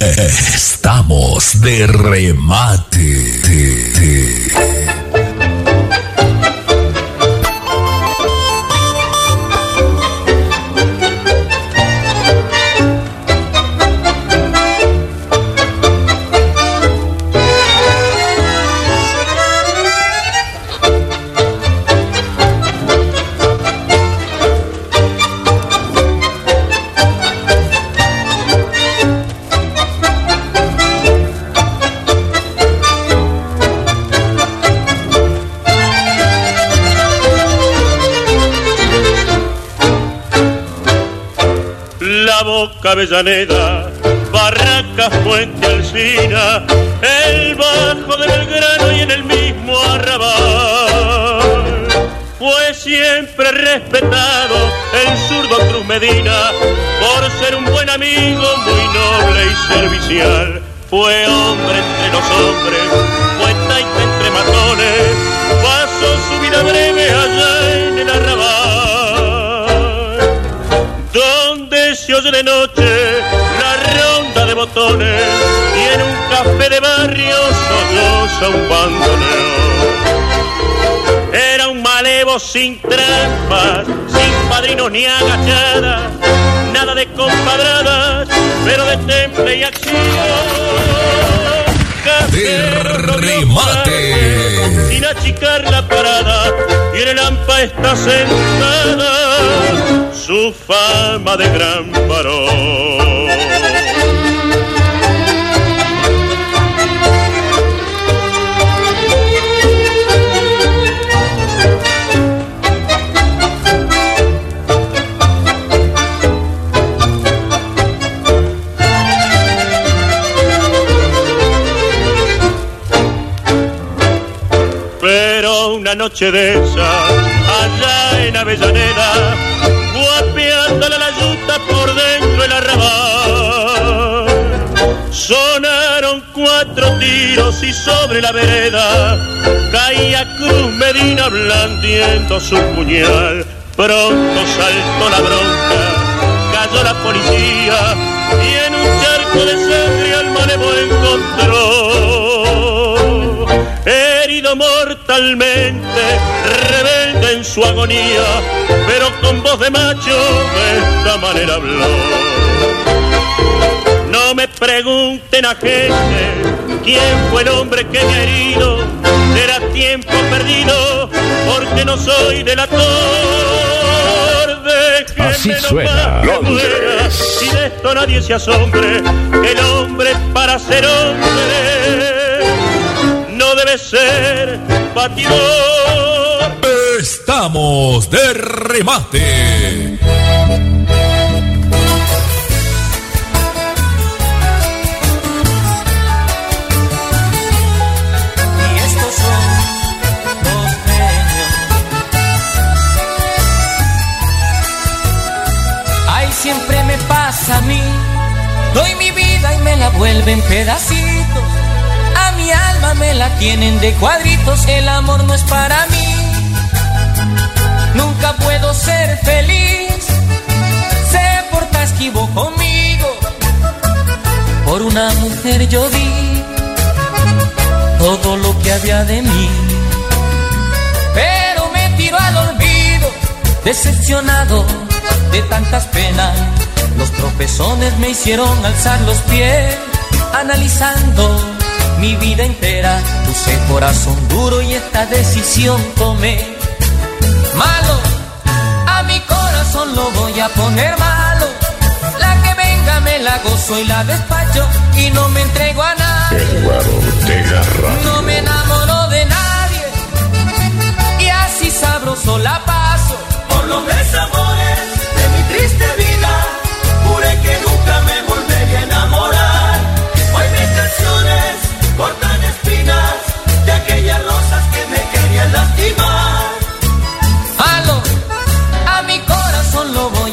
Estamos 0.00 1.60
de 1.60 1.86
remate. 1.86 3.40
Avellaneda, 42.90 43.88
Barracas, 44.32 45.10
Puente 45.22 45.64
Alcina, 45.64 46.64
el 47.00 47.54
bajo 47.54 48.16
de 48.16 48.26
Belgrano 48.26 48.90
y 48.90 49.00
en 49.02 49.12
el 49.12 49.22
mismo 49.22 49.78
arrabal. 49.78 51.38
Fue 52.36 52.74
siempre 52.74 53.52
respetado 53.52 54.56
el 54.92 55.16
zurdo 55.28 55.58
Cruz 55.68 55.86
Medina 55.86 56.50
por 57.00 57.30
ser 57.38 57.54
un 57.54 57.64
buen 57.66 57.88
amigo, 57.88 58.42
muy 58.66 58.84
noble 58.92 59.46
y 59.46 59.54
servicial. 59.72 60.60
Fue 60.88 61.28
hombre 61.28 61.78
entre 61.78 62.08
los 62.08 62.24
hombres, 62.28 62.82
fue 63.38 63.54
taita 63.68 64.02
entre 64.02 64.30
matones, 64.32 65.14
pasó 65.62 66.18
su 66.28 66.40
vida 66.40 66.60
breve 66.64 67.08
allá 67.08 67.72
en 67.72 67.98
el 68.00 68.10
arrabal. 68.10 68.70
amigos 72.20 72.32
de 72.32 72.42
noche, 72.42 72.69
café 76.42 76.70
de 76.70 76.80
barrio 76.80 77.36
solloza 77.68 78.48
un 78.48 78.68
bandoneón. 78.68 80.00
Era 81.32 81.68
un 81.68 81.82
malevo 81.82 82.38
sin 82.38 82.80
trampas, 82.80 83.86
sin 83.86 84.48
padrinos 84.48 84.90
ni 84.90 85.04
agachadas, 85.04 86.02
nada 86.72 86.94
de 86.94 87.06
compadradas, 87.08 88.28
pero 88.64 88.86
de 88.86 88.96
temple 88.98 89.56
y 89.58 89.64
acción. 89.64 89.96
De 92.32 92.58
remate. 93.18 94.88
Sin 94.88 95.04
achicar 95.04 95.62
la 95.70 95.86
parada, 95.86 96.52
y 96.94 97.02
en 97.02 97.08
el 97.08 97.18
AMPA 97.18 97.62
está 97.62 97.96
sentada 97.96 99.12
su 100.14 100.54
fama 100.66 101.36
de 101.36 101.48
gran 101.50 101.92
varón. 102.08 103.79
Una 125.92 126.04
noche 126.04 126.30
de 126.30 126.52
esa, 126.52 127.08
allá 127.08 128.24
en 128.24 128.36
Avellaneda, 128.36 129.34
guapeándole 129.92 130.96
la 130.96 131.10
yuta 131.18 131.58
por 131.68 131.92
dentro 131.94 132.44
el 132.44 132.52
arrabal. 132.52 134.26
Sonaron 135.10 136.22
cuatro 136.32 136.96
tiros 137.00 137.60
y 137.64 137.72
sobre 137.72 138.22
la 138.22 138.30
vereda 138.30 139.18
caía 139.72 140.24
Cruz 140.36 140.72
Medina 140.74 141.28
blandiendo 141.28 142.38
su 142.38 142.56
puñal. 142.76 143.44
Pronto 143.74 144.46
saltó 144.46 145.10
la 145.10 145.18
bronca, 145.18 145.92
cayó 146.54 146.84
la 146.84 146.94
policía 147.02 147.96
y 148.44 148.54
en 148.66 148.74
un 148.76 148.86
charco 149.02 149.44
de 149.44 149.54
sangre 149.54 150.14
al 150.14 150.30
malevo 150.30 150.72
encontró. 150.72 152.09
Herido 154.40 154.56
mortalmente, 154.56 156.00
rebelde 156.70 157.32
en 157.34 157.44
su 157.44 157.62
agonía, 157.62 158.24
pero 158.86 159.12
con 159.20 159.42
voz 159.42 159.60
de 159.60 159.68
macho 159.68 160.16
de 160.16 160.78
esta 160.78 161.18
manera 161.18 161.56
habló. 161.56 161.86
No 164.10 164.34
me 164.34 164.48
pregunten 164.48 165.44
a 165.44 165.54
gente 165.54 166.42
quién 166.82 167.02
fue 167.30 167.42
el 167.42 167.48
hombre 167.48 167.86
que 167.88 168.02
me 168.02 168.14
ha 168.14 168.22
herido, 168.22 168.78
será 169.34 169.60
tiempo 169.74 170.10
perdido, 170.30 171.10
porque 171.46 171.84
no 171.84 171.98
soy 171.98 172.42
delator. 172.42 172.80
Así 175.18 175.50
Déjenme 175.50 175.68
suena 175.68 175.92
nomás 175.92 176.20
que 176.22 176.26
Londres. 176.26 177.42
y 177.42 177.54
de 177.54 177.66
esto 177.66 177.94
nadie 177.94 178.22
se 178.22 178.32
asombre, 178.32 179.02
el 179.44 179.58
hombre 179.66 180.12
para 180.32 180.58
ser 180.58 180.86
hombre 180.86 182.19
ser 183.78 184.58
batidor. 184.94 185.30
Estamos 187.00 188.10
de 188.10 188.32
remate. 188.34 189.98
Y 198.66 198.78
estos 198.78 199.14
son 199.14 199.42
los 200.44 200.70
genios. 200.84 201.52
Ay, 206.08 206.28
siempre 206.32 206.84
me 206.84 206.98
pasa 207.08 207.58
a 207.58 207.60
mí. 207.62 207.82
Doy 208.74 208.94
mi 208.96 209.10
vida 209.10 209.54
y 209.54 209.58
me 209.58 209.76
la 209.76 209.88
vuelven 209.90 210.40
pedacitos. 210.42 211.09
Alma 212.80 212.94
me 212.94 213.12
la 213.12 213.28
tienen 213.38 213.78
de 213.80 213.92
cuadritos. 213.94 214.66
El 214.66 214.88
amor 214.88 215.22
no 215.24 215.34
es 215.34 215.42
para 215.42 215.86
mí. 215.88 216.14
Nunca 217.94 218.32
puedo 218.36 218.72
ser 218.72 219.18
feliz. 219.18 220.06
Se 221.10 221.44
porta 221.50 221.82
esquivo 221.82 222.26
conmigo. 222.32 223.08
Por 224.64 224.80
una 224.82 225.12
mujer 225.14 225.68
yo 225.68 225.90
di 225.90 226.42
todo 227.98 228.36
lo 228.36 228.58
que 228.60 228.72
había 228.72 229.04
de 229.04 229.20
mí. 229.22 229.48
Pero 231.14 231.70
me 231.74 231.96
tiro 231.98 232.18
al 232.18 232.36
olvido, 232.48 233.10
decepcionado 233.62 234.64
de 235.32 235.42
tantas 235.42 235.84
penas. 235.86 236.34
Los 236.96 237.12
tropezones 237.12 237.98
me 237.98 238.10
hicieron 238.10 238.64
alzar 238.64 239.00
los 239.02 239.18
pies, 239.22 239.76
analizando 240.32 241.59
mi 242.00 242.16
vida 242.16 242.44
entera. 242.44 242.98
Puse 243.26 243.58
corazón 243.68 244.16
duro 244.28 244.62
y 244.62 244.74
esta 244.74 245.06
decisión 245.06 245.80
tomé. 245.96 246.36
Malo, 247.54 247.94
a 248.86 249.02
mi 249.04 249.20
corazón 249.20 249.94
lo 249.94 250.10
voy 250.12 250.40
a 250.40 250.48
poner 250.48 250.98
malo. 250.98 251.46
La 252.18 252.42
que 252.42 252.54
venga 252.54 253.00
me 253.00 253.18
la 253.20 253.38
gozo 253.38 253.78
y 253.78 253.84
la 253.84 254.02
despacho 254.04 254.66
y 254.96 255.10
no 255.10 255.28
me 255.28 255.42
entrego 255.42 255.82
a 255.82 255.94
nadie. 255.94 256.38
Eduardo 256.42 256.96
Ortega 256.96 257.62
Radio. 257.62 258.12
No 258.12 258.22
me 258.22 258.38
enamoro 258.38 259.08
de 259.08 259.24
nadie 259.26 259.84
y 261.20 261.28
así 261.28 261.70
sabroso 261.70 262.38
la 262.38 262.64
paso. 262.64 263.16
Por 263.48 263.64
los 263.66 263.86
desamores 263.86 264.49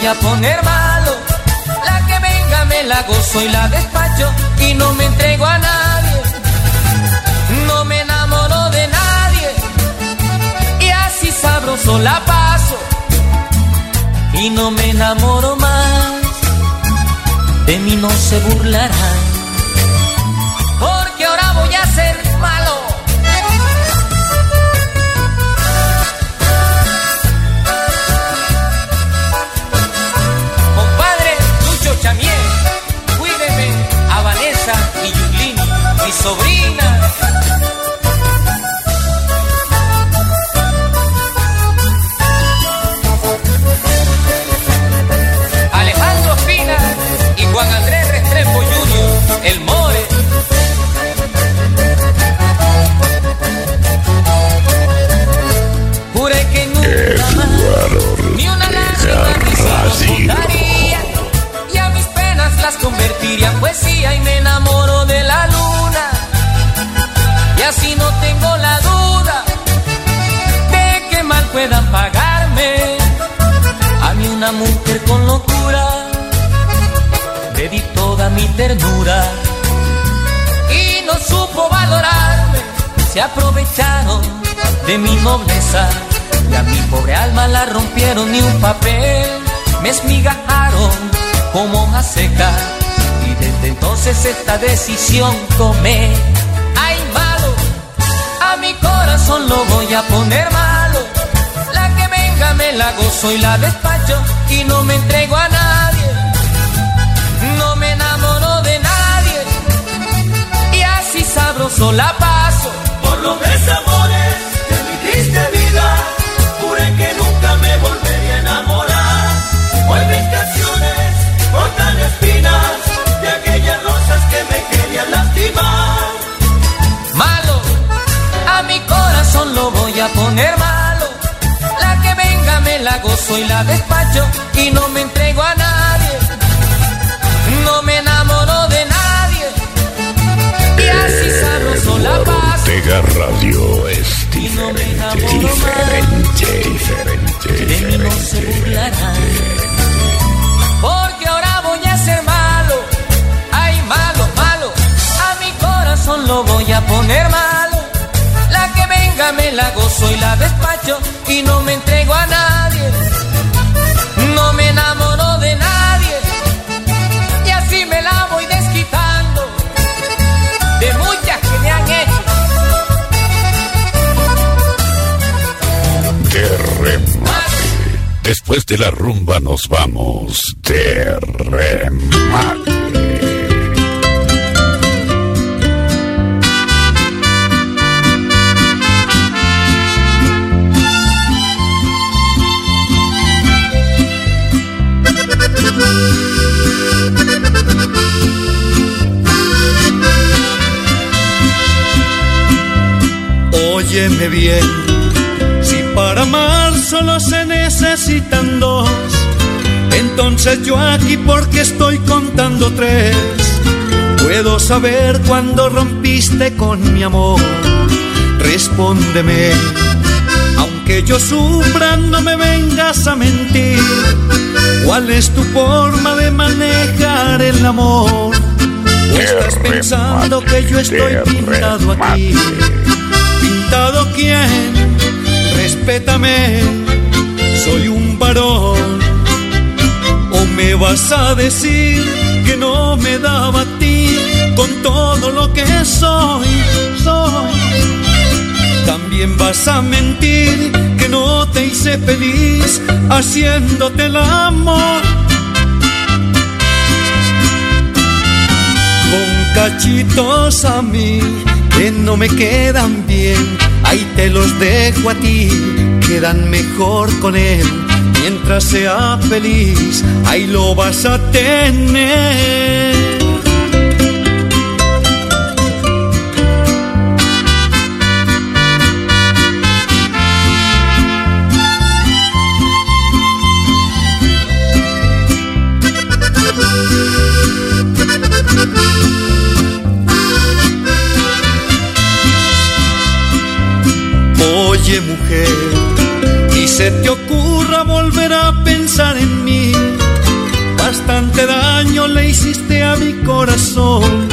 a 0.08 0.14
poner 0.16 0.64
malo. 0.64 1.14
La 1.86 2.06
que 2.08 2.18
venga 2.20 2.66
me 2.66 2.84
la 2.84 3.02
gozo 3.04 3.42
y 3.42 3.50
la 3.50 3.68
despacho 3.68 4.32
y 4.60 4.74
no 4.74 4.94
me 4.94 5.06
entrego 5.06 5.46
a 5.46 5.58
nadie. 5.58 6.22
No 7.68 7.84
me 7.86 8.00
enamoro 8.02 8.70
de 8.70 8.88
nadie 8.88 9.50
y 10.80 10.90
así 10.90 11.32
sabroso 11.32 12.00
la 12.00 12.24
paso. 12.26 12.78
Y 14.34 14.50
no 14.50 14.72
me 14.72 14.92
enamoro 14.92 15.56
más, 15.56 16.12
de 17.66 17.80
mí 17.80 17.96
no 17.96 18.10
se 18.10 18.40
burlarán. 18.40 19.27
Mi 36.28 36.34
sobrina. 36.34 37.12
Alejandro 45.72 46.34
Espina 46.34 46.78
y 47.38 47.46
Juan 47.46 47.73
Andrés 47.73 48.07
Restrepo 48.10 48.62
Jr., 48.62 49.46
el 49.46 49.60
More. 49.62 50.06
Juré 56.14 56.47
que 56.52 56.65
nunca 56.68 57.38
más 57.39 58.36
ni 58.36 58.49
una 58.49 58.72
lágrima 58.72 59.84
ojos 59.86 60.07
botaría 60.07 60.99
y 61.73 61.78
a 61.78 61.89
mis 61.89 62.06
penas 62.06 62.62
las 62.62 62.76
convertiría 62.78 63.52
en 63.52 63.60
poesía 63.60 64.15
y 64.15 64.20
me 64.22 64.47
una 74.50 74.60
mujer 74.60 75.04
con 75.04 75.28
locura 75.28 76.08
le 77.56 77.68
di 77.68 77.82
toda 77.94 78.30
mi 78.30 78.48
ternura 78.56 79.26
y 80.72 81.06
no 81.06 81.14
supo 81.16 81.68
valorarme 81.70 82.60
se 83.12 83.22
aprovecharon 83.22 84.22
de 84.86 84.98
mi 85.00 85.16
nobleza 85.18 85.90
y 86.50 86.56
a 86.56 86.64
mi 86.64 86.78
pobre 86.90 87.14
alma 87.14 87.48
la 87.48 87.66
rompieron 87.66 88.32
ni 88.32 88.40
un 88.40 88.62
papel 88.62 89.30
me 89.82 89.90
esmigajaron 89.90 90.92
como 91.52 91.84
hoja 91.84 92.04
seca. 92.04 92.52
Y 93.26 93.34
desde 93.44 93.68
entonces 93.70 94.26
esta 94.26 94.58
decisión 94.58 95.34
tomé. 95.58 96.14
Ay, 96.80 96.98
malo, 97.14 97.54
a 98.42 98.58
mi 98.58 98.74
corazón 98.76 99.50
lo 99.50 99.66
voy 99.66 99.94
a 99.94 100.02
poner 100.04 100.52
malo. 100.52 100.87
Venga 102.40 102.54
me 102.54 102.72
la 102.74 102.91
gozo 102.91 103.32
y 103.32 103.38
la 103.40 103.57
despacho 103.57 104.16
y 104.52 104.64
no 104.66 104.84
me 104.84 104.94
entrego 104.94 105.36
a 105.36 105.49
nadie. 105.49 106.07
No 107.57 107.76
me 107.78 107.91
enamoro 107.94 108.62
de 108.62 108.80
nadie 108.80 109.40
y 110.74 110.82
así 110.84 111.24
sabroso 111.24 111.91
la 111.94 112.16
paso. 112.20 112.72
Por 113.02 113.18
los 113.22 113.40
desamores 113.40 113.87
me 133.30 133.47
la 133.47 133.64
despacho 133.64 134.26
y 134.56 134.72
no 134.72 134.88
me 134.89 135.02
entrego 135.02 135.41
a 135.41 135.56
nadie. 135.56 136.12
No 137.65 137.81
me 137.84 137.97
enamoro 137.97 138.68
de 138.70 138.86
nadie 138.86 139.46
y 140.78 140.88
así 140.88 141.30
sabroso 141.41 141.97
la 141.99 142.23
paso. 142.23 142.64
Ortega 142.64 143.02
Radio 143.15 143.88
es 143.89 144.31
diferente, 144.31 145.39
diferente, 145.39 146.70
diferente, 146.70 147.65
De 147.65 147.88
mí 147.88 147.97
no 147.97 148.12
se 148.12 148.39
diferente. 148.39 148.60
burlarán. 148.60 149.15
Porque 150.81 151.28
ahora 151.28 151.62
voy 151.64 151.86
a 151.86 151.97
ser 151.97 152.22
malo. 152.23 152.76
Ay, 153.52 153.81
malo, 153.88 154.28
malo. 154.36 154.72
A 155.28 155.36
mi 155.44 155.52
corazón 155.60 156.28
lo 156.28 156.44
voy 156.44 156.72
a 156.72 156.81
poner 156.86 157.30
malo. 157.30 157.78
La 158.52 158.72
que 158.73 158.86
venga 158.88 159.31
me 159.34 159.52
la 159.54 159.72
gozo 159.72 160.10
y 160.12 160.18
la 160.18 160.36
despacho 160.38 160.99
y 161.28 161.41
no 161.44 161.62
me 161.64 161.73
entrego 161.73 162.14
a 162.14 162.26
nadie. 162.28 162.56
Después 178.57 178.79
de 178.79 178.86
la 178.86 178.89
rumba 178.89 179.39
nos 179.39 179.68
vamos 179.69 180.55
de 180.63 181.15
remate. 181.19 182.71
Óyeme 203.52 204.29
bien, 204.29 204.87
necesitan 208.07 208.60
dos, 208.61 208.89
entonces 209.94 210.63
yo 210.63 210.77
aquí 210.79 211.18
porque 211.18 211.61
estoy 211.61 211.97
contando 211.99 212.71
tres, 212.71 213.15
puedo 214.23 214.60
saber 214.60 215.19
cuándo 215.27 215.68
rompiste 215.68 216.55
con 216.55 216.94
mi 216.94 217.03
amor. 217.03 217.39
Respóndeme, 218.39 219.52
aunque 220.57 221.03
yo 221.03 221.19
sufra, 221.19 221.97
no 221.97 222.21
me 222.21 222.37
vengas 222.37 223.07
a 223.07 223.15
mentir. 223.18 223.79
¿Cuál 224.86 225.10
es 225.10 225.29
tu 225.31 225.44
forma 225.44 226.15
de 226.15 226.31
manejar 226.31 227.41
el 227.41 227.65
amor? 227.65 228.31
¿O 228.31 229.19
estás 229.19 229.55
pensando 229.57 230.39
que 230.41 230.65
yo 230.65 230.79
estoy 230.79 231.18
pintado 231.26 231.91
aquí? 231.91 232.34
¿Pintado 233.41 234.07
quién? 234.15 234.73
Respétame, 235.57 236.87
soy 237.68 237.87
un 237.87 238.18
varón. 238.20 238.99
¿O 240.31 240.46
me 240.55 240.73
vas 240.76 241.12
a 241.12 241.36
decir 241.36 242.04
que 242.46 242.55
no 242.57 242.97
me 242.97 243.18
daba 243.18 243.62
a 243.62 243.79
ti 243.79 244.18
con 244.55 244.70
todo 244.81 245.31
lo 245.31 245.52
que 245.54 245.65
soy? 245.84 246.47
Soy. 247.04 247.52
También 248.86 249.37
vas 249.37 249.68
a 249.68 249.81
mentir 249.81 250.71
que 250.97 251.10
no 251.10 251.47
te 251.47 251.65
hice 251.65 251.97
feliz 251.97 252.81
haciéndote 253.10 254.05
el 254.05 254.15
amor. 254.15 255.02
Con 259.12 259.29
cachitos 259.55 260.65
a 260.65 260.81
mí 260.81 261.20
que 261.78 261.91
no 261.91 262.18
me 262.18 262.28
quedan 262.28 263.05
bien, 263.05 263.57
ahí 263.88 264.06
te 264.16 264.30
los 264.30 264.60
dejo 264.60 265.10
a 265.10 265.16
ti, 265.16 265.49
quedan 266.07 266.49
mejor 266.49 267.10
con 267.20 267.36
él. 267.36 267.66
Mientras 268.22 268.66
sea 268.66 269.18
feliz, 269.30 270.04
ahí 270.26 270.48
lo 270.48 270.76
vas 270.76 271.06
a 271.06 271.18
tener. 271.32 273.27
Daño 302.07 302.13
le 302.13 302.29
hiciste 302.29 302.84
a 302.84 302.95
mi 302.95 303.13
corazón. 303.23 304.27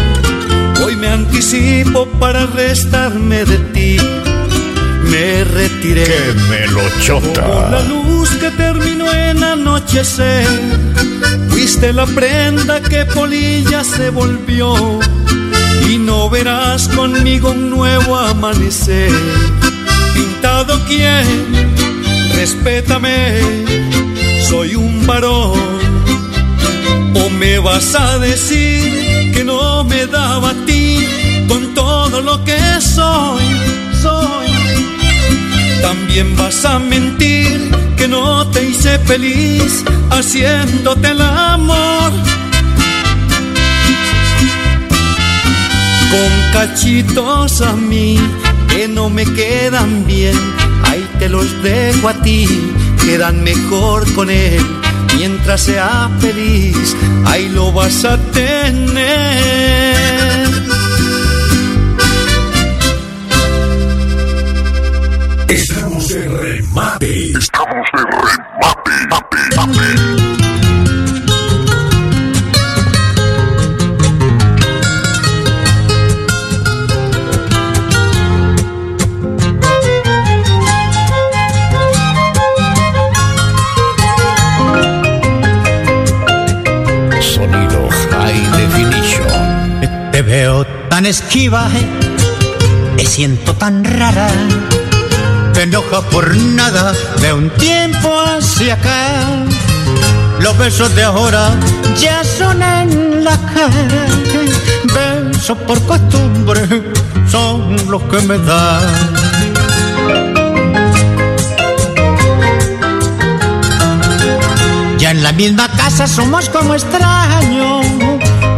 Hoy 0.84 0.96
me 0.96 1.08
anticipo 1.08 2.06
para 2.18 2.46
restarme 2.46 3.44
de 3.44 3.58
ti. 3.72 3.96
Me 5.10 5.44
retiré. 5.44 6.04
Que 6.04 6.34
me 6.48 6.66
lo 6.68 6.80
Como 7.06 7.70
la 7.70 7.82
luz 7.82 8.30
que 8.30 8.50
terminó 8.50 9.12
en 9.12 9.42
anochecer. 9.42 10.46
Fuiste 11.48 11.92
la 11.92 12.06
prenda 12.06 12.80
que 12.80 13.04
polilla 13.06 13.84
se 13.84 14.10
volvió. 14.10 14.74
Y 15.88 15.98
no 15.98 16.30
verás 16.30 16.88
conmigo 16.88 17.50
un 17.50 17.70
nuevo 17.70 18.16
amanecer. 18.16 19.12
¿Pintado 20.14 20.80
quién? 20.86 21.26
Respétame, 22.34 23.40
soy 24.48 24.74
un 24.74 25.06
varón. 25.06 25.93
¿O 27.44 27.46
me 27.46 27.58
vas 27.58 27.94
a 27.94 28.18
decir 28.18 29.30
que 29.34 29.44
no 29.44 29.84
me 29.84 30.06
daba 30.06 30.50
a 30.50 30.64
ti 30.64 31.06
con 31.46 31.74
todo 31.74 32.22
lo 32.22 32.42
que 32.42 32.58
soy? 32.80 33.44
Soy. 34.00 34.46
También 35.82 36.34
vas 36.36 36.64
a 36.64 36.78
mentir 36.78 37.70
que 37.98 38.08
no 38.08 38.46
te 38.46 38.64
hice 38.64 38.98
feliz 39.00 39.84
haciéndote 40.08 41.08
el 41.08 41.20
amor. 41.20 42.12
Con 46.12 46.32
cachitos 46.54 47.60
a 47.60 47.74
mí 47.74 48.18
que 48.70 48.88
no 48.88 49.10
me 49.10 49.26
quedan 49.26 50.06
bien, 50.06 50.38
ahí 50.84 51.06
te 51.18 51.28
los 51.28 51.62
dejo 51.62 52.08
a 52.08 52.14
ti, 52.22 52.46
quedan 53.04 53.44
mejor 53.44 54.10
con 54.14 54.30
él. 54.30 54.83
Mientras 55.16 55.62
sea 55.62 56.10
feliz, 56.20 56.96
ahí 57.26 57.48
lo 57.48 57.72
vas 57.72 58.04
a 58.04 58.18
tener. 58.32 59.94
Estamos 65.48 66.08
de 66.08 66.28
remate. 66.28 67.32
Estamos 67.38 67.86
de 67.94 68.02
remate. 68.02 69.53
Tan 90.94 91.06
esquiva, 91.06 91.66
me 92.94 93.04
siento 93.04 93.52
tan 93.54 93.82
rara. 93.82 94.28
Te 95.52 95.62
enoja 95.62 96.02
por 96.02 96.36
nada 96.36 96.92
de 97.20 97.32
un 97.32 97.50
tiempo 97.50 98.08
hacia 98.20 98.74
acá. 98.74 99.44
Los 100.38 100.56
besos 100.56 100.94
de 100.94 101.02
ahora 101.02 101.50
ya 102.00 102.22
son 102.22 102.62
en 102.62 103.24
la 103.24 103.36
cara. 103.54 104.06
Besos 104.94 105.58
por 105.66 105.82
costumbre 105.82 106.62
son 107.28 107.76
los 107.90 108.02
que 108.04 108.20
me 108.28 108.38
dan. 108.38 109.14
Ya 114.98 115.10
en 115.10 115.24
la 115.24 115.32
misma 115.32 115.66
casa 115.76 116.06
somos 116.06 116.48
como 116.50 116.72
extraños 116.72 117.84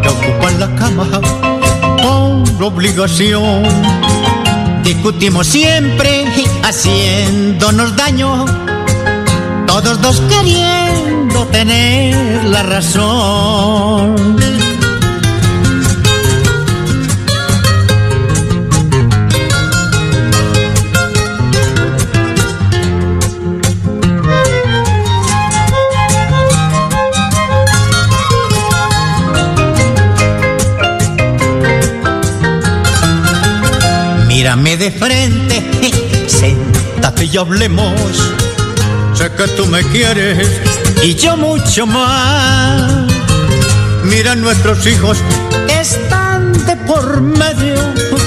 que 0.02 0.08
ocupan 0.08 0.60
la 0.60 0.74
cama 0.74 1.56
por 1.97 2.65
obligación. 2.65 3.62
Discutimos 4.83 5.47
siempre 5.47 6.25
haciéndonos 6.62 7.97
daño, 7.97 8.44
todos 9.66 10.00
dos 10.00 10.20
queriendo 10.28 11.47
tener 11.49 12.44
la 12.44 12.62
razón. 12.62 14.56
Mírame 34.47 34.76
de 34.76 34.92
frente, 34.92 35.60
siéntate 36.28 37.25
y 37.25 37.36
hablemos. 37.36 37.91
Sé 39.12 39.28
que 39.33 39.49
tú 39.57 39.66
me 39.66 39.83
quieres 39.83 40.49
y 41.02 41.16
yo 41.16 41.36
mucho 41.36 41.84
más. 41.84 43.10
Mira 44.05 44.36
nuestros 44.36 44.86
hijos, 44.86 45.18
están 45.68 46.52
de 46.65 46.76
por 46.76 47.20
medio, 47.23 47.75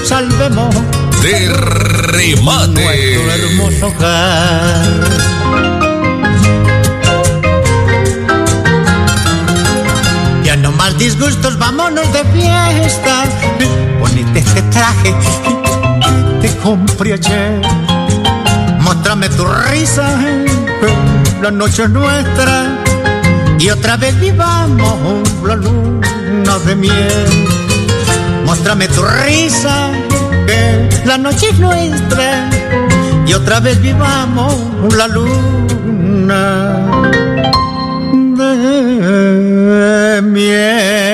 salvemos 0.04 0.76
de 1.22 1.54
remate. 1.54 2.68
nuestro 2.68 3.32
hermoso 3.32 3.88
hogar. 3.88 4.84
Ya 10.44 10.58
no 10.58 10.74
más 10.74 10.98
disgustos, 10.98 11.58
vámonos 11.58 12.12
de 12.12 12.26
fiesta. 12.26 13.24
Ponete 14.02 14.40
este 14.40 14.62
traje 14.64 15.16
te 16.42 16.50
compré 16.58 17.14
ayer. 17.14 17.62
Muéstrame 18.82 19.30
tu 19.30 19.46
risa, 19.46 20.08
la 21.42 21.52
noche 21.52 21.84
es 21.84 21.90
nuestra. 21.90 22.66
Y 23.60 23.70
otra 23.70 23.98
vez 23.98 24.18
vivamos 24.20 25.44
la 25.44 25.56
luna 25.56 26.60
de 26.66 26.76
miel. 26.76 27.48
Muéstrame 28.46 28.88
tu 28.88 29.02
risa, 29.04 29.92
que 30.48 30.90
la 31.06 31.18
noche 31.18 31.50
es 31.50 31.60
nuestra. 31.60 32.50
Y 33.28 33.34
otra 33.34 33.60
vez 33.60 33.80
vivamos 33.82 34.56
la 34.96 35.08
luna 35.08 36.78
de 38.38 40.22
miel. 40.22 41.09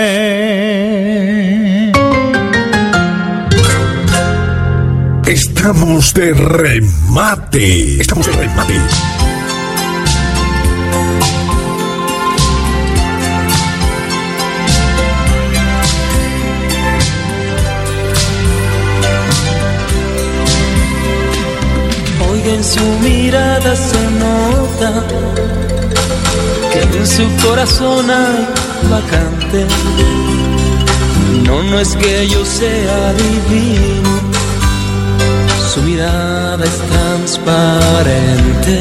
Estamos 5.65 6.13
de 6.13 6.31
remate. 6.31 7.99
Estamos 7.99 8.27
de 8.27 8.33
remate. 8.33 8.75
Oiga, 22.29 22.53
en 22.53 22.63
su 22.63 22.85
mirada 23.01 23.75
se 23.75 24.03
nota 24.19 25.03
que 26.71 26.97
en 26.99 27.07
su 27.07 27.23
corazón 27.43 28.11
hay 28.11 28.47
vacante. 28.91 29.65
No, 31.43 31.63
no 31.63 31.79
es 31.79 31.95
que 31.95 32.27
yo 32.27 32.45
sea 32.45 33.13
divino, 33.13 34.34
su 35.75 35.81
mirada 35.81 36.63
es 36.63 36.77
transparente. 36.89 38.75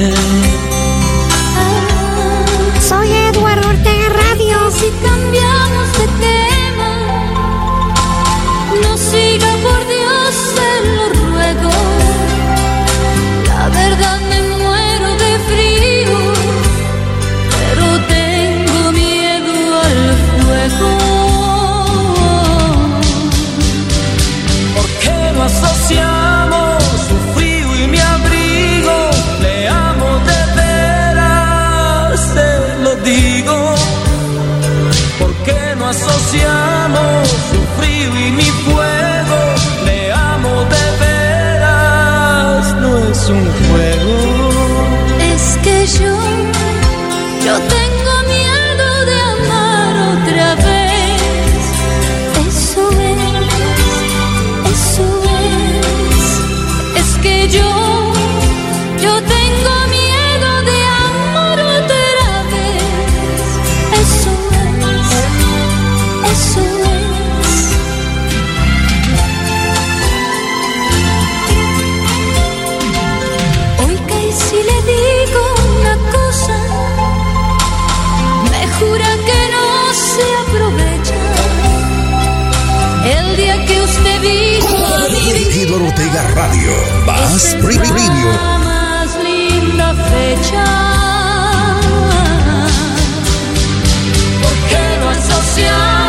Eduardo 85.65 85.86
Ortega 85.86 86.23
Radio. 86.34 86.70
Más 87.07 87.44
es 87.44 87.55
Pre- 87.55 87.75
la 87.75 87.83
Radio. 87.84 88.28
más 88.65 89.17
linda 89.25 89.94
fecha. 89.94 90.65
¿Por 94.43 94.55
qué 94.68 94.99
no 95.01 95.09
asociamos 95.09 96.03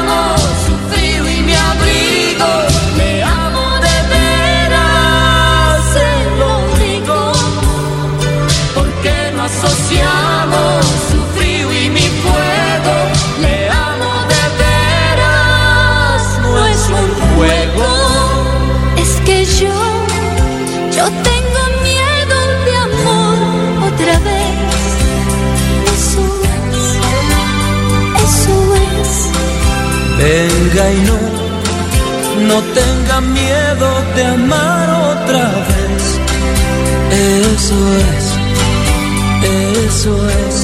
Y 30.76 30.78
no, 30.78 31.18
no 32.48 32.62
tenga 32.74 33.22
miedo 33.22 33.88
de 34.14 34.26
amar 34.26 34.90
otra 35.14 35.46
vez. 35.70 36.04
Eso 37.54 37.78
es, 38.12 38.26
eso 39.94 40.14
es. 40.30 40.55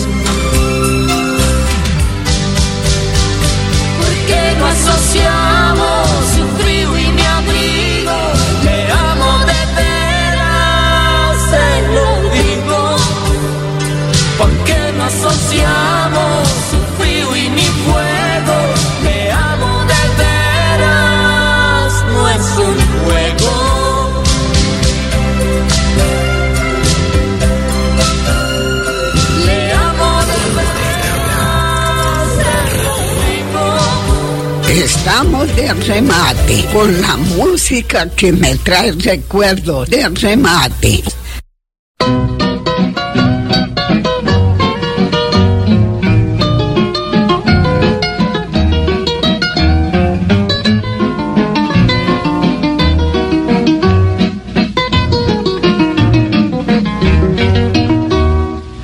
De 35.48 35.74
remate 35.74 36.66
con 36.72 37.02
la 37.02 37.18
música 37.18 38.08
que 38.10 38.32
me 38.32 38.56
trae 38.58 38.92
recuerdos 38.92 39.90
de 39.90 40.08
remate. 40.10 41.03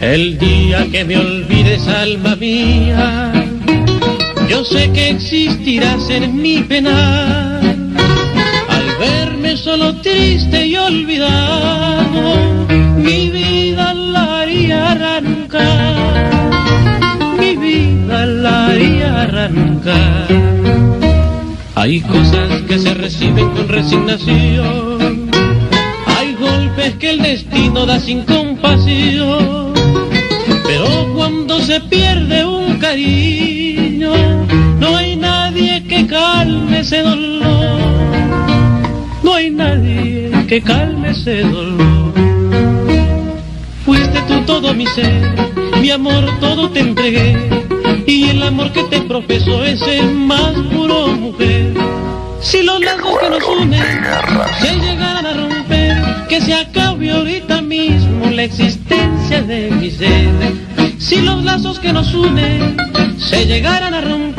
El 0.02 0.40
día 0.40 0.88
que 0.92 1.04
me 1.04 1.18
olvides, 1.18 1.88
alma 1.88 2.36
mía, 2.36 3.27
en 5.70 6.42
mi 6.42 6.64
pena. 6.64 7.60
Al 7.60 8.86
verme 9.00 9.58
solo 9.58 9.98
triste 9.98 10.66
y 10.66 10.78
olvidado, 10.78 12.68
mi 12.96 13.30
vida 13.30 13.94
la 13.94 14.44
haría 14.44 14.92
arrancar. 14.92 16.32
Mi 17.38 17.58
vida 17.58 18.26
la 18.26 18.68
haría 18.68 19.24
arrancar. 19.24 20.28
Hay 21.76 22.00
cosas 22.00 22.62
que 22.62 22.80
se 22.80 22.94
reciben 22.94 23.50
con 23.50 23.68
resignación. 23.68 25.30
Hay 26.18 26.34
golpes 26.36 26.94
que 26.96 27.10
el 27.10 27.22
destino 27.24 27.86
da 27.86 28.00
sin 28.00 28.24
compasión. 28.24 29.74
Pero 30.64 31.14
cuando 31.14 31.60
se 31.60 31.82
pierde 31.82 32.46
un 32.46 32.78
cariño, 32.80 33.97
calme 36.18 36.80
ese 36.80 37.02
dolor. 37.04 37.80
No 39.24 39.34
hay 39.36 39.50
nadie 39.52 40.32
que 40.48 40.62
calme 40.62 41.12
ese 41.12 41.44
dolor. 41.44 42.14
Fuiste 43.86 44.20
tú 44.28 44.42
todo 44.46 44.74
mi 44.74 44.88
ser, 44.88 45.22
mi 45.82 45.92
amor 45.92 46.24
todo 46.40 46.70
te 46.72 46.80
entregué. 46.80 47.30
Y 48.08 48.30
el 48.30 48.42
amor 48.42 48.72
que 48.72 48.84
te 48.86 49.00
profeso 49.02 49.64
es 49.64 49.82
el 49.82 50.12
más 50.32 50.54
puro 50.74 51.08
mujer. 51.26 51.74
Si 52.42 52.64
los 52.64 52.80
lazos 52.80 53.16
que 53.22 53.30
nos 53.30 53.44
unen 53.62 53.84
se 54.62 54.76
llegaran 54.86 55.26
a 55.26 55.34
romper, 55.34 55.98
que 56.30 56.42
se 56.42 56.54
acabe 56.54 57.12
ahorita 57.12 57.62
mismo 57.62 58.26
la 58.32 58.44
existencia 58.44 59.42
de 59.44 59.70
mi 59.72 59.92
ser. 59.92 60.32
Si 60.98 61.22
los 61.22 61.44
lazos 61.44 61.80
que 61.80 61.94
nos 61.94 62.14
unen 62.14 62.78
se 63.18 63.46
llegaran 63.46 63.94
a 63.94 64.02
romper, 64.02 64.37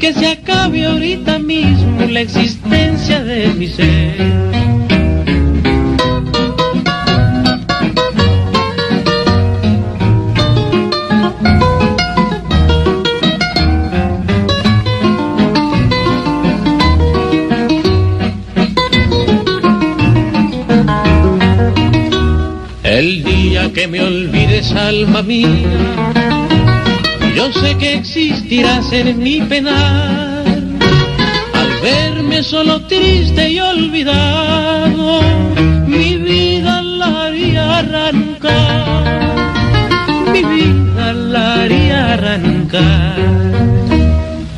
que 0.00 0.14
se 0.14 0.26
acabe 0.26 0.86
ahorita 0.86 1.38
mismo 1.38 2.06
la 2.08 2.20
existencia 2.20 3.22
de 3.22 3.48
mi 3.48 3.68
ser. 3.68 4.16
El 22.82 23.22
día 23.22 23.70
que 23.74 23.86
me 23.86 24.00
olvides, 24.00 24.72
alma 24.72 25.22
mía, 25.22 26.29
yo 27.52 27.60
sé 27.60 27.76
que 27.78 27.94
existirás 27.94 28.92
en 28.92 29.18
mi 29.18 29.40
penar. 29.40 30.44
Al 31.52 31.80
verme 31.82 32.42
solo 32.42 32.80
triste 32.82 33.50
y 33.50 33.60
olvidado, 33.60 35.20
mi 35.86 36.16
vida 36.16 36.82
la 36.82 37.26
haría 37.26 37.78
arrancar. 37.78 39.04
Mi 40.32 40.42
vida 40.42 41.12
la 41.12 41.54
haría 41.62 42.12
arrancar. 42.14 43.16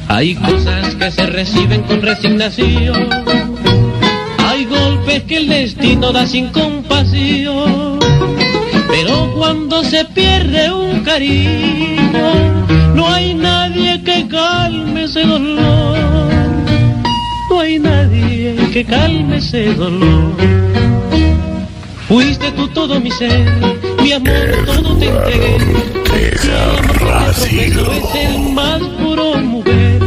Hay 0.08 0.34
cosas 0.34 0.94
que 0.94 1.10
se 1.10 1.26
reciben 1.26 1.82
con 1.82 2.02
resignación. 2.02 3.08
Hay 4.38 4.64
golpes 4.66 5.22
que 5.24 5.36
el 5.38 5.48
destino 5.48 6.12
da 6.12 6.26
sin 6.26 6.48
compasión. 6.48 7.81
Pero 8.92 9.32
cuando 9.34 9.82
se 9.84 10.04
pierde 10.04 10.70
un 10.70 11.00
cariño, 11.00 12.28
no 12.94 13.08
hay 13.08 13.32
nadie 13.32 14.02
que 14.04 14.28
calme 14.28 15.04
ese 15.04 15.24
dolor. 15.24 15.98
No 17.48 17.60
hay 17.60 17.78
nadie 17.78 18.54
que 18.70 18.84
calme 18.84 19.38
ese 19.38 19.72
dolor. 19.72 20.36
Fuiste 22.06 22.52
tú 22.52 22.68
todo 22.68 23.00
mi 23.00 23.10
ser, 23.10 23.50
mi 24.02 24.12
amor 24.12 24.62
todo 24.66 24.94
te 24.98 25.06
entregué. 25.08 25.56
Y 26.12 26.24
el 26.34 26.50
amor 26.52 27.34
es 27.40 28.14
el 28.14 28.52
más 28.52 28.82
puro 29.00 29.36
mujer. 29.38 30.02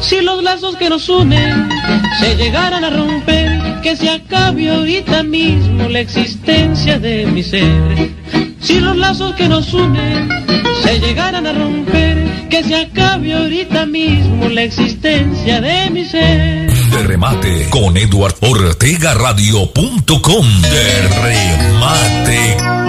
Si 0.00 0.20
los 0.20 0.42
lazos 0.42 0.76
que 0.76 0.90
nos 0.90 1.08
unen 1.08 1.70
se 2.20 2.36
llegaran 2.36 2.84
a 2.84 2.90
romper, 2.90 3.39
que 3.82 3.96
se 3.96 4.10
acabe 4.10 4.70
ahorita 4.70 5.22
mismo 5.22 5.88
la 5.88 6.00
existencia 6.00 6.98
de 6.98 7.26
mi 7.26 7.42
ser. 7.42 8.10
Si 8.60 8.78
los 8.80 8.96
lazos 8.96 9.34
que 9.34 9.48
nos 9.48 9.72
unen 9.72 10.28
se 10.82 10.98
llegaran 10.98 11.46
a 11.46 11.52
romper, 11.52 12.48
que 12.50 12.62
se 12.62 12.76
acabe 12.76 13.32
ahorita 13.32 13.86
mismo 13.86 14.48
la 14.48 14.62
existencia 14.62 15.60
de 15.60 15.90
mi 15.90 16.04
ser. 16.04 16.70
De 16.90 17.02
remate 17.04 17.68
con 17.70 17.96
Edward 17.96 18.34
Ortega 18.40 19.14
Radio.com. 19.14 20.62
De 20.62 21.08
remate. 21.22 22.79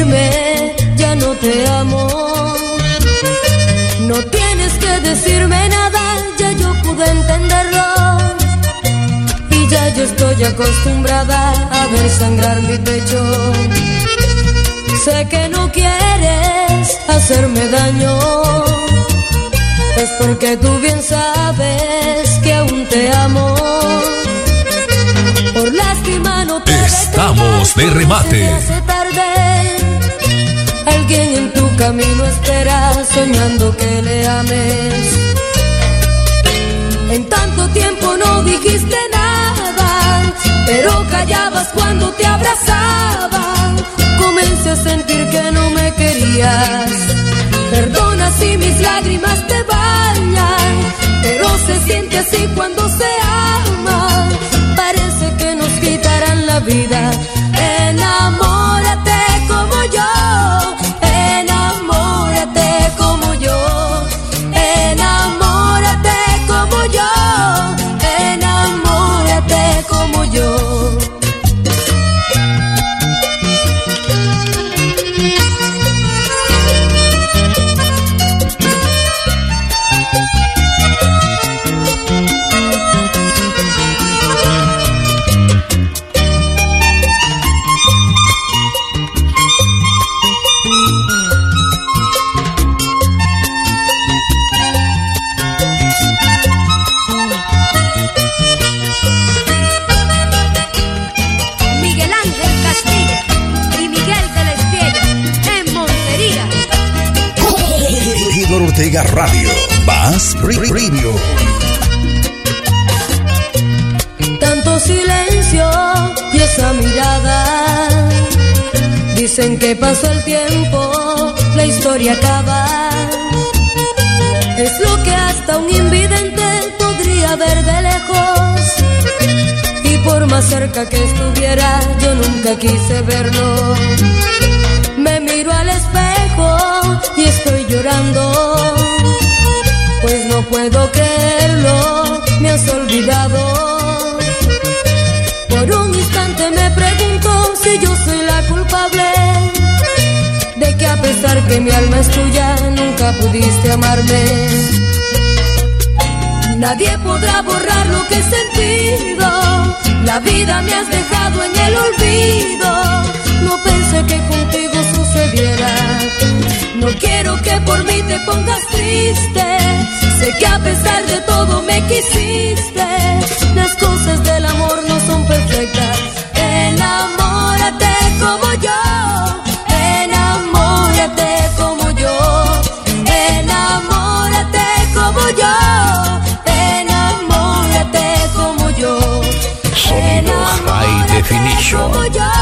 Decirme, 0.00 0.76
ya 0.96 1.14
no 1.14 1.34
te 1.34 1.66
amo. 1.66 2.08
No 4.00 4.16
tienes 4.16 4.72
que 4.74 5.00
decirme 5.08 5.68
nada, 5.68 6.02
ya 6.38 6.52
yo 6.52 6.72
pude 6.82 7.06
entenderlo. 7.06 7.86
Y 9.50 9.68
ya 9.68 9.88
yo 9.94 10.04
estoy 10.04 10.44
acostumbrada 10.44 11.52
a 11.70 11.86
ver 11.86 12.10
sangrar 12.10 12.62
mi 12.62 12.78
pecho. 12.78 13.20
Sé 15.04 15.26
que 15.28 15.48
no 15.48 15.70
quieres 15.72 16.98
hacerme 17.08 17.68
daño. 17.68 18.18
Es 19.96 20.10
porque 20.18 20.56
tú 20.56 20.78
bien 20.80 21.02
sabes 21.02 22.30
que 22.42 22.54
aún 22.54 22.86
te 22.86 23.12
amo. 23.12 23.54
Por 25.54 25.74
lástima 25.74 26.44
no 26.44 26.62
te 26.62 26.72
Estamos 26.72 27.74
de 27.74 27.90
remate. 27.90 28.48
Alguien 31.10 31.34
en 31.34 31.52
tu 31.52 31.76
camino 31.76 32.24
espera 32.24 32.92
soñando 33.12 33.76
que 33.76 34.00
le 34.00 34.28
ames. 34.28 35.06
En 37.10 37.28
tanto 37.28 37.68
tiempo 37.70 38.16
no 38.16 38.44
dijiste 38.44 38.96
nada, 39.12 40.22
pero 40.66 41.04
callabas 41.10 41.66
cuando 41.74 42.12
te 42.12 42.24
abrazaba. 42.24 43.42
Comencé 44.22 44.70
a 44.70 44.76
sentir 44.76 45.28
que 45.30 45.50
no 45.50 45.70
me 45.70 45.92
querías. 45.94 46.92
Perdona 47.72 48.30
si 48.38 48.56
mis 48.56 48.80
lágrimas 48.80 49.44
te 49.48 49.64
bañan, 49.64 50.74
pero 51.22 51.48
se 51.66 51.80
siente 51.86 52.18
así 52.18 52.48
cuando 52.54 52.88
se 52.88 53.10
ama. 53.66 54.28
Parece 54.76 55.26
que 55.38 55.56
nos 55.56 55.72
quitarán 55.80 56.46
la 56.46 56.60
vida. 56.60 57.10
Enamórate 57.88 58.59
yo. 70.32 71.09
Ortega 108.80 109.02
Radio. 109.02 109.50
Más 109.84 110.34
Radio. 110.42 111.14
Tanto 114.40 114.80
silencio 114.80 115.70
y 116.32 116.38
esa 116.38 116.72
mirada. 116.72 117.88
Dicen 119.16 119.58
que 119.58 119.76
pasó 119.76 120.10
el 120.10 120.24
tiempo, 120.24 121.34
la 121.56 121.66
historia 121.66 122.14
acaba. 122.14 122.88
Es 124.56 124.72
lo 124.80 125.02
que 125.02 125.14
hasta 125.14 125.58
un 125.58 125.68
invidente 125.68 126.42
podría 126.78 127.36
ver 127.36 127.62
de 127.62 127.82
lejos. 127.82 128.60
Y 129.84 129.98
por 130.08 130.26
más 130.26 130.46
cerca 130.46 130.88
que 130.88 131.04
estuviera, 131.04 131.80
yo 132.00 132.14
nunca 132.14 132.56
quise 132.58 133.02
verlo. 133.02 133.74
Me 134.96 135.20
miro 135.20 135.52
al 135.52 135.68
espejo 135.68 136.09
y 137.16 137.24
estoy 137.24 137.66
llorando. 137.66 138.22
Pues 140.02 140.26
no 140.26 140.42
puedo 140.42 140.90
creerlo, 140.92 142.22
me 142.40 142.50
has 142.50 142.68
olvidado. 142.68 143.40
Por 145.48 145.70
un 145.80 145.94
instante 145.94 146.50
me 146.50 146.70
pregunto 146.70 147.30
si 147.62 147.78
yo 147.78 147.94
soy 148.04 148.20
la 148.26 148.42
culpable 148.48 149.08
de 150.56 150.76
que 150.76 150.86
a 150.86 150.96
pesar 151.00 151.46
que 151.46 151.60
mi 151.60 151.70
alma 151.70 151.98
es 152.00 152.08
tuya, 152.08 152.56
nunca 152.70 153.12
pudiste 153.20 153.72
amarme. 153.72 154.24
Nadie 156.56 156.96
podrá 156.98 157.40
borrar 157.42 157.86
lo 157.86 158.06
que 158.08 158.16
he 158.18 158.22
sentido. 158.22 159.28
La 160.04 160.18
vida 160.20 160.60
me 160.62 160.74
has 160.74 160.88
dejado 160.90 161.42
en 161.42 161.56
el 161.56 161.74
olvido. 161.86 162.70
No 163.46 163.56
pensé 163.64 164.04
que 164.06 164.18
contigo 164.28 164.74
No 166.76 166.86
quiero 166.98 167.36
que 167.42 167.60
por 167.66 167.84
mí 167.84 168.00
te 168.08 168.18
pongas 168.20 168.66
triste. 168.68 169.44
Sé 170.18 170.32
que 170.38 170.46
a 170.46 170.58
pesar 170.58 171.04
de 171.06 171.20
todo 171.22 171.62
me 171.62 171.78
quisiste. 171.88 172.86
Las 173.54 173.74
cosas 173.76 174.24
del 174.24 174.46
amor 174.46 174.82
no 174.88 174.98
son 175.00 175.26
perfectas. 175.26 175.98
Enamórate 176.34 177.94
como 178.18 178.54
yo. 178.66 178.80
Enamórate 180.00 181.30
como 181.58 181.90
yo. 181.90 182.16
Enamórate 183.36 184.66
como 184.94 185.22
yo. 185.40 185.54
Enamórate 186.46 188.06
como 188.34 188.70
yo. 188.70 189.20
Sonido 189.74 190.32
High 190.66 191.12
Definition. 191.12 192.39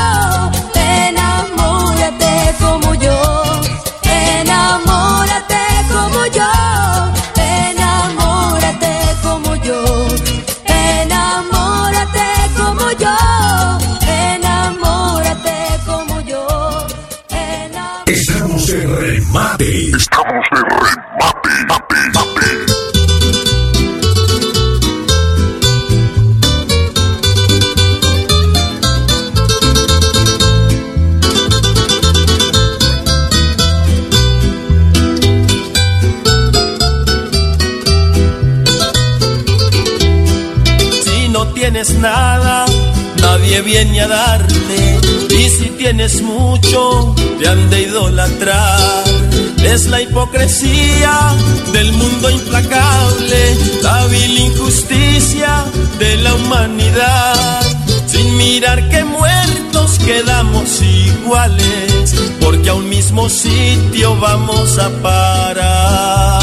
Es 49.79 49.87
la 49.87 50.01
hipocresía 50.01 51.37
del 51.73 51.93
mundo 51.93 52.29
implacable, 52.31 53.57
la 53.81 54.07
vil 54.07 54.37
injusticia 54.37 55.65
de 56.01 56.17
la 56.17 56.35
humanidad. 56.35 57.61
Sin 58.05 58.37
mirar 58.37 58.89
que 58.89 59.05
muertos 59.05 60.01
quedamos 60.01 60.83
iguales, 60.83 62.13
porque 62.41 62.71
a 62.71 62.75
un 62.75 62.89
mismo 62.89 63.29
sitio 63.29 64.17
vamos 64.17 64.79
a 64.79 64.91
parar. 65.01 66.43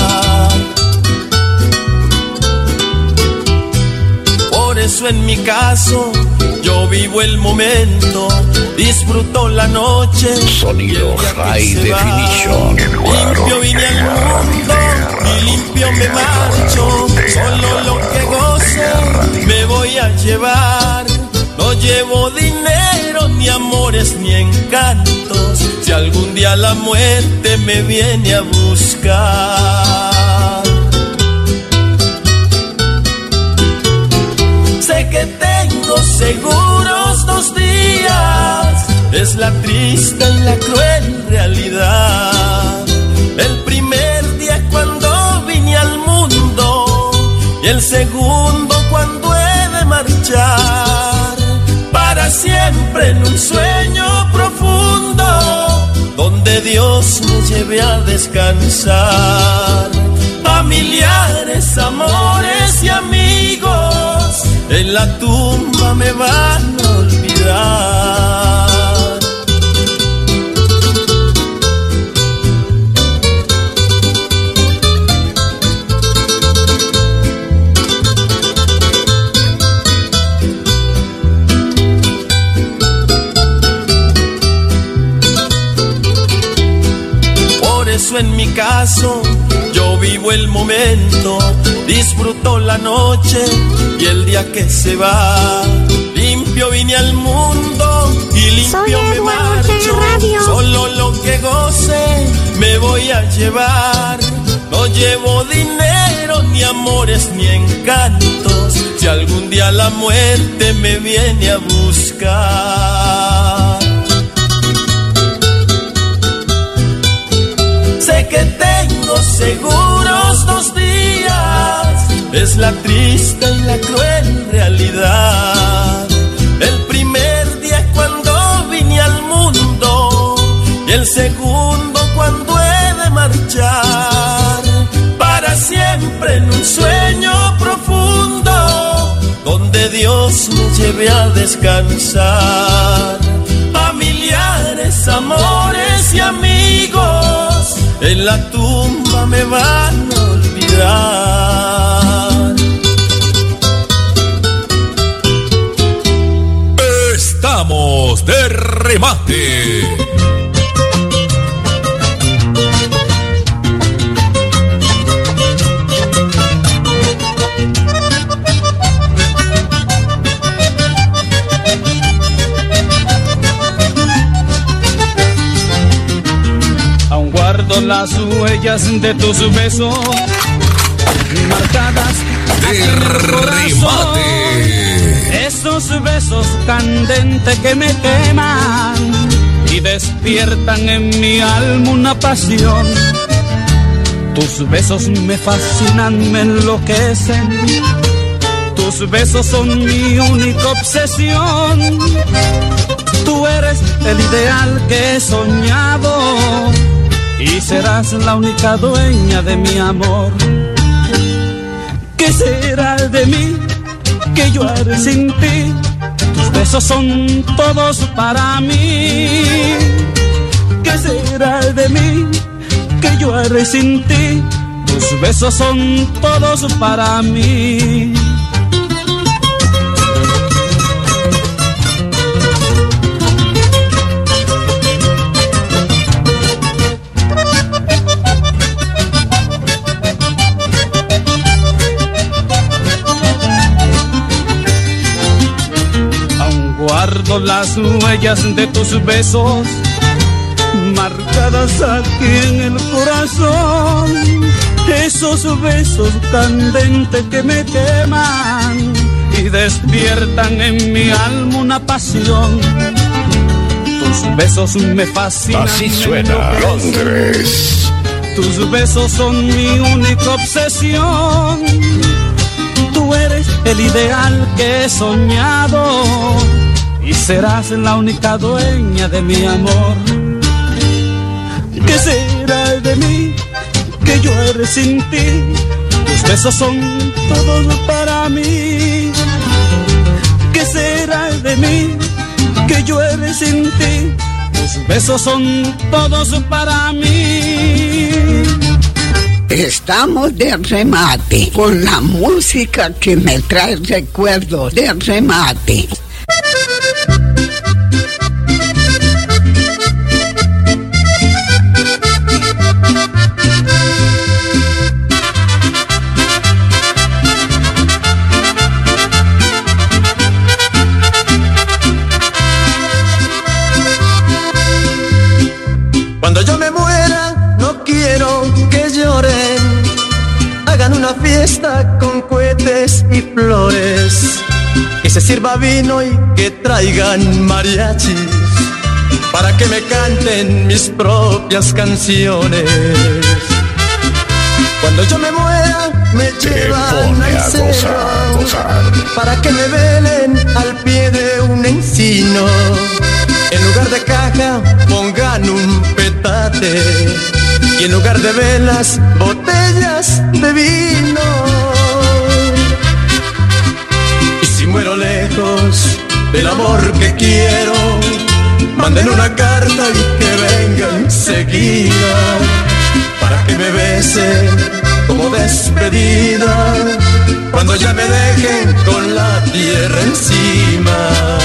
Por 4.49 4.79
eso 4.79 5.09
en 5.09 5.25
mi 5.25 5.35
caso 5.39 6.13
yo 6.85 6.89
vivo 6.89 7.21
el 7.21 7.37
momento, 7.37 8.27
disfruto 8.77 9.49
la 9.49 9.67
noche. 9.67 10.35
Sonido 10.35 11.15
High. 11.17 11.75
Definition. 11.75 12.75
Limpio 12.75 13.59
vine 13.59 13.85
al 13.85 14.03
mundo 14.03 14.73
y 15.25 15.45
limpio 15.45 15.91
me 15.91 16.09
marcho. 16.09 17.07
Solo 17.33 17.81
lo 17.81 17.97
que 18.11 18.21
goce 18.23 19.45
me 19.45 19.65
voy 19.65 19.97
a 19.97 20.15
llevar. 20.17 21.05
No 21.57 21.73
llevo 21.73 22.29
dinero, 22.31 23.27
ni 23.29 23.49
amores, 23.49 24.15
ni 24.17 24.33
encantos. 24.33 25.59
Si 25.81 25.91
algún 25.91 26.35
día 26.35 26.55
la 26.55 26.73
muerte 26.73 27.57
me 27.57 27.81
viene 27.83 28.35
a 28.35 28.41
buscar. 28.41 30.14
Seguros 36.03 37.25
dos 37.25 37.53
días, 37.53 38.85
es 39.11 39.35
la 39.35 39.51
triste 39.61 40.25
y 40.29 40.39
la 40.39 40.55
cruel 40.57 41.25
realidad. 41.29 42.85
El 43.37 43.59
primer 43.63 44.37
día 44.37 44.61
cuando 44.69 45.43
vine 45.47 45.75
al 45.75 45.97
mundo 45.99 47.11
y 47.63 47.67
el 47.67 47.81
segundo 47.81 48.75
cuando 48.89 49.35
he 49.35 49.77
de 49.77 49.85
marchar 49.85 51.35
para 51.91 52.29
siempre 52.29 53.09
en 53.09 53.17
un 53.17 53.37
sueño 53.37 54.31
profundo 54.31 55.25
donde 56.15 56.61
Dios 56.61 57.21
me 57.27 57.41
lleve 57.41 57.81
a 57.81 57.99
descansar. 58.01 59.89
Familiares, 60.43 61.77
amores 61.77 62.83
y 62.83 62.89
amigos 62.89 63.24
en 64.75 64.93
la 64.93 65.17
tumba 65.19 65.93
me 65.95 66.11
van 66.11 66.77
a 66.83 66.89
olvidar. 66.97 68.65
Por 87.61 87.89
eso 87.89 88.17
en 88.17 88.35
mi 88.35 88.47
caso 88.47 89.21
yo 89.73 89.97
vivo 89.99 90.31
el 90.31 90.47
momento, 90.49 91.37
disfruto 92.05 92.59
la 92.59 92.77
noche 92.77 93.43
y 93.99 94.05
el 94.05 94.25
día 94.25 94.51
que 94.51 94.69
se 94.69 94.95
va. 94.95 95.63
Limpio 96.13 96.69
vine 96.69 96.95
al 96.95 97.13
mundo 97.13 97.87
y 98.35 98.51
limpio 98.51 99.01
me 99.09 99.21
marcho. 99.21 99.91
Solo 100.45 100.87
lo 100.99 101.07
que 101.23 101.39
goce 101.39 102.03
me 102.59 102.77
voy 102.77 103.09
a 103.09 103.27
llevar. 103.31 104.19
No 104.69 104.85
llevo 104.85 105.45
dinero, 105.45 106.43
ni 106.51 106.61
amores, 106.63 107.31
ni 107.35 107.47
encantos. 107.47 108.73
Si 108.99 109.07
algún 109.07 109.49
día 109.49 109.71
la 109.71 109.89
muerte 109.89 110.73
me 110.73 110.97
viene 110.99 111.49
a 111.49 111.57
buscar. 111.57 112.35
Sé 117.99 118.27
que 118.27 118.43
tengo 118.67 119.17
seguros 119.17 120.45
dos 120.45 120.75
días, 120.75 120.84
es 122.35 122.57
la 122.57 122.71
triste 122.71 123.49
y 123.49 123.61
la 123.61 123.77
cruel 123.77 124.47
realidad. 124.51 126.07
El 126.59 126.81
primer 126.87 127.61
día 127.61 127.85
cuando 127.93 128.67
vine 128.69 128.99
al 128.99 129.21
mundo 129.23 130.35
y 130.87 130.91
el 130.91 131.05
segundo 131.05 131.99
cuando 132.15 132.53
he 132.59 133.03
de 133.03 133.09
marchar 133.11 134.61
para 135.17 135.55
siempre 135.55 136.35
en 136.35 136.45
un 136.45 136.65
sueño 136.65 137.57
profundo 137.57 139.17
donde 139.45 139.89
Dios 139.89 140.49
me 140.49 140.69
lleve 140.77 141.09
a 141.09 141.29
descansar. 141.29 143.19
Familiares, 143.71 145.07
amores 145.07 146.13
y 146.13 146.19
amigos 146.19 147.75
en 148.01 148.25
la 148.25 148.49
tumba 148.51 149.25
me 149.25 149.43
van 149.45 150.09
a 150.11 150.21
olvidar. 150.31 151.84
Remate. 158.85 159.81
Aún 177.09 177.31
guardo 177.31 177.81
las 177.81 178.11
huellas 178.13 179.01
de 179.01 179.13
tus 179.15 179.53
besos 179.55 179.97
marcadas 181.49 182.15
de 182.61 182.85
remate. 183.41 184.44
Esos 185.77 186.01
besos 186.03 186.47
candentes 186.65 187.59
que 187.59 187.75
me 187.75 187.87
queman 187.87 188.95
y 189.69 189.81
despiertan 189.81 190.87
en 190.87 191.19
mi 191.19 191.41
alma 191.41 191.89
una 191.91 192.17
pasión. 192.17 192.85
Tus 194.33 194.69
besos 194.69 195.09
me 195.09 195.37
fascinan, 195.37 196.31
me 196.31 196.41
enloquecen. 196.43 197.49
Tus 198.77 199.09
besos 199.09 199.47
son 199.47 199.83
mi 199.83 200.17
única 200.17 200.65
obsesión. 200.69 201.99
Tú 203.25 203.45
eres 203.45 203.81
el 204.05 204.17
ideal 204.17 204.81
que 204.87 205.17
he 205.17 205.19
soñado 205.19 206.71
y 207.37 207.59
serás 207.59 208.13
la 208.13 208.37
única 208.37 208.77
dueña 208.77 209.41
de 209.41 209.57
mi 209.57 209.77
amor. 209.77 210.31
¿Qué 212.15 212.31
será 212.31 212.95
de 212.95 213.25
mí 213.25 213.74
que 214.35 214.59
haré 214.67 214.97
sin 214.97 215.27
ti? 215.39 215.73
Tus 216.33 216.51
besos 216.51 216.83
son 216.83 217.43
todos 217.55 217.97
para 218.15 218.59
mí. 218.61 219.77
¿Qué 220.83 220.97
será 220.97 221.59
de 221.61 221.89
mí 221.89 222.25
que 223.01 223.17
yo 223.19 223.33
haré 223.33 223.65
sin 223.65 224.03
ti? 224.03 224.43
Tus 224.85 225.19
besos 225.21 225.53
son 225.53 226.07
todos 226.21 226.71
para 226.73 227.21
mí. 227.21 228.13
Guardo 247.27 247.45
las 247.45 247.75
huellas 247.77 248.55
de 248.55 248.67
tus 248.67 249.03
besos 249.03 249.67
marcadas 250.95 251.81
aquí 251.81 252.47
en 252.47 252.61
el 252.61 252.77
corazón. 252.91 254.13
Esos 255.03 255.61
besos 255.61 256.11
candentes 256.31 257.23
que 257.31 257.41
me 257.41 257.65
queman 257.65 258.93
y 259.39 259.49
despiertan 259.49 260.61
en 260.61 260.93
mi 260.93 261.09
alma 261.09 261.57
una 261.57 261.79
pasión. 261.79 262.59
Tus 263.85 264.35
besos 264.35 264.75
me 264.75 265.07
fascinan. 265.07 265.63
Así 265.63 265.89
suena. 265.89 266.59
Londres. 266.59 267.89
Tus 268.35 268.69
besos 268.69 269.11
son 269.11 269.47
mi 269.47 269.79
única 269.79 270.31
obsesión. 270.31 271.59
Tú 272.93 273.13
eres 273.15 273.47
el 273.65 273.79
ideal 273.79 274.47
que 274.57 274.85
he 274.85 274.89
soñado 274.89 276.64
y 277.05 277.13
serás 277.13 277.69
la 277.71 277.97
única 277.97 278.37
dueña 278.37 279.07
de 279.07 279.21
mi 279.21 279.45
amor. 279.45 279.95
¿Qué 281.85 281.99
será 281.99 282.79
de 282.79 282.95
mí 282.95 283.35
que 284.03 284.19
yo 284.21 284.33
haré 284.33 284.65
sin 284.65 285.01
ti? 285.11 285.43
Tus 286.05 286.29
besos 286.29 286.55
son 286.55 286.79
todos 287.29 287.75
para 287.87 288.27
mí. 288.29 289.11
¿Qué 290.51 290.65
será 290.65 291.29
de 291.31 291.55
mí 291.57 291.97
que 292.67 292.83
yo 292.83 292.99
haré 292.99 293.33
sin 293.33 293.63
ti? 293.63 294.13
Tus 294.53 294.87
besos 294.87 295.21
son 295.21 295.75
todos 295.91 296.29
para 296.49 296.91
mí. 296.91 298.09
Estamos 299.49 300.35
de 300.35 300.57
remate 300.57 301.51
con 301.53 301.85
la 301.85 302.01
música 302.01 302.91
que 302.99 303.15
me 303.15 303.39
trae 303.39 303.75
recuerdos 303.77 304.73
de 304.73 304.91
remate. 304.93 305.87
Sirva 335.25 335.55
vino 335.55 336.03
y 336.03 336.11
que 336.35 336.51
traigan 336.51 337.45
mariachis. 337.45 338.29
Para 339.31 339.57
que 339.57 339.65
me 339.65 339.81
canten 339.81 340.67
mis 340.67 340.89
propias 340.89 341.73
canciones. 341.73 342.69
Cuando 344.81 345.03
yo 345.03 345.17
me 345.17 345.31
muera, 345.31 345.89
me 346.13 346.31
llevan 346.39 347.15
pone 347.15 347.25
al 347.25 347.37
a 347.37 347.43
cerro. 347.49 347.65
gozar, 347.65 348.33
gozar. 348.37 349.15
Para 349.15 349.41
que 349.41 349.51
me 349.51 349.67
velen 349.67 350.37
al 350.55 350.75
pie 350.83 351.09
de 351.09 351.41
un 351.41 351.65
encino. 351.65 352.45
En 353.49 353.65
lugar 353.67 353.89
de 353.89 354.03
caja 354.03 354.61
pongan 354.87 355.49
un 355.49 355.81
petate 355.95 356.83
y 357.79 357.85
en 357.85 357.91
lugar 357.91 358.19
de 358.19 358.31
velas 358.31 358.99
botellas 359.17 360.21
de 360.33 360.53
vino. 360.53 361.14
Del 366.31 366.47
amor 366.47 366.79
que 366.93 367.13
quiero, 367.15 367.73
manden 368.77 369.09
una 369.09 369.35
carta 369.35 369.83
y 369.89 370.19
que 370.19 370.31
vengan 370.45 371.03
enseguida 371.03 372.37
para 373.19 373.43
que 373.45 373.57
me 373.57 373.69
besen 373.69 374.49
como 375.07 375.29
despedida 375.31 376.75
cuando 377.51 377.75
ya 377.75 377.93
me 377.93 378.03
dejen 378.03 378.73
con 378.85 379.13
la 379.13 379.43
tierra 379.51 380.01
encima. 380.03 381.37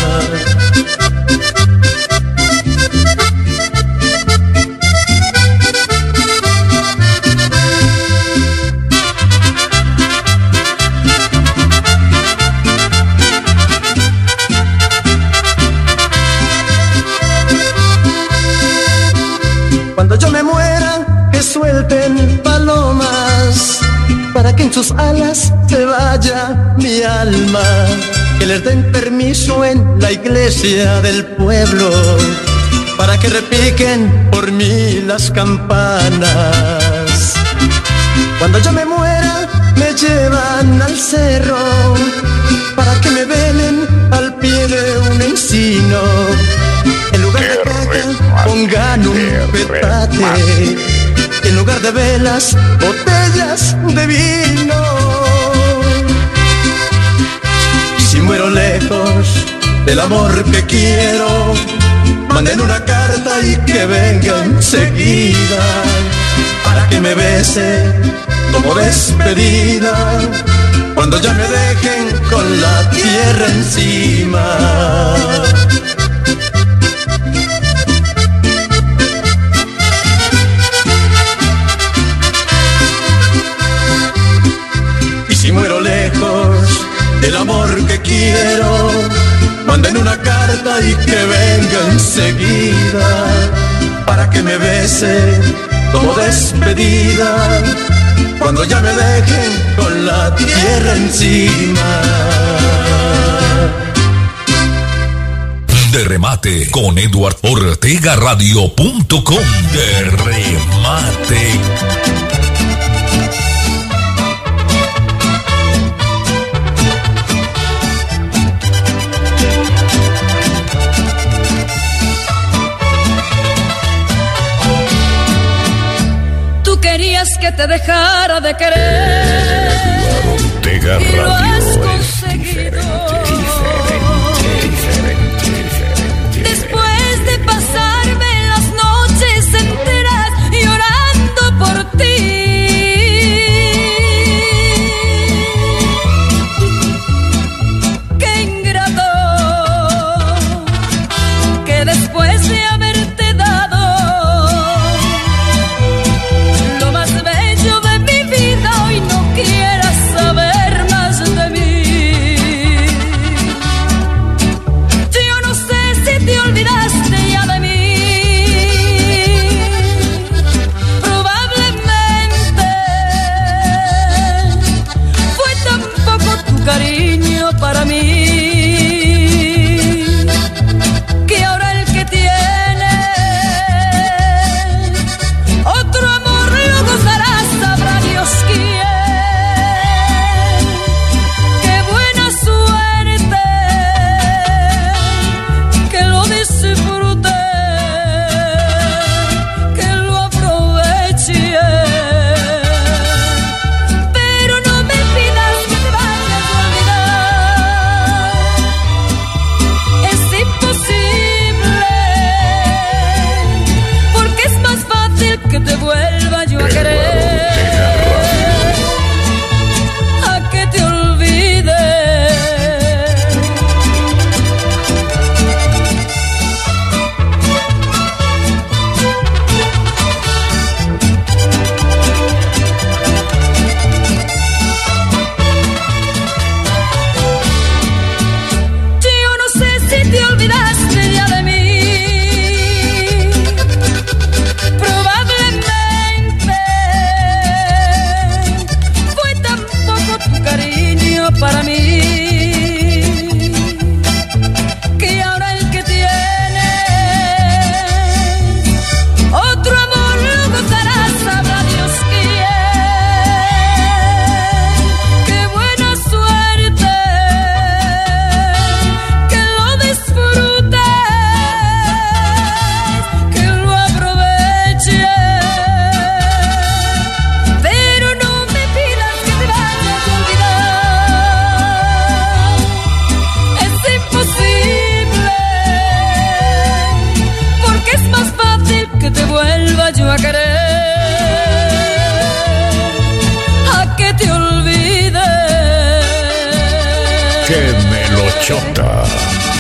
Que 24.61 24.67
en 24.67 24.75
sus 24.75 24.91
alas 24.93 25.53
se 25.69 25.85
vaya 25.85 26.75
mi 26.77 27.03
alma. 27.03 27.67
Que 28.39 28.47
les 28.47 28.63
den 28.63 28.93
permiso 28.93 29.65
en 29.65 29.99
la 29.99 30.13
iglesia 30.13 31.01
del 31.01 31.25
pueblo 31.41 31.91
para 32.99 33.19
que 33.19 33.29
repiquen 33.29 34.29
por 34.31 34.53
mí 34.53 35.01
las 35.07 35.31
campanas. 35.31 37.35
Cuando 38.39 38.59
yo 38.59 38.73
me 38.73 38.85
muera, 38.85 39.49
me 39.77 39.95
llevan 39.95 40.83
al 40.83 40.97
cerro 40.97 41.95
para 42.77 43.01
que 43.01 43.11
me 43.11 43.25
velen 43.25 43.89
al 44.11 44.35
pie 44.37 44.69
de 44.69 44.99
un 45.11 45.23
encino. 45.23 46.03
En 47.13 47.23
lugar 47.23 47.43
de 47.43 47.59
caca, 47.65 48.05
pongan 48.47 49.07
un 49.07 49.19
petate. 49.53 50.77
En 51.45 51.57
lugar 51.57 51.81
de 51.81 51.91
velas, 51.91 52.57
botellas 52.79 53.77
de 53.95 54.07
vino. 54.07 54.50
Pero 58.31 58.49
lejos 58.49 59.27
del 59.85 59.99
amor 59.99 60.45
que 60.45 60.65
quiero, 60.65 61.53
manden 62.29 62.61
una 62.61 62.79
carta 62.85 63.41
y 63.43 63.57
que 63.67 63.87
venga 63.87 64.45
enseguida 64.45 65.65
para 66.65 66.89
que 66.89 67.01
me 67.01 67.13
bese 67.17 67.93
como 68.53 68.73
despedida 68.77 70.21
cuando 70.95 71.21
ya 71.21 71.33
me 71.33 71.43
dejen 71.43 72.17
con 72.31 72.61
la 72.61 72.91
tierra 72.91 73.47
encima. 73.49 74.47
quiero. 88.11 88.91
Manden 89.67 89.97
una 89.97 90.17
carta 90.17 90.73
y 90.81 90.95
que 91.07 91.21
venga 91.37 91.81
enseguida 91.93 93.09
para 94.07 94.29
que 94.29 94.43
me 94.43 94.57
bese 94.59 95.17
como 95.93 96.15
despedida 96.15 97.63
cuando 98.39 98.65
ya 98.65 98.81
me 98.81 98.93
dejen 98.93 99.53
con 99.77 100.07
la 100.07 100.35
tierra 100.35 100.93
encima 100.97 101.91
de 105.93 106.05
remate 106.05 106.71
con 106.71 106.99
Eduard 106.99 107.37
Ortega 107.43 108.15
Radio.com 108.15 109.45
de 109.73 110.05
remate. 110.05 111.61
te 127.61 127.67
dejara 127.67 128.41
de 128.41 128.55
querer. 128.55 130.01
La 130.15 130.31
Bottega 130.31 130.99
Radio 130.99 132.00